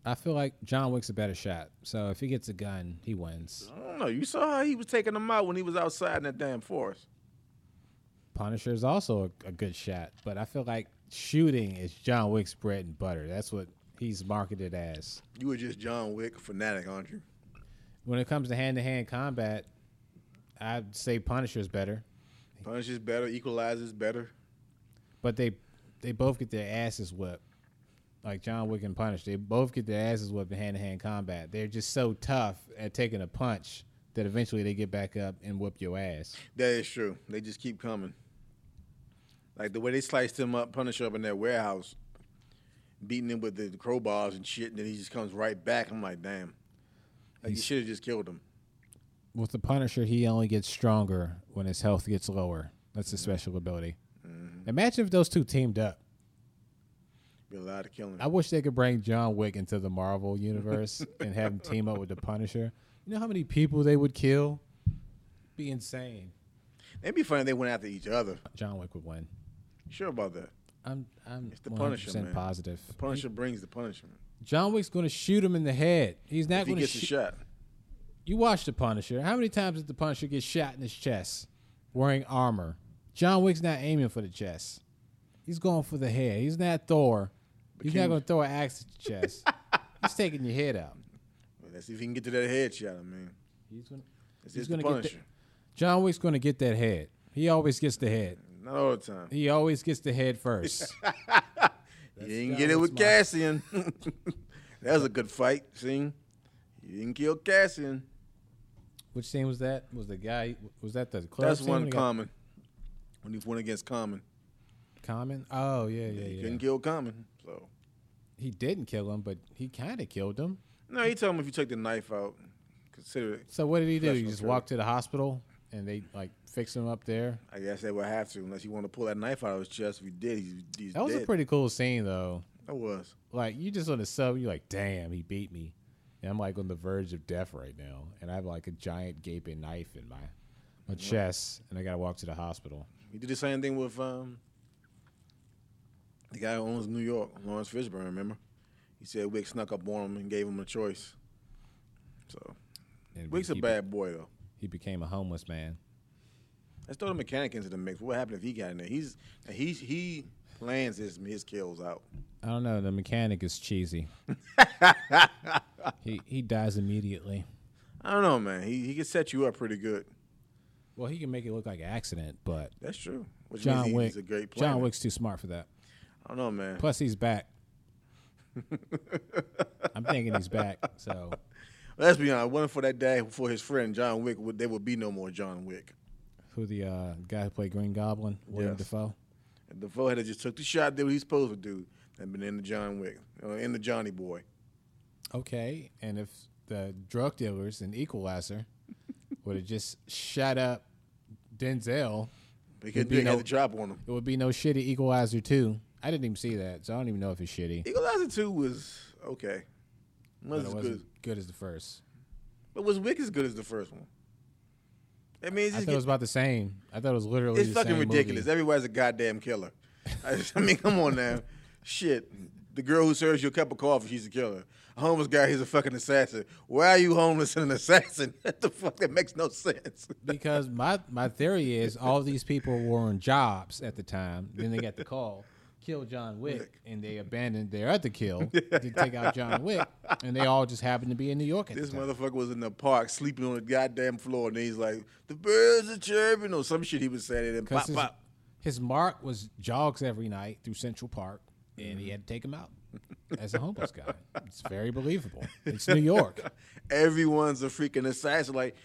[0.04, 1.70] I feel like John Wick's a better shot.
[1.82, 3.68] So if he gets a gun, he wins.
[3.76, 4.06] I don't know.
[4.06, 6.60] You saw how he was taking them out when he was outside in that damn
[6.60, 7.08] forest.
[8.34, 12.54] Punisher is also a, a good shot, but I feel like shooting is John Wick's
[12.54, 13.26] bread and butter.
[13.28, 15.22] That's what he's marketed as.
[15.38, 17.20] You were just John Wick fanatic, aren't you?
[18.04, 19.64] When it comes to hand to hand combat,
[20.60, 22.04] I'd say Punisher's better,
[22.64, 23.26] Punisher's better.
[23.26, 24.30] Equalizer's better.
[25.22, 25.52] but they
[26.00, 27.42] they both get their asses whipped.
[28.24, 31.00] Like John Wick and Punisher, they both get their asses whipped in hand to hand
[31.00, 31.52] combat.
[31.52, 33.84] They're just so tough at taking a punch
[34.14, 36.34] that eventually they get back up and whip your ass.
[36.56, 37.18] That is true.
[37.28, 38.14] They just keep coming.
[39.56, 41.94] Like the way they sliced him up, Punisher up in that warehouse,
[43.06, 45.90] beating him with the crowbars and shit, and then he just comes right back.
[45.90, 46.54] I'm like, damn.
[47.42, 48.40] Like you should have just killed him.
[49.34, 52.72] With the Punisher, he only gets stronger when his health gets lower.
[52.94, 53.32] That's his mm-hmm.
[53.32, 53.96] special ability.
[54.26, 54.68] Mm-hmm.
[54.68, 55.98] Imagine if those two teamed up.
[57.50, 58.18] Be allowed to kill him.
[58.20, 61.88] I wish they could bring John Wick into the Marvel universe and have him team
[61.88, 62.72] up with the Punisher.
[63.04, 64.60] You know how many people they would kill?
[65.56, 66.32] Be insane.
[67.02, 68.38] It'd be funny if they went after each other.
[68.56, 69.26] John Wick would win.
[69.90, 70.50] Sure about that?
[70.84, 72.32] I'm I'm It's the 100% Punisher, man.
[72.34, 72.80] positive.
[72.88, 74.14] The Punisher brings the punishment.
[74.42, 76.16] John Wick's going to shoot him in the head.
[76.26, 77.06] He's not If he going to gets a shoot.
[77.06, 77.34] shot.
[78.26, 79.22] You watch the Punisher.
[79.22, 81.46] How many times did the Punisher get shot in his chest
[81.92, 82.76] wearing armor?
[83.14, 84.82] John Wick's not aiming for the chest.
[85.46, 86.40] He's going for the head.
[86.40, 87.30] He's not Thor.
[87.82, 89.46] He's not going to throw an axe at your chest.
[90.02, 90.96] He's taking your head out.
[91.72, 92.98] Let's see if he can get to that headshot.
[92.98, 93.30] I mean,
[93.70, 94.02] He's gonna,
[94.52, 95.24] He's gonna get the- Punisher.
[95.74, 97.08] John Wick's going to get that head.
[97.32, 98.38] He always gets the head.
[98.64, 99.28] Not all the time.
[99.30, 100.92] He always gets the head first.
[102.18, 102.98] He You didn't get it with mark.
[103.00, 103.62] Cassian.
[103.72, 105.64] that was a good fight.
[105.74, 106.12] See,
[106.82, 108.04] you didn't kill Cassian.
[109.12, 109.84] Which scene was that?
[109.92, 110.56] Was the guy?
[110.80, 112.30] Was that the club That's one he got- common.
[113.22, 114.20] When he went against Common,
[115.02, 115.46] Common.
[115.50, 116.24] Oh yeah, yeah, yeah.
[116.28, 116.42] he yeah.
[116.42, 117.24] couldn't kill Common.
[117.42, 117.68] So
[118.38, 120.58] He didn't kill him, but he kind of killed him.
[120.90, 122.34] no, he told him if you take the knife out,
[122.92, 123.46] consider it.
[123.48, 124.12] So what did he do?
[124.12, 125.42] He just walked to the hospital
[125.74, 127.38] and they like fix him up there.
[127.52, 129.58] I guess they would have to, unless you want to pull that knife out of
[129.58, 130.00] his chest.
[130.00, 131.22] If you did, he's, he's That was dead.
[131.22, 132.42] a pretty cool scene though.
[132.66, 133.14] That was.
[133.32, 135.74] Like you just on the sub, you're like, damn, he beat me.
[136.22, 138.70] And I'm like on the verge of death right now, and I have like a
[138.70, 140.16] giant gaping knife in my
[140.88, 142.86] my chest, and I gotta walk to the hospital.
[143.10, 144.38] He did the same thing with um,
[146.32, 148.04] the guy who owns New York, Laurence Fishburne.
[148.06, 148.36] Remember?
[149.00, 151.14] He said Wick snuck up on him and gave him a choice.
[152.28, 152.54] So
[153.16, 154.28] And Wick's a bad boy though.
[154.64, 155.76] He became a homeless man.
[156.88, 158.00] Let's throw the mechanic into the mix.
[158.00, 158.86] What happened if he got in there?
[158.86, 160.24] He's he he
[160.58, 162.00] plans his his kills out.
[162.42, 162.80] I don't know.
[162.80, 164.08] The mechanic is cheesy.
[166.02, 167.44] he he dies immediately.
[168.00, 168.62] I don't know, man.
[168.62, 170.06] He he can set you up pretty good.
[170.96, 173.26] Well, he can make it look like an accident, but That's true.
[173.50, 174.72] Which John he- Wick, he's a great planner.
[174.72, 175.66] John Wick's too smart for that.
[176.24, 176.78] I don't know, man.
[176.78, 177.48] Plus, he's back.
[179.94, 180.78] I'm thinking he's back.
[180.96, 181.32] So
[181.96, 182.50] Let's be honest.
[182.50, 185.30] Wasn't for that day for his friend John Wick, would there would be no more
[185.30, 185.94] John Wick.
[186.50, 188.78] who the uh, guy who played Green Goblin, William Yes.
[188.88, 189.14] Dafoe?
[189.70, 191.86] And Dafoe had just took the shot, did what he's supposed to do,
[192.18, 194.42] and been in the John Wick, uh, in the Johnny Boy.
[195.34, 196.28] Okay, and if
[196.66, 198.66] the drug dealers and Equalizer
[199.44, 200.84] would have just shot up
[201.56, 202.28] Denzel,
[202.82, 204.00] He Would could be they had no- the drop on him.
[204.06, 205.80] it would be no shitty Equalizer two.
[206.02, 207.86] I didn't even see that, so I don't even know if it's shitty.
[207.86, 209.62] Equalizer two was okay.
[210.44, 212.02] But Wasn't it as wasn't good, good as the first.
[212.74, 214.06] but was Wick as good as the first one?
[215.46, 216.76] I mean, I thought it was about the same.
[216.92, 218.42] I thought it was literally it's the fucking ridiculous.
[218.44, 218.50] movie.
[218.52, 219.72] Everybody's a goddamn killer.
[220.24, 221.42] I, just- I mean, come on now,
[221.82, 222.30] shit.
[222.74, 224.64] The girl who serves you a cup of coffee, she's a killer.
[224.96, 226.44] A homeless guy, he's a fucking assassin.
[226.66, 228.32] Why are you homeless and an assassin?
[228.42, 228.96] What the fuck?
[228.96, 230.08] That makes no sense.
[230.24, 234.50] because my my theory is all these people were on jobs at the time.
[234.54, 235.44] Then they got the call,
[235.84, 239.86] kill John Wick, and they abandoned their other kill to take out John Wick,
[240.22, 242.08] and they all just happened to be in New York at This the time.
[242.08, 245.90] motherfucker was in the park sleeping on the goddamn floor, and he's like, "The birds
[245.90, 248.20] are chirping," or some shit he was saying, and pop his, pop.
[248.60, 251.42] his mark was jogs every night through Central Park,
[251.76, 252.10] and he mm-hmm.
[252.12, 252.70] had to take him out
[253.38, 254.12] as a homeless guy.
[254.46, 255.44] It's very believable.
[255.64, 256.40] It's New York.
[256.90, 258.54] Everyone's a freaking assassin.
[258.54, 258.76] Like,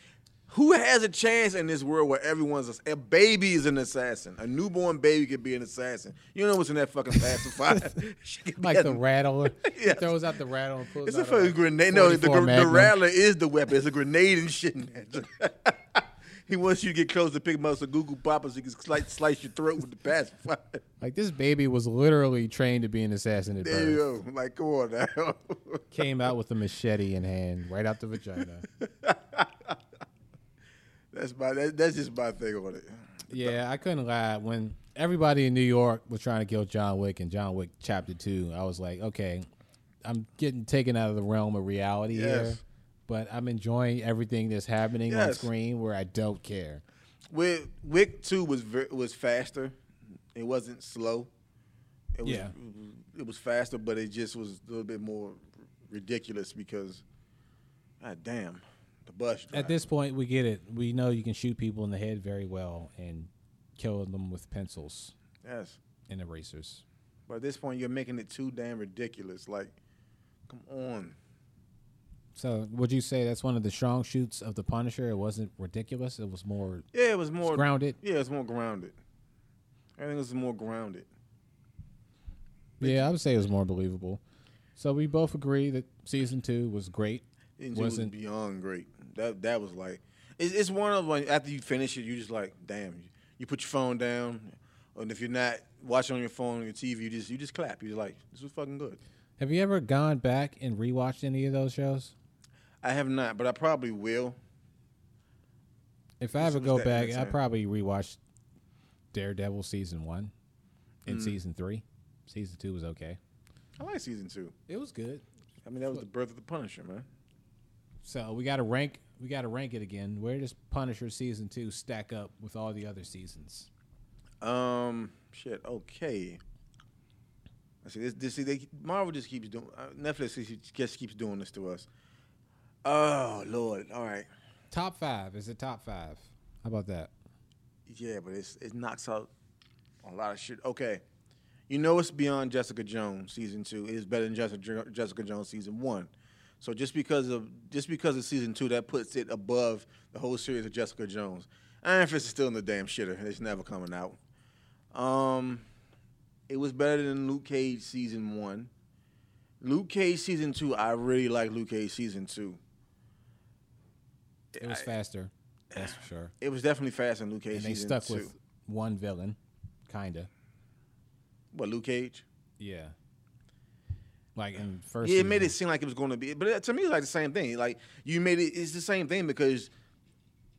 [0.53, 4.35] who has a chance in this world where everyone's a, a baby is an assassin?
[4.39, 6.13] A newborn baby could be an assassin.
[6.33, 7.91] You know what's in that fucking pacifier?
[8.23, 9.51] She could be Like the rattler.
[9.77, 9.99] He Yes.
[9.99, 11.93] throws out the rattle and pulls It's a fucking grenade.
[11.93, 13.75] No, the, 44 gr- the rattler is the weapon.
[13.77, 14.75] It's a grenade and shit
[16.47, 18.61] he wants you to get close to pick him up so Google Papa so he
[18.63, 20.57] can slice, slice your throat with the pacifier.
[20.99, 23.89] Like this baby was literally trained to be an assassin at There birth.
[23.89, 24.31] you go.
[24.33, 25.35] Like, come on now.
[25.91, 28.61] Came out with a machete in hand, right out the vagina.
[31.19, 31.53] That's my.
[31.53, 32.83] That, that's just my thing on it.
[33.31, 34.37] Yeah, I couldn't lie.
[34.37, 38.13] When everybody in New York was trying to kill John Wick and John Wick Chapter
[38.13, 39.43] Two, I was like, okay,
[40.05, 42.55] I'm getting taken out of the realm of reality here,
[43.07, 46.81] but I'm enjoying everything that's happening on screen where I don't care.
[47.31, 49.71] Wick, Wick Two was was faster.
[50.35, 51.27] It wasn't slow.
[52.17, 52.47] It was, Yeah.
[53.17, 55.33] It was faster, but it just was a little bit more
[55.91, 57.03] ridiculous because,
[58.01, 58.61] god damn,
[59.09, 59.47] the bus.
[59.53, 60.61] At this point, we get it.
[60.73, 63.27] We know you can shoot people in the head very well and
[63.77, 65.13] kill them with pencils
[65.45, 65.77] yes.
[66.09, 66.83] and erasers.
[67.27, 69.47] But at this point, you're making it too damn ridiculous.
[69.47, 69.69] Like,
[70.47, 71.15] come on.
[72.33, 75.09] So, would you say that's one of the strong shoots of the Punisher?
[75.09, 76.19] It wasn't ridiculous.
[76.19, 77.95] It was more Yeah, it was more grounded.
[78.01, 78.93] Yeah, it's more grounded.
[79.97, 81.05] I Everything was more grounded.
[82.79, 84.21] Yeah, I would say it was more believable.
[84.75, 87.23] So we both agree that season two was great.
[87.59, 88.87] It was Wasn't- beyond great.
[89.15, 90.01] That that was like,
[90.37, 92.93] it's, it's one of like after you finish it, you just like, damn.
[92.93, 93.03] You,
[93.39, 94.41] you put your phone down,
[94.97, 97.53] and if you're not watching on your phone or your TV, you just you just
[97.53, 97.81] clap.
[97.81, 98.97] You're like, this was fucking good.
[99.39, 102.11] Have you ever gone back and rewatched any of those shows?
[102.83, 104.35] I have not, but I probably will.
[106.19, 108.17] If I ever go back, I probably rewatch
[109.13, 110.31] Daredevil season one
[111.07, 111.23] and Mm.
[111.23, 111.83] season three.
[112.25, 113.17] Season two was okay.
[113.79, 114.51] I like season two.
[114.67, 115.21] It was good.
[115.65, 117.03] I mean, that was the birth of the Punisher, man.
[118.03, 118.99] So we got to rank.
[119.21, 120.17] We got to rank it again.
[120.21, 123.69] Where does Punisher season two stack up with all the other seasons?
[124.41, 125.61] Um, shit.
[125.65, 126.37] Okay.
[127.85, 128.13] I see this.
[128.13, 129.67] This see, they, Marvel just keeps doing.
[129.77, 130.35] Uh, Netflix
[130.73, 131.87] just- keeps doing this to us.
[132.85, 133.87] Oh Lord.
[133.93, 134.25] All right.
[134.71, 136.17] Top five is it top five?
[136.63, 137.09] How about that?
[137.95, 139.29] Yeah, but it's it knocks out
[140.09, 140.59] a lot of shit.
[140.63, 141.01] Okay,
[141.67, 143.85] You know it's beyond Jessica Jones season two.
[143.85, 146.07] It is better than Jessica, Jessica Jones season one.
[146.59, 150.37] So just because of just because of season two, that puts it above the whole
[150.37, 151.47] series of Jessica Jones.
[151.83, 153.21] Iron Fist is still in the damn shitter.
[153.23, 154.17] It's never coming out.
[154.99, 155.61] Um,
[156.49, 158.69] it was better than Luke Cage season one.
[159.61, 162.57] Luke Cage season two, I really like Luke Cage season two.
[164.53, 165.29] It was faster,
[165.69, 166.31] that's for sure.
[166.41, 167.71] It was definitely faster than Luke Cage Season.
[167.71, 168.13] And they stuck two.
[168.15, 168.33] with
[168.65, 169.35] one villain,
[169.91, 170.27] kinda.
[171.53, 172.25] what Luke Cage?
[172.57, 172.87] Yeah.
[174.39, 175.11] Like in first.
[175.11, 176.91] Yeah, it made it seem like it was going to be, but to me, it's
[176.91, 177.57] like the same thing.
[177.57, 179.69] Like you made it, it's the same thing because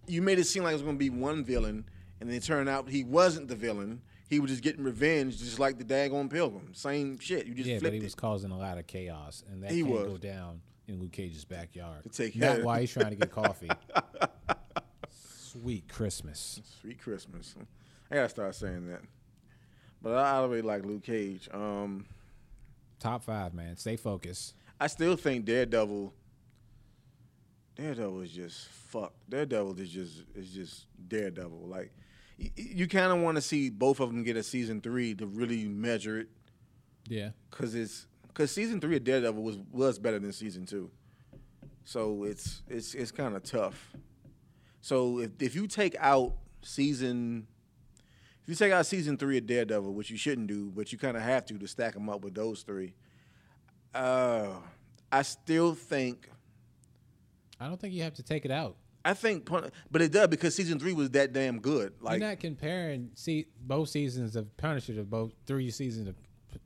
[0.07, 1.85] you made it seem like it was going to be one villain,
[2.21, 4.03] and then it turned out he wasn't the villain.
[4.29, 6.73] He was just getting revenge, just like the daggone Pilgrim.
[6.75, 7.47] Same shit.
[7.47, 9.93] You just Yeah, but he was causing a lot of chaos, and that He can't
[9.93, 10.07] was.
[10.07, 12.03] go down in Luke Cage's backyard.
[12.05, 13.71] To take Not care- while he's trying to get coffee.
[15.11, 16.61] Sweet Christmas.
[16.81, 17.55] Sweet Christmas.
[18.11, 19.01] I gotta start saying that.
[20.03, 21.49] But I, I really like Luke Cage.
[21.53, 22.07] Um,
[23.01, 23.77] Top five, man.
[23.77, 24.55] Stay focused.
[24.79, 26.15] I still think Daredevil.
[27.77, 29.13] Daredevil is just fuck.
[29.29, 31.67] Daredevil is just is just Daredevil.
[31.67, 31.93] Like
[32.39, 35.27] y- you kind of want to see both of them get a season three to
[35.27, 36.29] really measure it,
[37.09, 37.31] Yeah.
[37.51, 40.91] cause it's cause season three of Daredevil was was better than season two.
[41.85, 43.93] So it's it's it's kind of tough.
[44.83, 47.47] So if if you take out season.
[48.43, 51.17] If you take out season three of Daredevil, which you shouldn't do, but you kind
[51.17, 52.95] of have to to stack them up with those three,
[53.95, 54.49] uh,
[55.13, 56.29] I still think
[57.61, 58.77] I don't think you have to take it out.
[59.05, 61.95] I think, Pun- but it does because season three was that damn good.
[62.01, 66.17] Like, You're not comparing see both seasons of Punisher to both three seasons of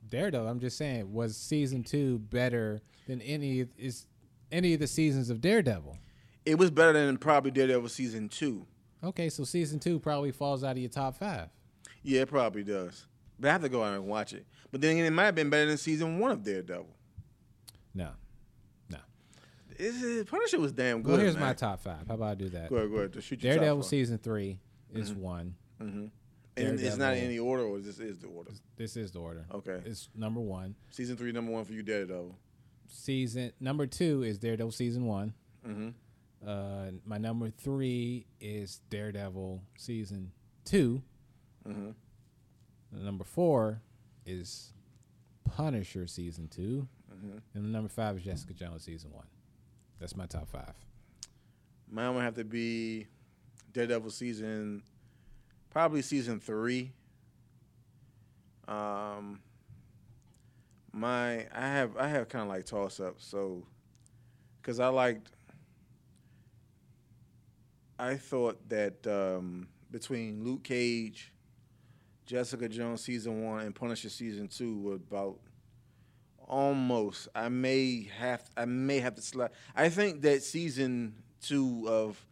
[0.09, 0.47] Daredevil.
[0.47, 4.05] I'm just saying, was season two better than any is
[4.51, 5.97] any of the seasons of Daredevil?
[6.45, 8.67] it was better than probably Daredevil season two.
[9.03, 11.49] Okay, so season two probably falls out of your top five.
[12.05, 13.07] Yeah, it probably does.
[13.39, 14.45] But I have to go out and watch it.
[14.71, 16.87] But then again, it might have been better than season one of Daredevil.
[17.93, 18.09] No,
[18.89, 18.97] no.
[19.77, 21.13] Is it, Punisher was damn good.
[21.13, 21.43] Well, here's man.
[21.43, 22.07] my top five.
[22.07, 22.69] How about I do that?
[22.69, 23.13] Go ahead, go ahead.
[23.13, 24.59] Just shoot your Daredevil season three
[24.93, 25.55] is one.
[25.79, 25.87] five.
[26.57, 28.51] And it's not in any order, or this is the order.
[28.77, 29.45] This is the order.
[29.53, 29.81] Okay.
[29.83, 30.75] It's number one.
[30.89, 32.35] Season three, number one for you, Daredevil.
[32.87, 35.33] Season number two is Daredevil season one.
[35.67, 35.89] Mm-hmm.
[36.47, 40.31] Uh, my number three is Daredevil season
[40.65, 41.01] 2
[41.67, 41.91] Mm-hmm.
[43.03, 43.81] Number four
[44.25, 44.73] is
[45.43, 47.37] Punisher season 2 Mm-hmm.
[47.53, 49.27] And number five is Jessica Jones season one.
[49.99, 50.73] That's my top five.
[51.89, 53.07] Mine would have to be
[53.73, 54.83] Daredevil season,
[55.69, 56.91] probably season three.
[58.67, 59.41] Um,
[60.91, 63.63] my I have I have kind of like toss up so,
[64.61, 65.29] because I liked.
[67.97, 71.31] I thought that um, between Luke Cage,
[72.25, 75.39] Jessica Jones season one, and Punisher season two were about
[76.47, 77.27] almost.
[77.35, 79.51] I may have I may have to slide.
[79.75, 82.23] I think that season two of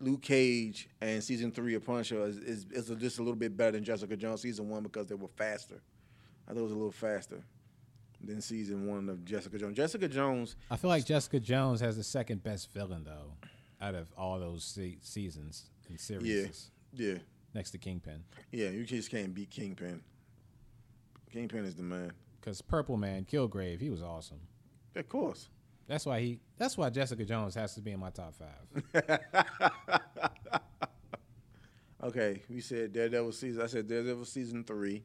[0.00, 3.72] Luke Cage and season three of Punisher is, is, is just a little bit better
[3.72, 5.80] than Jessica Jones season one because they were faster.
[6.48, 7.42] I thought it was a little faster
[8.20, 9.76] than season one of Jessica Jones.
[9.76, 13.34] Jessica Jones, I feel like Jessica Jones has the second best villain though,
[13.80, 16.70] out of all those se- seasons and series.
[16.94, 17.18] yeah, yeah,
[17.54, 18.70] Next to Kingpin, yeah.
[18.70, 20.02] You just can't beat Kingpin.
[21.30, 22.12] Kingpin is the man.
[22.40, 24.40] because Purple Man Kilgrave, he was awesome.
[24.96, 25.48] Of course.
[25.86, 26.38] That's why he.
[26.56, 29.20] That's why Jessica Jones has to be in my top five.
[32.04, 33.62] Okay, we said Daredevil season.
[33.62, 35.04] I said Daredevil season three.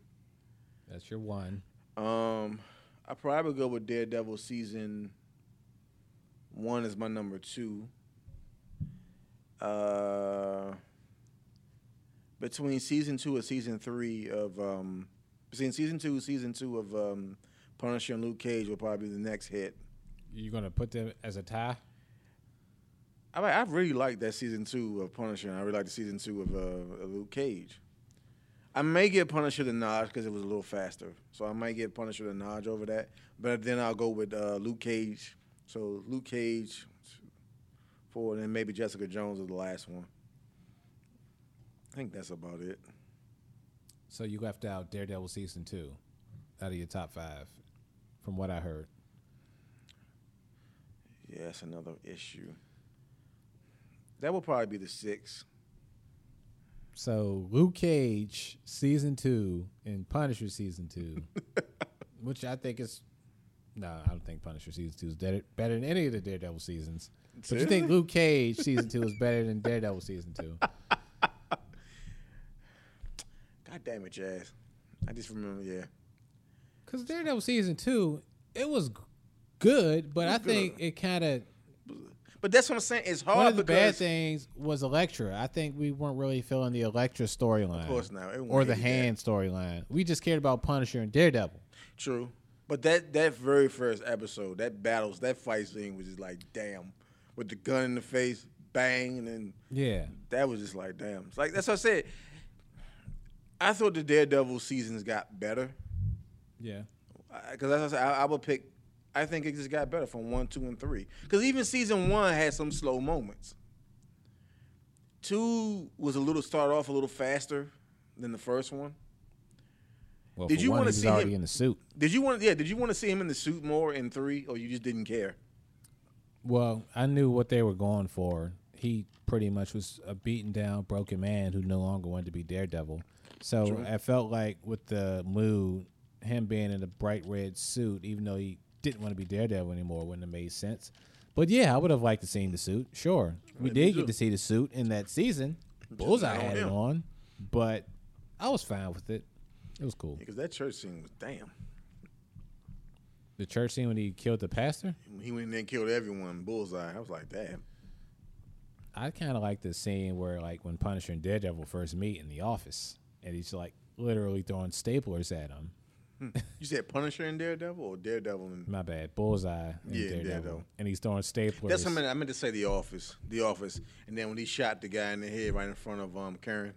[0.89, 1.61] That's your one.
[1.95, 2.59] Um,
[3.07, 5.11] I probably go with Daredevil season
[6.55, 7.87] one is my number two.
[9.61, 10.71] Uh,
[12.39, 15.07] between season two and season three of um,
[15.49, 17.37] between season two season two of um,
[17.77, 19.75] Punisher and Luke Cage will probably be the next hit.
[20.33, 21.77] You're gonna put them as a tie.
[23.33, 26.17] I I really like that season two of Punisher, and I really like the season
[26.17, 27.79] two of, uh, of Luke Cage.
[28.75, 31.73] I may get Punisher the nod because it was a little faster, so I might
[31.73, 33.09] get Punisher the nod over that.
[33.39, 35.35] But then I'll go with uh, Luke Cage.
[35.65, 36.87] So Luke Cage
[38.09, 40.05] four, and then maybe Jessica Jones is the last one.
[41.97, 42.77] I think that's about it.
[44.07, 45.93] So you left out Daredevil season two
[46.61, 47.47] out of your top five,
[48.23, 48.85] from what I heard.
[51.27, 52.53] Yeah, that's another issue.
[54.19, 55.45] That will probably be the six.
[56.93, 61.23] So Luke Cage season two and Punisher season two,
[62.21, 63.01] which I think is
[63.75, 66.59] no, I don't think Punisher season two is better, better than any of the Daredevil
[66.59, 67.09] seasons.
[67.49, 67.89] But you think?
[67.89, 70.59] Luke Cage season two is better than Daredevil season two?
[73.87, 74.51] Damn it, Jazz.
[75.07, 75.85] I just remember, yeah.
[76.85, 78.21] Because Daredevil season two,
[78.53, 78.91] it was
[79.59, 80.83] good, but was I think good.
[80.83, 81.41] it kind of
[82.41, 83.03] But that's what I'm saying.
[83.05, 85.39] It's hard one of the bad things was Elektra.
[85.39, 88.75] I think we weren't really feeling the Elektra storyline, of course now everyone or the
[88.75, 89.83] hand storyline.
[89.87, 91.61] We just cared about Punisher and Daredevil.
[91.95, 92.29] True.
[92.67, 96.91] But that that very first episode, that battles, that fight scene was just like damn,
[97.37, 101.23] with the gun in the face, bang, and then Yeah, that was just like damn.
[101.27, 102.03] It's like that's what I said.
[103.59, 105.71] I thought the Daredevil seasons got better
[106.59, 106.81] yeah.
[107.51, 108.65] because what I, said, I, I would pick.
[109.15, 111.07] I think it just got better from one, two, and three.
[111.23, 113.55] Because even season one had some slow moments.
[115.21, 117.71] Two was a little start off a little faster
[118.15, 118.93] than the first one.
[120.35, 121.77] Well, Did you wanna see already him- in the suit?
[121.97, 122.41] Did you want?
[122.41, 122.53] Yeah.
[122.53, 124.83] Did you want to see him in the suit more in three, or you just
[124.83, 125.35] didn't care?
[126.43, 128.53] Well, I knew what they were going for.
[128.75, 132.43] He pretty much was a beaten down, broken man who no longer wanted to be
[132.43, 133.01] Daredevil.
[133.41, 135.85] So I felt like with the mood,
[136.21, 139.71] him being in a bright red suit, even though he didn't want to be Daredevil
[139.71, 140.91] anymore, wouldn't have made sense.
[141.35, 142.87] But yeah, I would have liked to seen the suit.
[142.93, 143.99] Sure, we did too.
[143.99, 145.57] get to see the suit in that season.
[145.91, 147.03] Bullseye had it on,
[147.51, 147.85] but
[148.39, 149.23] I was fine with it.
[149.79, 150.15] It was cool.
[150.15, 151.51] Because that church scene was damn.
[153.37, 154.95] The church scene when he killed the pastor.
[155.21, 156.41] He went in there and killed everyone.
[156.41, 156.95] Bullseye.
[156.95, 157.61] I was like, damn.
[158.95, 162.29] I kind of like the scene where, like, when Punisher and Daredevil first meet in
[162.29, 162.97] the office,
[163.27, 165.71] and he's like literally throwing staplers at him.
[166.59, 170.23] You said Punisher and Daredevil or Daredevil and My bad, Bullseye and Yeah, Daredevil.
[170.31, 170.63] Daredevil.
[170.79, 171.69] and he's throwing staplers.
[171.69, 172.49] That's something I meant to say.
[172.49, 175.67] The Office, The Office, and then when he shot the guy in the head right
[175.67, 176.73] in front of um Karen.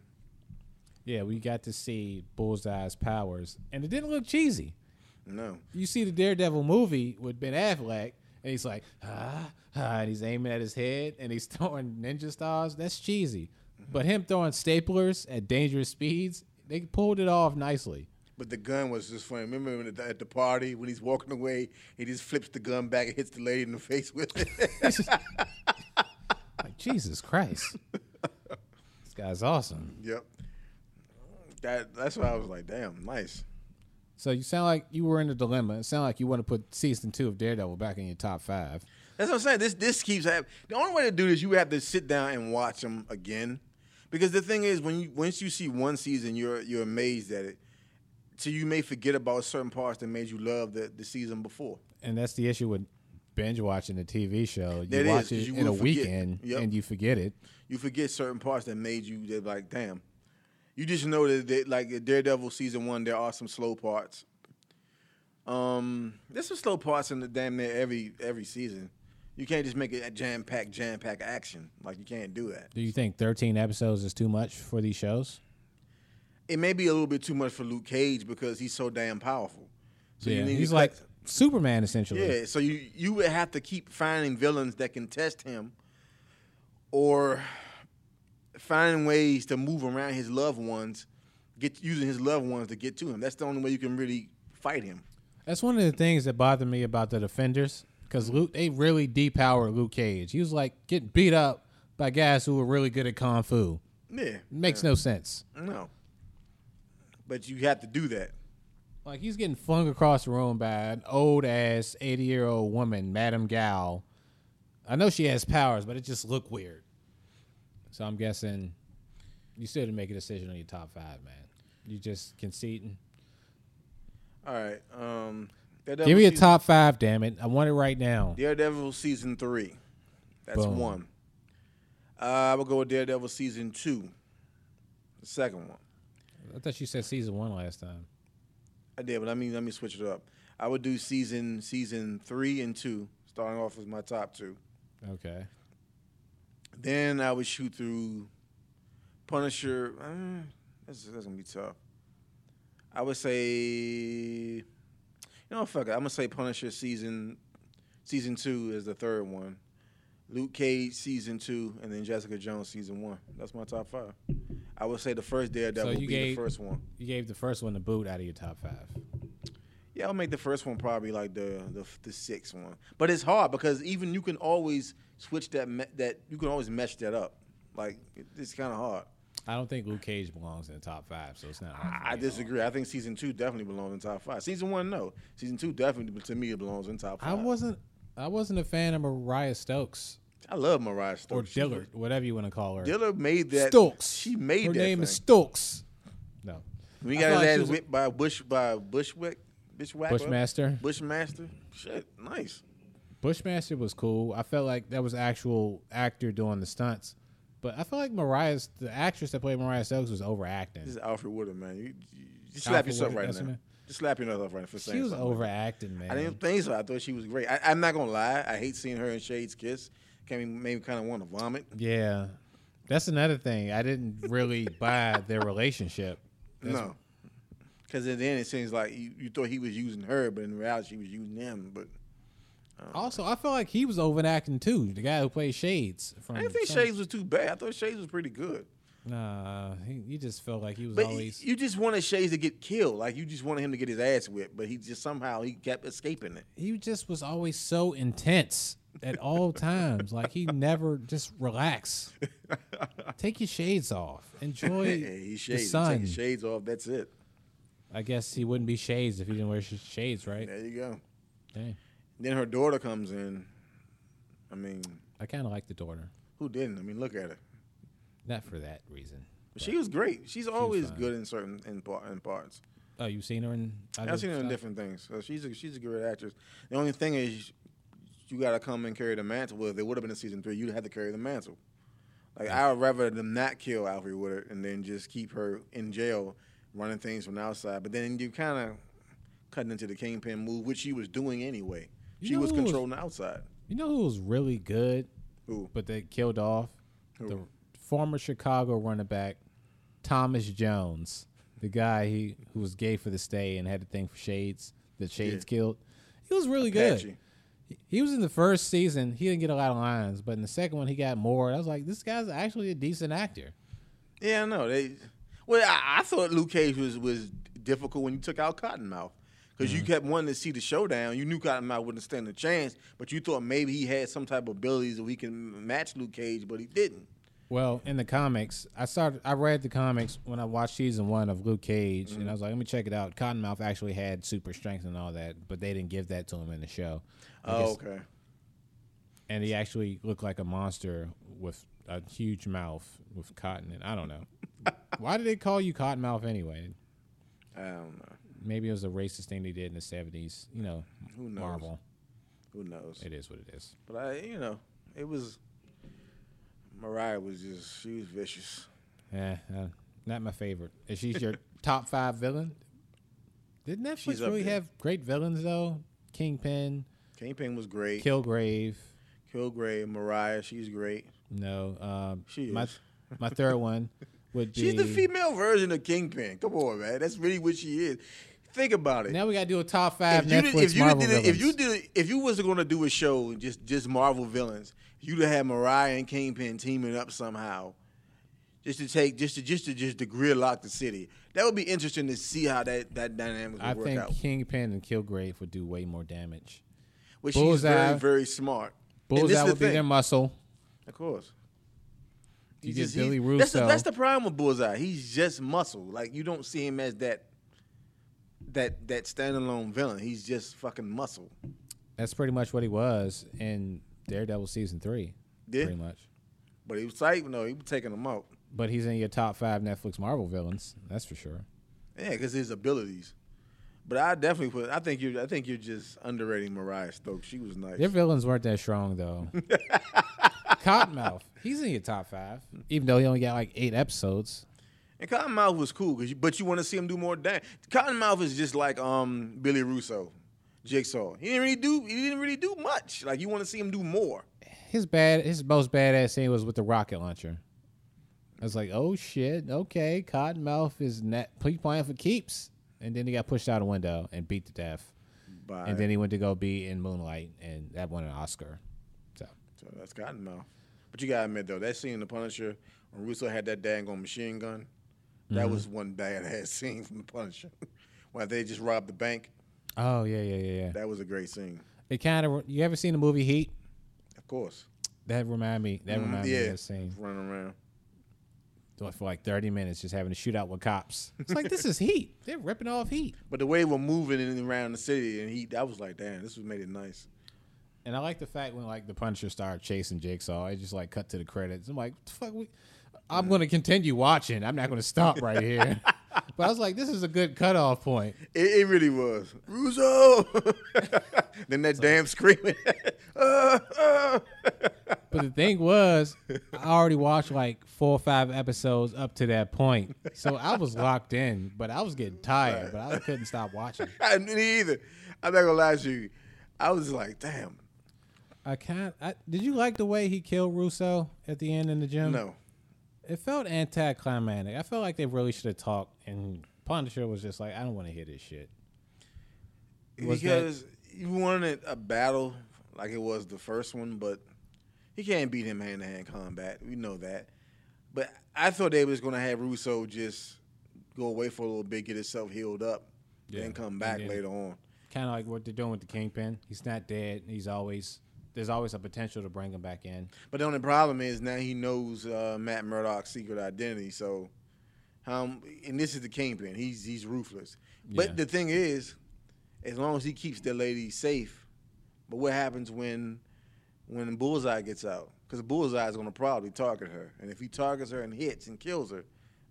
[1.06, 4.74] Yeah, we got to see Bullseye's powers, and it didn't look cheesy.
[5.26, 8.12] No, You see the Daredevil movie with Ben Affleck,
[8.42, 12.30] and he's like, ah, ah, and he's aiming at his head, and he's throwing ninja
[12.30, 12.74] stars.
[12.74, 13.50] That's cheesy.
[13.92, 18.08] But him throwing staplers at dangerous speeds, they pulled it off nicely.
[18.38, 19.42] but the gun was just funny.
[19.42, 22.58] Remember when at the, at the party when he's walking away, he just flips the
[22.58, 25.00] gun back and hits the lady in the face with it.
[26.62, 29.96] Like Jesus Christ, this guy's awesome.
[30.02, 30.24] yep.
[31.62, 33.44] That that's why I was like, damn, nice.
[34.16, 35.78] So you sound like you were in a dilemma.
[35.78, 38.42] It sounded like you want to put season two of Daredevil back in your top
[38.42, 38.84] five.
[39.16, 39.58] That's what I'm saying.
[39.58, 40.50] This this keeps happening.
[40.68, 43.60] The only way to do this, you have to sit down and watch them again,
[44.10, 47.44] because the thing is, when you once you see one season, you're you're amazed at
[47.44, 47.58] it.
[48.36, 51.78] So you may forget about certain parts that made you love the, the season before.
[52.02, 52.86] And that's the issue with
[53.34, 54.80] binge watching a TV show.
[54.80, 55.82] You That is, watch 'cause it you in a forget.
[55.82, 56.60] weekend Yep.
[56.62, 57.34] and you forget it.
[57.68, 60.00] You forget certain parts that made you that like, damn.
[60.74, 64.24] You just know that, that like Daredevil season one, there are some slow parts.
[65.46, 68.90] Um, there's some slow parts in the damn near every every season.
[69.36, 71.70] You can't just make it a jam pack, jam pack action.
[71.82, 72.74] Like you can't do that.
[72.74, 75.40] Do you think 13 episodes is too much for these shows?
[76.48, 79.20] It may be a little bit too much for Luke Cage because he's so damn
[79.20, 79.68] powerful.
[80.18, 82.26] So yeah, need he's like cut- Superman essentially.
[82.40, 82.44] yeah.
[82.44, 85.72] So you you would have to keep finding villains that can test him,
[86.90, 87.42] or
[88.58, 91.06] finding ways to move around his loved ones,
[91.58, 93.20] get using his loved ones to get to him.
[93.20, 95.02] That's the only way you can really fight him.
[95.46, 99.06] That's one of the things that bothered me about the Defenders because Luke they really
[99.08, 100.32] depowered Luke Cage.
[100.32, 101.64] He was like getting beat up
[101.96, 103.78] by guys who were really good at kung fu.
[104.12, 105.44] Yeah, Makes no sense.
[105.56, 105.88] no.
[107.28, 108.32] But you have to do that.
[109.04, 113.12] Like he's getting flung across the room by an old ass eighty year old woman,
[113.12, 114.02] Madame Gao.
[114.88, 116.82] I know she has powers, but it just looked weird.
[117.92, 118.74] So I'm guessing
[119.56, 121.34] you still didn't make a decision on your top five, man.
[121.86, 122.96] You just conceding.
[124.46, 124.80] All right.
[124.98, 125.48] Um,
[125.96, 127.36] Give me a top five, damn it!
[127.42, 128.34] I want it right now.
[128.36, 129.74] Daredevil season three.
[130.46, 130.78] That's Boom.
[130.78, 131.06] one.
[132.20, 134.08] Uh, I will go with Daredevil season two.
[135.20, 135.78] The second one.
[136.54, 138.06] I thought you said season one last time.
[138.98, 140.22] I did, but let me let me switch it up.
[140.58, 144.56] I would do season season three and two, starting off as my top two.
[145.12, 145.46] Okay.
[146.78, 148.28] Then I would shoot through
[149.26, 149.94] Punisher.
[150.00, 150.42] Uh,
[150.86, 151.76] that's, that's gonna be tough.
[152.92, 154.64] I would say,
[155.50, 155.92] you know, fuck it.
[155.92, 157.36] I'm gonna say Punisher season
[158.04, 159.56] season two is the third one.
[160.28, 163.18] Luke Cage season two, and then Jessica Jones season one.
[163.36, 164.12] That's my top five.
[164.78, 166.80] I would say the first Daredevil So would be gave- the first one.
[166.98, 168.86] You gave the first one the boot out of your top five.
[169.94, 172.76] Yeah, I'll make the first one probably like the the, the sixth one.
[172.96, 176.70] But it's hard because even you can always switch that me- that you can always
[176.70, 177.34] mesh that up.
[177.76, 177.98] Like
[178.36, 179.04] it's kind of hard.
[179.50, 181.76] I don't think Luke Cage belongs in the top five, so it's not.
[181.76, 182.62] for I disagree.
[182.62, 184.42] I think season two definitely belongs in top five.
[184.42, 185.12] Season one, no.
[185.36, 187.30] Season two definitely to me it belongs in top five.
[187.30, 187.78] I wasn't.
[188.16, 190.18] I wasn't a fan of Mariah Stokes
[190.50, 191.50] I love Mariah Stokes.
[191.50, 192.84] Or Dillard, whatever you want to call her.
[192.84, 193.68] Dillard made that.
[193.68, 194.12] Stokes.
[194.12, 194.78] She made Her that.
[194.78, 195.02] name thing.
[195.04, 195.84] is Stokes.
[196.42, 196.62] No.
[197.02, 199.38] We I got ass whipped by Bush by Bushwick
[199.76, 200.78] bitch whacker, Bushmaster.
[200.82, 201.48] Bushmaster.
[201.72, 202.62] Shit, nice.
[203.20, 204.32] Bushmaster was cool.
[204.32, 207.14] I felt like that was actual actor doing the stunts.
[207.62, 210.84] But I feel like Mariah's the actress that played Mariah Stokes was overacting.
[210.84, 211.76] This is Alfred Woodard, man.
[211.76, 211.92] You, you,
[212.52, 213.56] you slap Alfred yourself Woodard, right now.
[213.86, 216.10] Just slap yourself right now for saying She was something overacting, man.
[216.10, 216.74] I didn't think so.
[216.74, 217.48] I thought she was great.
[217.48, 218.44] I, I'm not gonna lie.
[218.46, 219.90] I hate seeing her and Shades kiss.
[220.26, 221.66] Can maybe kind of want to vomit.
[221.76, 222.26] Yeah,
[222.88, 223.72] that's another thing.
[223.72, 226.18] I didn't really buy their relationship.
[226.62, 226.94] That's- no,
[227.84, 230.90] because then it seems like you, you thought he was using her, but in reality
[230.90, 231.72] she was using him.
[231.74, 231.88] But
[232.80, 234.92] Um, also, I felt like he was overacting too.
[234.92, 236.14] The guy who played Shades.
[236.22, 237.48] From I didn't think Shades was too bad.
[237.50, 238.66] I thought Shades was pretty good.
[239.06, 241.42] Nah, he, you just felt like he was But always.
[241.42, 242.96] you just wanted Shades to get killed.
[242.96, 245.52] Like you just wanted him to get his ass whipped, but he just somehow he
[245.52, 246.44] kept escaping it.
[246.56, 250.12] he just was always so intense at all times.
[250.12, 252.12] Like he never just relax.
[253.16, 254.24] Take your shades off.
[254.42, 255.62] Enjoy Hey, he the shades.
[255.62, 255.92] He sun.
[255.92, 256.64] take his shades off.
[256.66, 257.10] That's it.
[257.92, 260.46] I guess he wouldn't be shades if he didn't wear sh- shades, right?
[260.46, 261.00] There you go.
[261.54, 261.76] Dang.
[262.20, 263.46] Then her daughter comes in.
[264.52, 264.82] I mean,
[265.18, 266.10] I kind of like the daughter.
[266.38, 266.78] who didn't?
[266.78, 267.38] I mean, look at her.
[268.26, 269.24] Not for that reason.
[269.54, 270.28] But she was great.
[270.28, 270.98] She's always fine.
[270.98, 272.60] good in certain in, in parts.
[272.98, 273.72] Oh, you've seen her in?
[273.98, 275.08] I've seen her in different things.
[275.10, 276.34] So she's a, she's a good actress.
[276.68, 277.52] The only thing is,
[278.28, 279.56] you got to come and carry the mantle.
[279.56, 281.56] Well, if they would have been in season three, you'd have to carry the mantle.
[282.38, 285.92] Like I would rather them not kill Alfre Woodard and then just keep her in
[285.92, 286.36] jail,
[286.74, 287.82] running things from the outside.
[287.82, 288.76] But then you kind of
[289.50, 291.88] cutting into the kingpin move, which she was doing anyway.
[292.20, 293.40] You She was who was- controlling the outside.
[293.68, 295.06] You know who was really good,
[295.46, 295.70] Who?
[295.72, 296.70] but they killed off?
[297.18, 297.28] Who?
[297.28, 297.38] The
[297.78, 299.36] former Chicago running back,
[300.02, 301.26] Thomas Jones,
[301.60, 304.72] the guy he who was gay for the stay and had a thing for Shades
[304.98, 305.48] that Shades Yeah.
[305.58, 305.76] killed.
[306.28, 307.16] He was really good.
[307.86, 309.12] He was in the first season.
[309.12, 311.52] He didn't get a lot of lines, but in the second one, he got more.
[311.52, 313.50] I was like, this guy's actually a decent actor.
[314.20, 314.68] Yeah, I know.
[314.68, 314.92] They
[315.46, 317.30] well, I, I thought Luke Cage was was
[317.62, 319.12] difficult when you took out Cottonmouth
[319.60, 321.18] because you kept wanting to see the showdown.
[321.18, 324.44] You knew Cottonmouth wouldn't stand a chance, but you thought maybe he had some type
[324.44, 327.06] of abilities that we can match Luke Cage, but he didn't.
[327.50, 329.20] Well, in the comics, I started.
[329.22, 332.32] I read the comics when I watched season one of Luke Cage, and I mm-hmm.
[332.32, 333.16] was like, let me check it out.
[333.16, 336.50] Cottonmouth actually had super strength and all that, but they didn't give that to him
[336.52, 337.02] in the show.
[337.44, 338.02] I Oh, guess- okay.
[339.28, 343.72] and he actually looked like a monster with a huge mouth with cotton.
[343.72, 344.22] And I don't know.
[344.98, 346.68] Why did they call you Cottonmouth anyway?
[347.56, 348.16] I don't know.
[348.42, 350.46] Maybe it was a racist thing they did in the seventies.
[350.54, 350.84] You know,
[351.16, 351.40] Who knows?
[351.40, 351.80] Marvel.
[352.52, 353.02] Who knows?
[353.04, 353.74] It is what it is.
[353.86, 354.58] But I, you know,
[354.96, 355.38] it was.
[356.80, 358.66] Mariah was just she was vicious.
[359.12, 359.66] Yeah, uh,
[360.06, 360.70] not my favorite.
[360.88, 362.52] Is she your top five villain?
[363.66, 365.80] Did Netflix She's really have great villains though?
[366.12, 366.84] Kingpin,
[367.18, 368.02] Kingpin was great.
[368.02, 368.76] Kilgrave.
[369.32, 371.06] Kilgrave, Mariah, she's great.
[371.30, 372.80] No, um, She my is.
[373.20, 373.90] my third one
[374.32, 374.60] would be.
[374.62, 376.38] She's the female version of Kingpin.
[376.38, 376.98] Come on, man.
[376.98, 377.98] That's really what she is.
[378.52, 379.12] Think about it.
[379.12, 381.00] Now we got to do a top five if you, Netflix did, if you Marvel
[381.00, 383.64] did, it- if you did, it- if you was going to do a show just
[383.64, 387.74] just Marvel villains, you'd have had Mariah and Kingpin teaming up somehow,
[388.64, 391.08] just to take just to just to just to gridlock the city.
[391.34, 394.10] That would be interesting to see how that that dynamic would I work think out.
[394.14, 396.62] Kingpin and Kilgrave would do way more damage.
[397.22, 398.74] But she's very very smart.
[399.08, 400.32] Bullseye is the would be their muscle.
[400.88, 401.32] Of course.
[402.62, 403.68] You just- he- Billy That's the, Russo.
[403.68, 404.76] that's the problem with Bullseye.
[404.76, 405.84] He's just muscle.
[405.84, 407.24] Like you don't see him as that
[408.52, 409.98] that that standalone villain.
[409.98, 411.30] He's just fucking muscle.
[411.96, 415.14] That's pretty much what he was in Daredevil season three.
[415.50, 415.64] Yeah.
[415.64, 415.98] Pretty much.
[416.66, 418.26] But he was like, no, he was taking them out.
[418.54, 420.74] But he's in your top five Netflix Marvel villains.
[420.88, 421.44] That's for sure.
[421.98, 423.14] Yeah, because his abilities.
[423.86, 424.70] But I definitely put.
[424.70, 425.20] I think you're.
[425.20, 427.26] I think you're just underrating Mariah Stokes.
[427.26, 427.78] She was nice.
[427.78, 429.28] Their villains weren't that strong though.
[430.62, 434.46] Cottonmouth, he's in your top five, even though he only got like eight episodes.
[435.00, 437.42] And Cottonmouth was cool, 'cause you, but you want to see him do more damage.
[437.70, 440.12] Cottonmouth is just like um Billy Russo,
[440.64, 441.14] Jigsaw.
[441.14, 441.80] He didn't really do.
[441.86, 443.04] He didn't really do much.
[443.04, 444.24] Like you want to see him do more.
[444.68, 447.40] His bad, his most badass scene was with the rocket launcher.
[448.40, 452.50] I was like, oh shit, okay, Cottonmouth is net he's playing for keeps,
[452.80, 454.92] and then he got pushed out a window and beat to death,
[455.48, 458.60] and then he went to go be in Moonlight, and that won an Oscar.
[459.18, 460.44] So so that's Cottonmouth.
[460.92, 462.56] But you gotta admit though, that scene in The Punisher
[462.92, 464.66] when Russo had that dang on machine gun,
[465.30, 465.52] that Mm-hmm.
[465.54, 467.50] was one badass scene from The Punisher.
[468.12, 469.30] when they just robbed the bank,
[469.76, 470.72] Oh yeah, yeah, yeah, yeah.
[470.72, 471.60] that was a great scene.
[471.88, 472.44] It kind of.
[472.48, 473.50] You ever seen the movie Heat?
[474.18, 474.64] Of course.
[475.06, 475.80] That remind me.
[475.84, 476.94] That Mm, remind me yeah, of that scene.
[476.98, 477.54] running around.
[478.76, 481.12] Doing it for like thirty minutes, just having to shoot out with cops.
[481.18, 482.14] It's like this is Heat.
[482.24, 483.14] They're ripping off Heat.
[483.30, 485.96] But the way we're moving in and around the city, and he, that was like,
[485.98, 487.06] damn, this was made it nice.
[487.84, 490.90] And I like the fact when like the Punisher started chasing Jigsaw, it just like
[490.90, 491.68] cut to the credits.
[491.68, 492.50] I'm like, what the fuck, we,
[493.10, 494.44] I'm gonna continue watching.
[494.44, 495.80] I'm not gonna stop right here.
[496.36, 498.16] but I was like, this is a good cutoff point.
[498.34, 499.34] It, it really was.
[499.46, 500.22] Russo.
[501.48, 502.54] then that damn screaming.
[503.16, 504.20] uh, uh.
[505.10, 506.16] But the thing was,
[506.56, 510.76] I already watched like four or five episodes up to that point, so I was
[510.76, 511.50] locked in.
[511.56, 513.88] But I was getting tired, but I couldn't stop watching.
[514.00, 514.78] I didn't either.
[515.22, 516.10] I'm not gonna lie to you.
[516.60, 517.56] I was like, damn.
[518.44, 518.94] I can't.
[519.00, 522.12] I, did you like the way he killed Russo at the end in the gym?
[522.12, 522.34] No.
[523.10, 524.56] It felt anticlimactic.
[524.56, 527.74] I felt like they really should have talked, and Punisher was just like, I don't
[527.74, 528.48] want to hear this shit.
[530.00, 530.64] Was that- because
[530.94, 532.34] you wanted a battle
[532.76, 534.20] like it was the first one, but
[534.94, 536.58] he can't beat him hand to hand combat.
[536.64, 537.28] We know that.
[537.92, 540.36] But I thought they was gonna have Russo just
[540.96, 542.88] go away for a little bit, get himself healed up,
[543.28, 543.40] Yeah.
[543.40, 544.56] then come back then- later on.
[544.90, 546.38] Kind of like what they're doing with the Kingpin.
[546.48, 547.22] He's not dead.
[547.26, 547.98] He's always
[548.40, 550.08] there's always a potential to bring him back in.
[550.30, 553.90] But the only problem is now he knows uh, Matt Murdock's secret identity.
[553.90, 554.30] So,
[555.06, 556.54] um, and this is the kingpin.
[556.54, 557.58] He's he's ruthless.
[557.90, 558.12] But Yeah.
[558.14, 558.94] the thing is,
[559.62, 561.46] as long as he keeps the lady safe,
[562.08, 563.20] but what happens when
[563.88, 565.10] when Bullseye gets out?
[565.26, 568.46] Because Bullseye is going to probably target her, and if he targets her and hits
[568.46, 569.04] and kills her,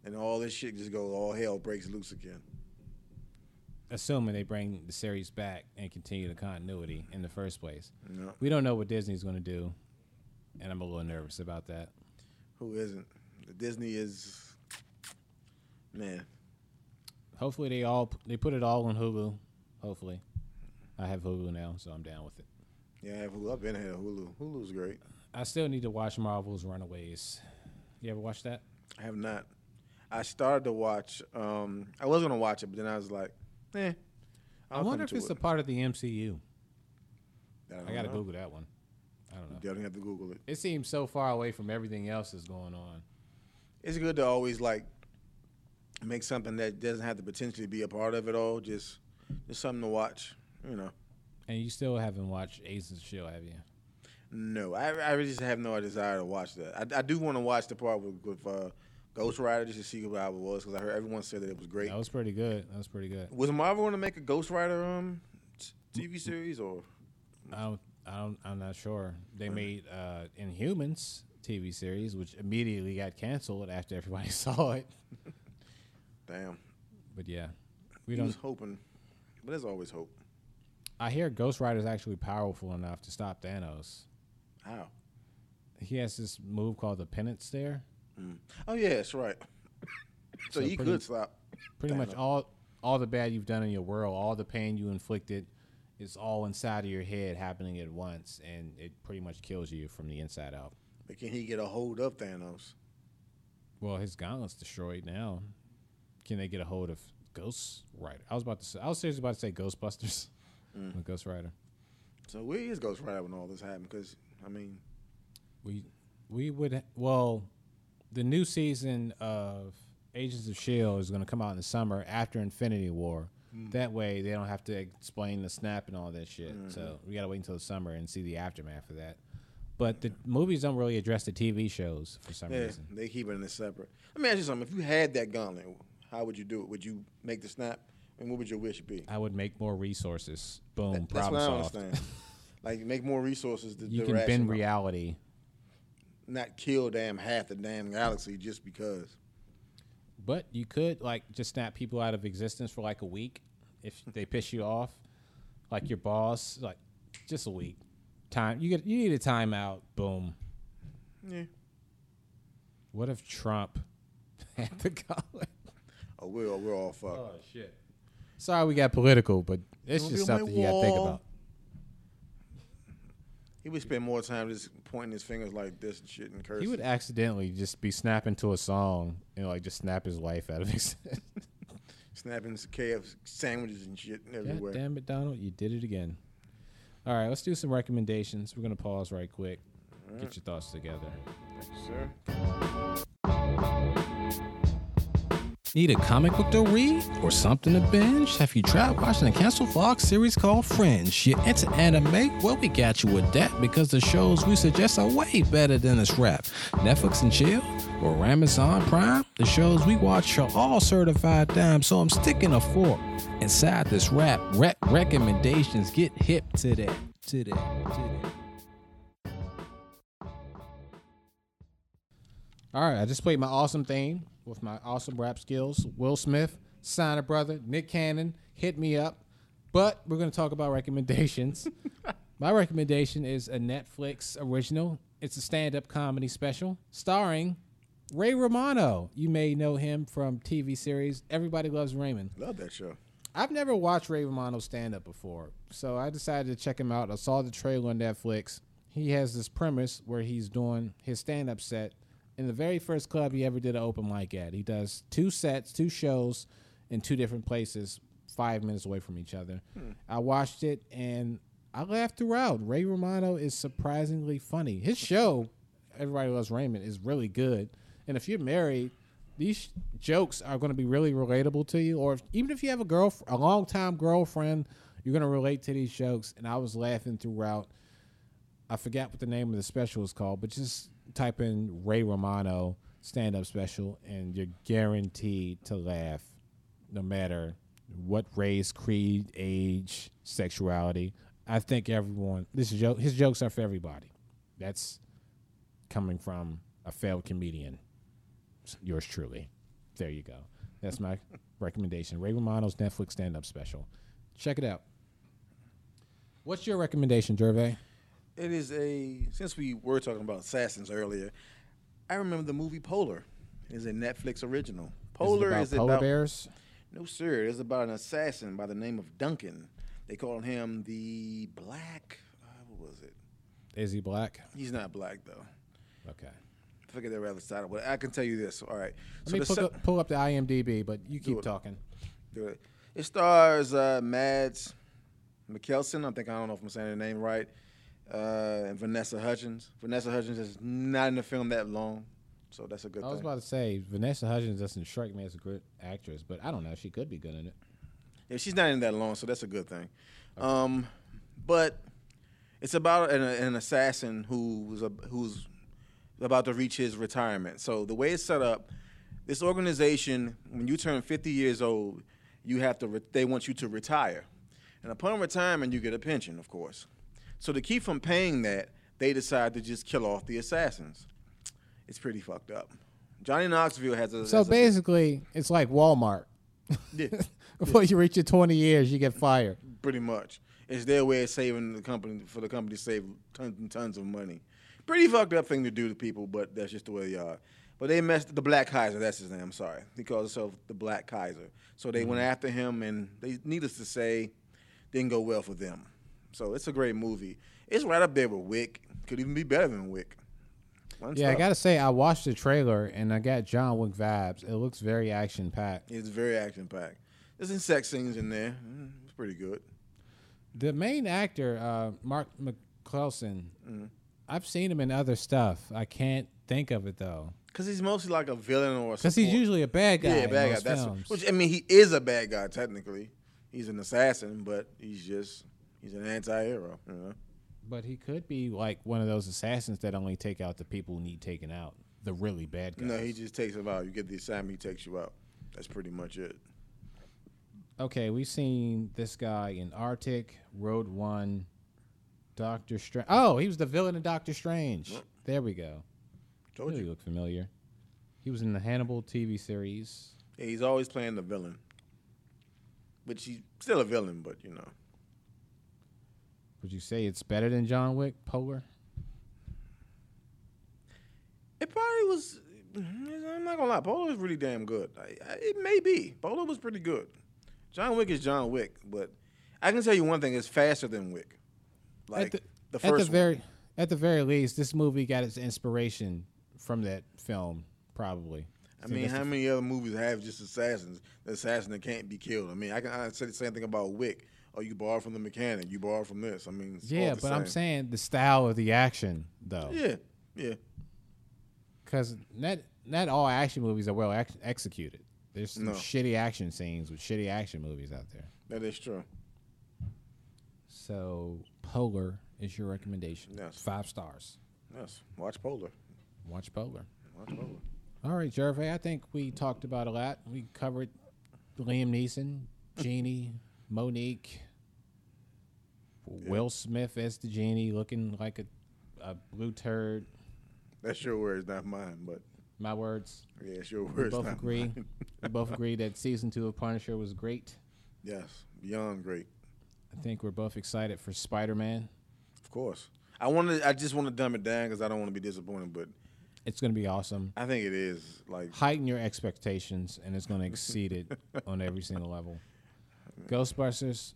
[0.04, 2.42] then all this shit just goes all hell breaks loose again.
[3.92, 7.92] Assuming they bring the series back and continue the continuity in the first place.
[8.08, 8.34] Know?
[8.40, 9.74] We don't know what Disney's going to do,
[10.62, 11.90] and I'm a little nervous about that.
[12.60, 13.08] Who isn't?
[13.58, 14.54] Disney is
[15.94, 16.26] man.
[17.38, 19.36] Hopefully they all they put it all on Hulu.
[19.82, 20.20] Hopefully,
[20.98, 22.46] I have Hulu now, so I'm down with it.
[23.02, 23.54] Yeah, I have Hulu.
[23.54, 23.94] I've been here.
[23.94, 24.34] Hulu.
[24.40, 25.00] Hulu's great.
[25.34, 27.40] I still need to watch Marvel's Runaways.
[28.02, 28.62] You ever watch that?
[28.98, 29.46] I have not.
[30.12, 31.22] I started to watch.
[31.34, 33.32] Um, I was gonna watch it, but then I was like,
[33.76, 33.94] eh.
[34.72, 36.40] I wonder if it's a part of the MCU.
[37.72, 38.24] I gotta Google.
[38.24, 38.66] Google that one.
[39.32, 39.56] I don't know.
[39.56, 40.38] You definitely have to Google it.
[40.48, 43.02] It seems so far away from everything else that's going on.
[43.84, 44.86] It's good to always like
[46.04, 48.60] make something that doesn't have to potentially be a part of it all.
[48.60, 49.00] Just,
[49.48, 50.36] just something to watch.
[50.68, 50.90] You know.
[51.48, 53.54] And you still haven't watched of Shield, have you?
[54.32, 56.94] No, I, I really just have no desire to watch that.
[56.94, 58.70] I, I do want to watch the part with, with uh,
[59.14, 61.58] Ghost Rider just to see how it was because I heard everyone said that it
[61.58, 61.90] was great.
[61.90, 62.70] That was pretty good.
[62.72, 63.28] That was pretty good.
[63.32, 65.22] Was Marvel going to make a Ghost Rider um
[65.94, 66.84] TV series or?
[67.52, 69.16] I don't, I don't, I'm not sure.
[69.38, 74.86] They made uh, Inhumans TV series, which immediately got canceled after everybody saw it.
[76.28, 76.58] Damn,
[77.16, 77.48] But yeah,
[78.06, 78.28] we we don't.
[78.28, 78.78] was hoping,
[79.44, 80.12] but there's always hope.
[81.00, 84.02] I hear Ghost Rider is actually powerful enough to stop Thanos.
[84.62, 84.90] How?
[85.80, 87.84] He has this move called the Penance Stare.
[88.20, 88.38] Mm.
[88.68, 89.36] Oh yeah, that's right.
[90.52, 91.34] so, So he pretty- could stop.
[91.80, 92.18] Pretty much Thanos.
[92.20, 92.50] all
[92.82, 95.46] all the bad you've done in your world, all the pain you inflicted,
[96.00, 99.88] is all inside of your head happening at once, and it pretty much kills you
[99.90, 100.74] from the inside out.
[101.08, 102.74] But can he get a hold of Thanos?
[103.82, 105.42] Well, his gauntlet's destroyed now.
[106.26, 107.00] Can they get a hold of
[107.34, 108.24] Ghost Rider?
[108.30, 110.28] I was about to say, I was seriously about to say Ghostbusters
[110.78, 110.96] mm.
[110.96, 111.52] with Ghost Rider.
[112.28, 113.90] So where is Ghost Rider when all this happened?
[113.90, 114.16] Because
[114.46, 114.78] I mean,
[115.64, 115.84] We
[116.30, 117.44] we would well,
[118.12, 119.74] the new season of
[120.16, 123.30] Agents of Shield is going to come out in the summer after Infinity War.
[123.56, 123.72] Mm.
[123.72, 126.56] That way, they don't have to explain the snap and all that shit.
[126.56, 126.70] Mm-hmm.
[126.70, 129.18] So we got to wait until the summer and see the aftermath of that.
[129.78, 132.86] But the movies don't really address the TV shows for some yeah, reason.
[132.92, 133.90] they keep it in a separate.
[134.16, 134.68] Let me ask you something.
[134.68, 135.66] If you had that gauntlet,
[136.12, 136.68] how would you do it?
[136.68, 137.80] Would you make the snap?
[138.20, 139.06] And what would your wish be?
[139.08, 140.60] I would make more resources.
[140.76, 141.76] Boom, That- that's problem what I solved.
[141.78, 142.08] understand.
[142.64, 143.76] like make more resources.
[143.76, 145.16] To, You can bend reality.
[146.30, 149.18] Not kill damn half the damn galaxy just because.
[150.26, 153.42] But you could like just snap people out of existence for like a week
[153.84, 154.92] if they piss you off,
[155.72, 156.78] like your boss, like
[157.28, 157.78] just a week.
[158.30, 159.82] Time you get you need a timeout.
[159.96, 160.36] Boom.
[161.28, 161.44] Yeah.
[162.92, 163.80] What if Trump
[164.56, 165.50] had the gauntlet?
[166.20, 167.18] Oh, we're we're all fucked.
[167.18, 167.74] Oh shit.
[168.38, 171.22] Sorry, we got political, but it's Don't just something you got to think about.
[173.64, 176.66] He would spend more time just pointing his fingers like this and shit and cursing.
[176.66, 180.50] He would accidentally just be snapping to a song and like just snap his wife
[180.50, 181.20] out of existence.
[182.14, 184.74] snapping KF sandwiches and shit God everywhere.
[184.74, 186.16] damn it, Donald, you did it again.
[187.06, 188.56] All right, let's do some recommendations.
[188.56, 189.60] We're gonna pause right quick.
[190.20, 191.08] Get your thoughts together.
[191.86, 192.10] Sir.
[195.80, 198.36] Need a comic book to read or something to binge?
[198.36, 201.26] Have you tried watching a canceled Fox series called Fringe?
[201.26, 202.38] You into anime?
[202.40, 205.98] Well, we got you with that because the shows we suggest are way better than
[205.98, 206.44] this rap.
[206.84, 207.64] Netflix and chill
[208.04, 209.24] or Amazon Prime?
[209.38, 213.00] The shows we watch are all certified dime, so I'm sticking a fork
[213.40, 214.42] inside this rap.
[214.56, 216.90] Rec- recommendations get hip today.
[217.26, 217.54] that, to.
[222.74, 225.88] All right, I just played my awesome theme with my awesome rap skills.
[225.96, 229.24] Will Smith, Signer Brother, Nick Cannon, hit me up.
[229.72, 231.68] But we're going to talk about recommendations.
[232.40, 235.00] my recommendation is a Netflix original.
[235.22, 237.56] It's a stand-up comedy special starring
[238.14, 239.12] Ray Romano.
[239.14, 242.32] You may know him from TV series Everybody Loves Raymond.
[242.38, 242.98] Love that show.
[243.36, 247.12] I've never watched Ray Romano stand up before, so I decided to check him out.
[247.12, 248.62] I saw the trailer on Netflix.
[248.88, 251.94] He has this premise where he's doing his stand up set
[252.40, 254.54] in the very first club he ever did an open mic at.
[254.54, 256.48] He does two sets, two shows
[256.90, 258.00] in two different places,
[258.34, 259.62] five minutes away from each other.
[259.78, 259.92] Hmm.
[260.08, 261.40] I watched it and
[261.74, 262.66] I laughed throughout.
[262.66, 264.80] Ray Romano is surprisingly funny.
[264.80, 265.50] His show,
[266.00, 267.70] Everybody Loves Raymond, is really good.
[268.08, 268.92] And if you're married,
[269.38, 269.68] these
[270.00, 272.00] jokes are going to be really relatable to you.
[272.00, 274.66] Or if, even if you have a girl, a long time girlfriend,
[275.04, 276.34] you're going to relate to these jokes.
[276.38, 277.68] And I was laughing throughout.
[278.70, 282.04] I forgot what the name of the special is called, but just type in Ray
[282.04, 286.22] Romano stand up special, and you're guaranteed to laugh,
[286.92, 287.56] no matter
[288.06, 291.14] what race, creed, age, sexuality.
[291.48, 292.46] I think everyone.
[292.54, 293.00] This is joke.
[293.00, 294.12] His jokes are for everybody.
[294.60, 295.00] That's
[295.90, 297.80] coming from a failed comedian.
[298.82, 299.50] Yours truly.
[299.98, 300.38] There you go.
[300.82, 301.18] That's my
[301.60, 302.20] recommendation.
[302.20, 303.88] Ray Romano's Netflix stand up special.
[304.38, 304.84] Check it out.
[306.44, 307.78] What's your recommendation, Gervais?
[308.40, 311.32] It is a since we were talking about assassins earlier.
[312.10, 313.26] I remember the movie Polar.
[313.70, 314.94] It is a Netflix original.
[315.14, 316.48] Polar is, is it about polar about bears.
[316.94, 317.44] no sir.
[317.44, 319.68] It's about an assassin by the name of Duncan.
[320.08, 322.20] They call him the Black.
[322.42, 323.14] Uh, what was it?
[323.76, 324.40] Is he black?
[324.56, 325.44] He's not black though.
[326.10, 326.28] Okay.
[326.28, 327.66] I forget the other side.
[327.70, 328.64] But I can tell you this.
[328.64, 328.94] All right.
[329.26, 331.44] Let me pull, up, pull up the IMDb, but you keep it.
[331.44, 331.76] talking.
[332.34, 332.62] Do it.
[332.96, 334.76] It stars uh, Mads
[335.52, 336.08] Mikkelsen.
[336.08, 337.50] I think I don't know if I'm saying the name right.
[338.12, 339.70] Uh, and Vanessa Hudgens.
[339.82, 342.06] Vanessa Hudgens is not in the film that long,
[342.50, 343.28] so that's a good I was thing.
[343.28, 346.64] about to say Vanessa Hudgens doesn't strike me as a good actress, but I don't
[346.64, 346.74] know.
[346.76, 347.54] She could be good in it.
[348.30, 349.90] yeah, she's not in that long, so that's a good thing.
[350.38, 350.88] Um,
[351.46, 351.80] but
[352.62, 355.48] it's about an, an assassin who's a, who's
[356.20, 357.62] about to reach his retirement.
[357.62, 358.72] So the way it's set up,
[359.26, 362.02] this organization, when you turn 50 years old,
[362.44, 362.88] you have to.
[362.88, 364.26] Re- they want you to retire,
[364.82, 366.88] and upon retirement, you get a pension, of course.
[367.40, 371.08] So to keep from paying that, they decide to just kill off the assassins.
[371.88, 372.70] It's pretty fucked up.
[373.24, 374.28] Johnny Knoxville has a.
[374.28, 376.26] So has a- basically, it's like Walmart.
[376.94, 377.08] Yeah,
[377.58, 379.58] Before you reach your 20 years, you get fired.
[379.82, 380.40] pretty much.
[380.68, 383.04] It's their way of saving the company for the company to save
[383.34, 384.42] tons and tons of money.
[384.86, 387.40] Pretty fucked up thing to do to people, but that's just the way they are.
[387.80, 389.00] But they messed the Black Kaiser.
[389.00, 389.42] That's his name.
[389.42, 389.82] I'm sorry.
[389.96, 391.50] He calls himself the Black Kaiser.
[391.78, 392.10] So they mm-hmm.
[392.10, 394.32] went after him, and they, needless to say,
[394.92, 395.86] didn't go well for them.
[396.32, 397.38] So it's a great movie.
[397.68, 398.82] It's right up there with Wick.
[399.08, 400.18] Could even be better than Wick.
[401.00, 404.44] Fun Yeah, I gotta say, I watched the trailer and I got John Wick vibes.
[404.44, 405.92] It looks very action packed.
[405.92, 406.98] It's very action packed.
[407.38, 408.56] There's some sex scenes in there.
[408.68, 409.62] Mm, It's pretty good.
[410.56, 413.86] The main actor, uh, Mark McClelson, Mm-hmm.
[414.28, 415.60] I've seen him in other stuff.
[415.74, 419.16] I can't think of it though, Cause he's mostly like a villain or a because
[419.16, 420.10] he's usually a bad guy.
[420.18, 420.60] Yeah, bad guy.
[420.60, 423.10] That's which I mean, he is a bad guy technically.
[423.52, 425.46] He's an assassin, but he's just
[425.82, 426.80] he's an anti-hero.
[426.88, 427.14] You know?
[427.68, 430.96] But he could be like one of those assassins that only take out the people
[430.96, 432.88] who need taken out, the really bad guys.
[432.88, 433.86] No, he just takes them out.
[433.86, 435.14] You get the assignment, he takes you out.
[435.54, 436.36] That's pretty much it.
[437.80, 441.46] okay, we've seen this guy in Arctic, Rogue One,
[442.36, 443.08] Doctor Strange.
[443.10, 444.92] Oh, he was the villain in Doctor Strange.
[444.92, 445.04] Yep.
[445.26, 445.84] There we go.
[446.56, 446.86] Told you.
[446.86, 447.50] look familiar.
[448.24, 450.10] He was in the Hannibal TV series.
[450.38, 451.58] Yeah, he's always playing the villain,
[453.06, 454.22] but he's still a villain.
[454.22, 454.68] But you know,
[456.62, 458.14] Would you say it's better than John Wick?
[458.26, 458.64] Polar.
[461.60, 462.40] it probably was.
[462.76, 464.90] I'm not gonna lie, Polo was really damn good.
[464.98, 466.14] I, I, it may be.
[466.22, 467.08] Polo was pretty good.
[467.72, 469.12] John Wick is John Wick, but
[469.62, 471.40] I can tell you one thing: it's faster than Wick.
[472.08, 472.42] Like the-
[472.72, 473.12] the, at first the one.
[473.12, 473.42] very,
[473.80, 476.26] at the very least, this movie got its inspiration
[476.60, 477.66] from that film.
[477.96, 478.46] Probably.
[478.84, 481.02] I mean, how many other movies have just assassins?
[481.26, 482.50] The assassin that can't be killed.
[482.52, 484.28] I mean, I can I say the same thing about Wick.
[484.56, 485.70] Oh, you borrow from the mechanic.
[485.72, 486.48] You borrow from this.
[486.48, 489.70] I mean, Yeah, but I'm saying the style of the action, though.
[489.72, 489.96] Yeah,
[490.36, 490.56] yeah.
[491.86, 495.02] Because not not all action movies are well ex- executed.
[495.34, 495.72] There's some No.
[495.74, 498.26] shitty action scenes with shitty action movies out there.
[498.50, 499.04] That is true.
[500.68, 503.36] So Polar is your recommendation.
[503.38, 503.62] Yes.
[503.62, 504.38] Five stars.
[504.76, 505.02] Yes.
[505.18, 505.70] Watch Polar.
[506.28, 506.86] Watch Polar.
[507.18, 507.60] Watch Polar.
[508.04, 508.72] All right, Gervais.
[508.72, 510.20] I think we talked about a lot.
[510.26, 510.90] We covered
[511.60, 512.42] Liam Neeson,
[512.82, 513.34] Genie,
[513.72, 514.40] Mo'Nique,
[516.06, 518.46] Will Smith as the genie, looking like a,
[519.02, 520.06] a blue turd.
[520.82, 522.00] That's your words, not mine.
[522.06, 522.22] But
[522.58, 523.28] My words.
[523.44, 524.16] Yeah, it's your We words.
[524.16, 524.60] both not agree.
[524.76, 524.86] mine.
[525.22, 527.56] we both agree that season two of Punisher was great.
[528.04, 529.28] yes, beyond great.
[529.98, 531.90] I think we're both excited for Spider Man.
[532.44, 532.88] Of course.
[533.20, 533.62] I wanted.
[533.64, 535.90] I just want to dumb it down because I don't want to be disappointed, but
[536.46, 537.34] It's going to be awesome.
[537.36, 541.18] I think it is like Heighten your expectations, and it's going to exceed it
[541.48, 542.40] on every single level.
[543.30, 544.14] Ghostbusters,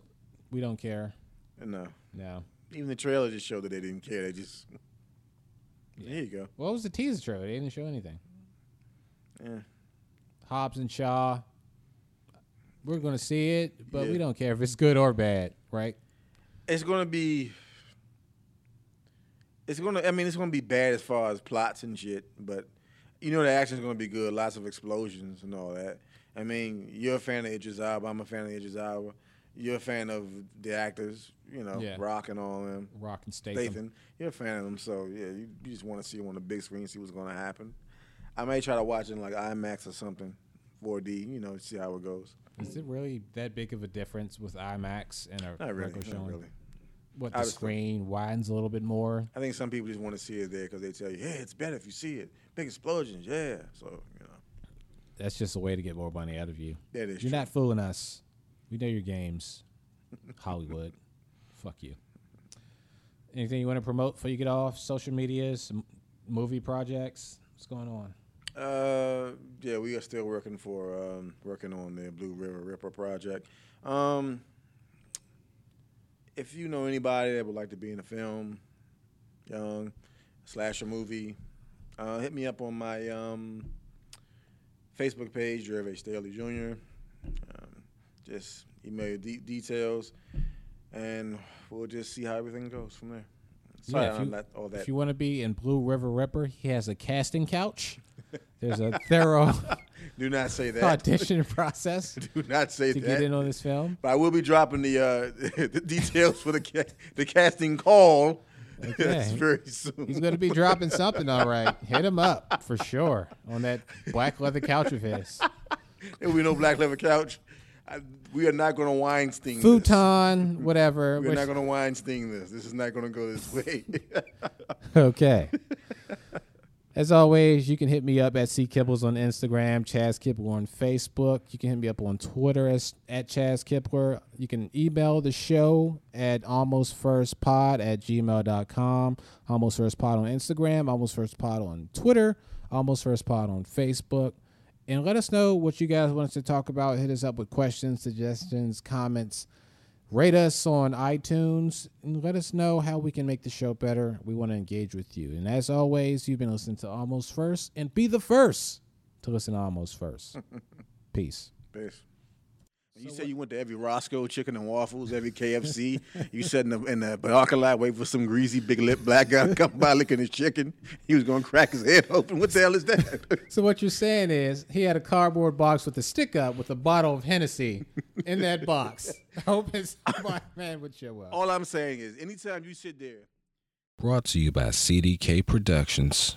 [0.52, 1.14] we don't care.
[1.64, 1.88] no.
[2.14, 2.44] No.
[2.72, 4.24] Even the trailer just showed that they didn't care.
[4.24, 4.66] They just.
[5.98, 6.48] There you go.
[6.58, 7.46] What was the teaser trailer?
[7.46, 8.20] They didn't show anything.
[9.44, 9.60] Yeah.
[10.48, 11.40] Hobbs and Shaw.
[12.84, 15.96] We're going to see it, but we don't care if it's good or bad, right?
[16.68, 17.52] It's gonna be.
[19.68, 20.02] It's gonna.
[20.02, 22.68] I mean, it's gonna be bad as far as plots and shit, but
[23.22, 24.34] you know the action's gonna be good.
[24.34, 26.00] Lots of explosions and all that.
[26.36, 28.08] I mean, you're a fan of Idris Elba.
[28.08, 29.12] I'm a fan of Idris Elba.
[29.56, 30.28] You're a fan of
[30.62, 31.96] the actors, you know, Yeah.
[32.00, 32.90] Rock and all them.
[33.00, 33.64] Rock and Statham.
[33.64, 33.94] Statham.
[34.18, 36.34] You're a fan of them, so yeah, you, you just want to see them on
[36.36, 37.74] the big screen, see what's going to happen.
[38.36, 40.36] I may try to watch it in like IMAX or something,
[40.84, 42.34] 4D, you know, see how it goes.
[42.60, 46.18] Is it really that big of a difference with IMAX and a Not really, regular
[46.20, 46.48] not really.
[47.16, 49.28] What the screen widens a little bit more.
[49.36, 51.34] I think some people just want to see it there because they tell you, yeah,
[51.34, 52.32] it's better if you see it.
[52.56, 53.58] Big explosions, yeah.
[53.74, 54.33] So you know,
[55.18, 56.76] That's just a way to get more money out of you.
[56.94, 57.40] that is You're true.
[57.40, 58.22] not fooling us.
[58.72, 59.64] We know your games,
[60.40, 60.94] Hollywood.
[61.56, 61.96] Fuck you.
[63.36, 64.78] Anything you want to promote before you get off?
[64.78, 65.72] Social medias,
[66.28, 67.40] movie projects.
[67.56, 68.14] What's going on?
[68.62, 69.32] Uh,
[69.62, 73.48] yeah, we are still working for um, working on the Blue River Ripper project.
[73.84, 74.42] Um,
[76.36, 78.60] if you know anybody that would like to be in a film,
[79.48, 79.92] young
[80.46, 81.36] slasher movie,
[81.98, 83.66] uh, hit me up on my um,
[85.00, 86.74] Facebook page, Gervais Staley Jr.
[87.26, 87.68] Um,
[88.28, 90.12] just email your de- details,
[90.92, 91.38] and
[91.70, 93.26] we'll just see how everything goes from there.
[93.82, 94.82] Sorry, Yeah, if you- not all that.
[94.82, 98.00] If you want to be in Blue River Ripper, he has a casting couch.
[98.62, 99.52] There's a thorough
[100.20, 100.84] Do not say that.
[100.84, 103.06] audition process Do not say to that.
[103.08, 103.98] get in on this film.
[104.02, 108.46] But I will be dropping the uh, the details for the ca- the casting call
[108.84, 109.34] Okay.
[109.36, 110.06] very soon.
[110.08, 111.76] He's going to be dropping something, all right.
[111.86, 113.82] Hit him up for sure on that
[114.12, 115.40] black leather couch of his.
[116.20, 117.40] there will be no black leather couch.
[117.88, 118.00] I,
[118.34, 119.64] we are not going to Weinstein this.
[119.64, 121.20] Futon, whatever.
[121.22, 122.50] We're which- not going to Weinstein this.
[122.52, 123.84] This is not going to go this way.
[124.96, 125.50] Okay.
[126.96, 130.68] As always, you can hit me up at C Kibbles on Instagram, Chaz Kibble on
[130.68, 131.42] Facebook.
[131.50, 134.20] You can hit me up on Twitter as, at Chaz Kibler.
[134.38, 139.18] You can email the show at almostfirstpod at gmail.com.
[139.50, 142.38] Almost First Pod on Instagram, Almost First Pod on Twitter,
[142.72, 144.34] Almost First Pod on Facebook.
[144.88, 147.00] And let us know what you guys want us to talk about.
[147.00, 149.48] Hit us up with questions, suggestions, comments
[150.14, 154.20] rate us on iTunes and let us know how we can make the show better.
[154.24, 155.30] We want to engage with you.
[155.32, 158.82] And as always, you've been listening to Almost First and be the first
[159.24, 160.38] to listen to Almost First.
[161.14, 161.52] Peace.
[161.74, 162.02] Peace.
[162.96, 166.00] You say you went to every Roscoe Chicken and Waffles, every KFC.
[166.32, 169.30] you sat in the, in the parking lot waiting for some greasy, big lip black
[169.30, 170.72] guy to come by licking his chicken.
[171.08, 172.38] He was going to crack his head open.
[172.38, 173.40] What the hell is that?
[173.50, 176.70] So what you're saying is he had a cardboard box with a stick up with
[176.70, 177.86] a bottle of Hennessy
[178.26, 179.12] in that box.
[179.38, 179.98] I hope his
[180.56, 181.30] man would show up.
[181.32, 183.28] All I'm saying is, anytime you sit there
[184.00, 186.36] Brought to you by CDK Productions.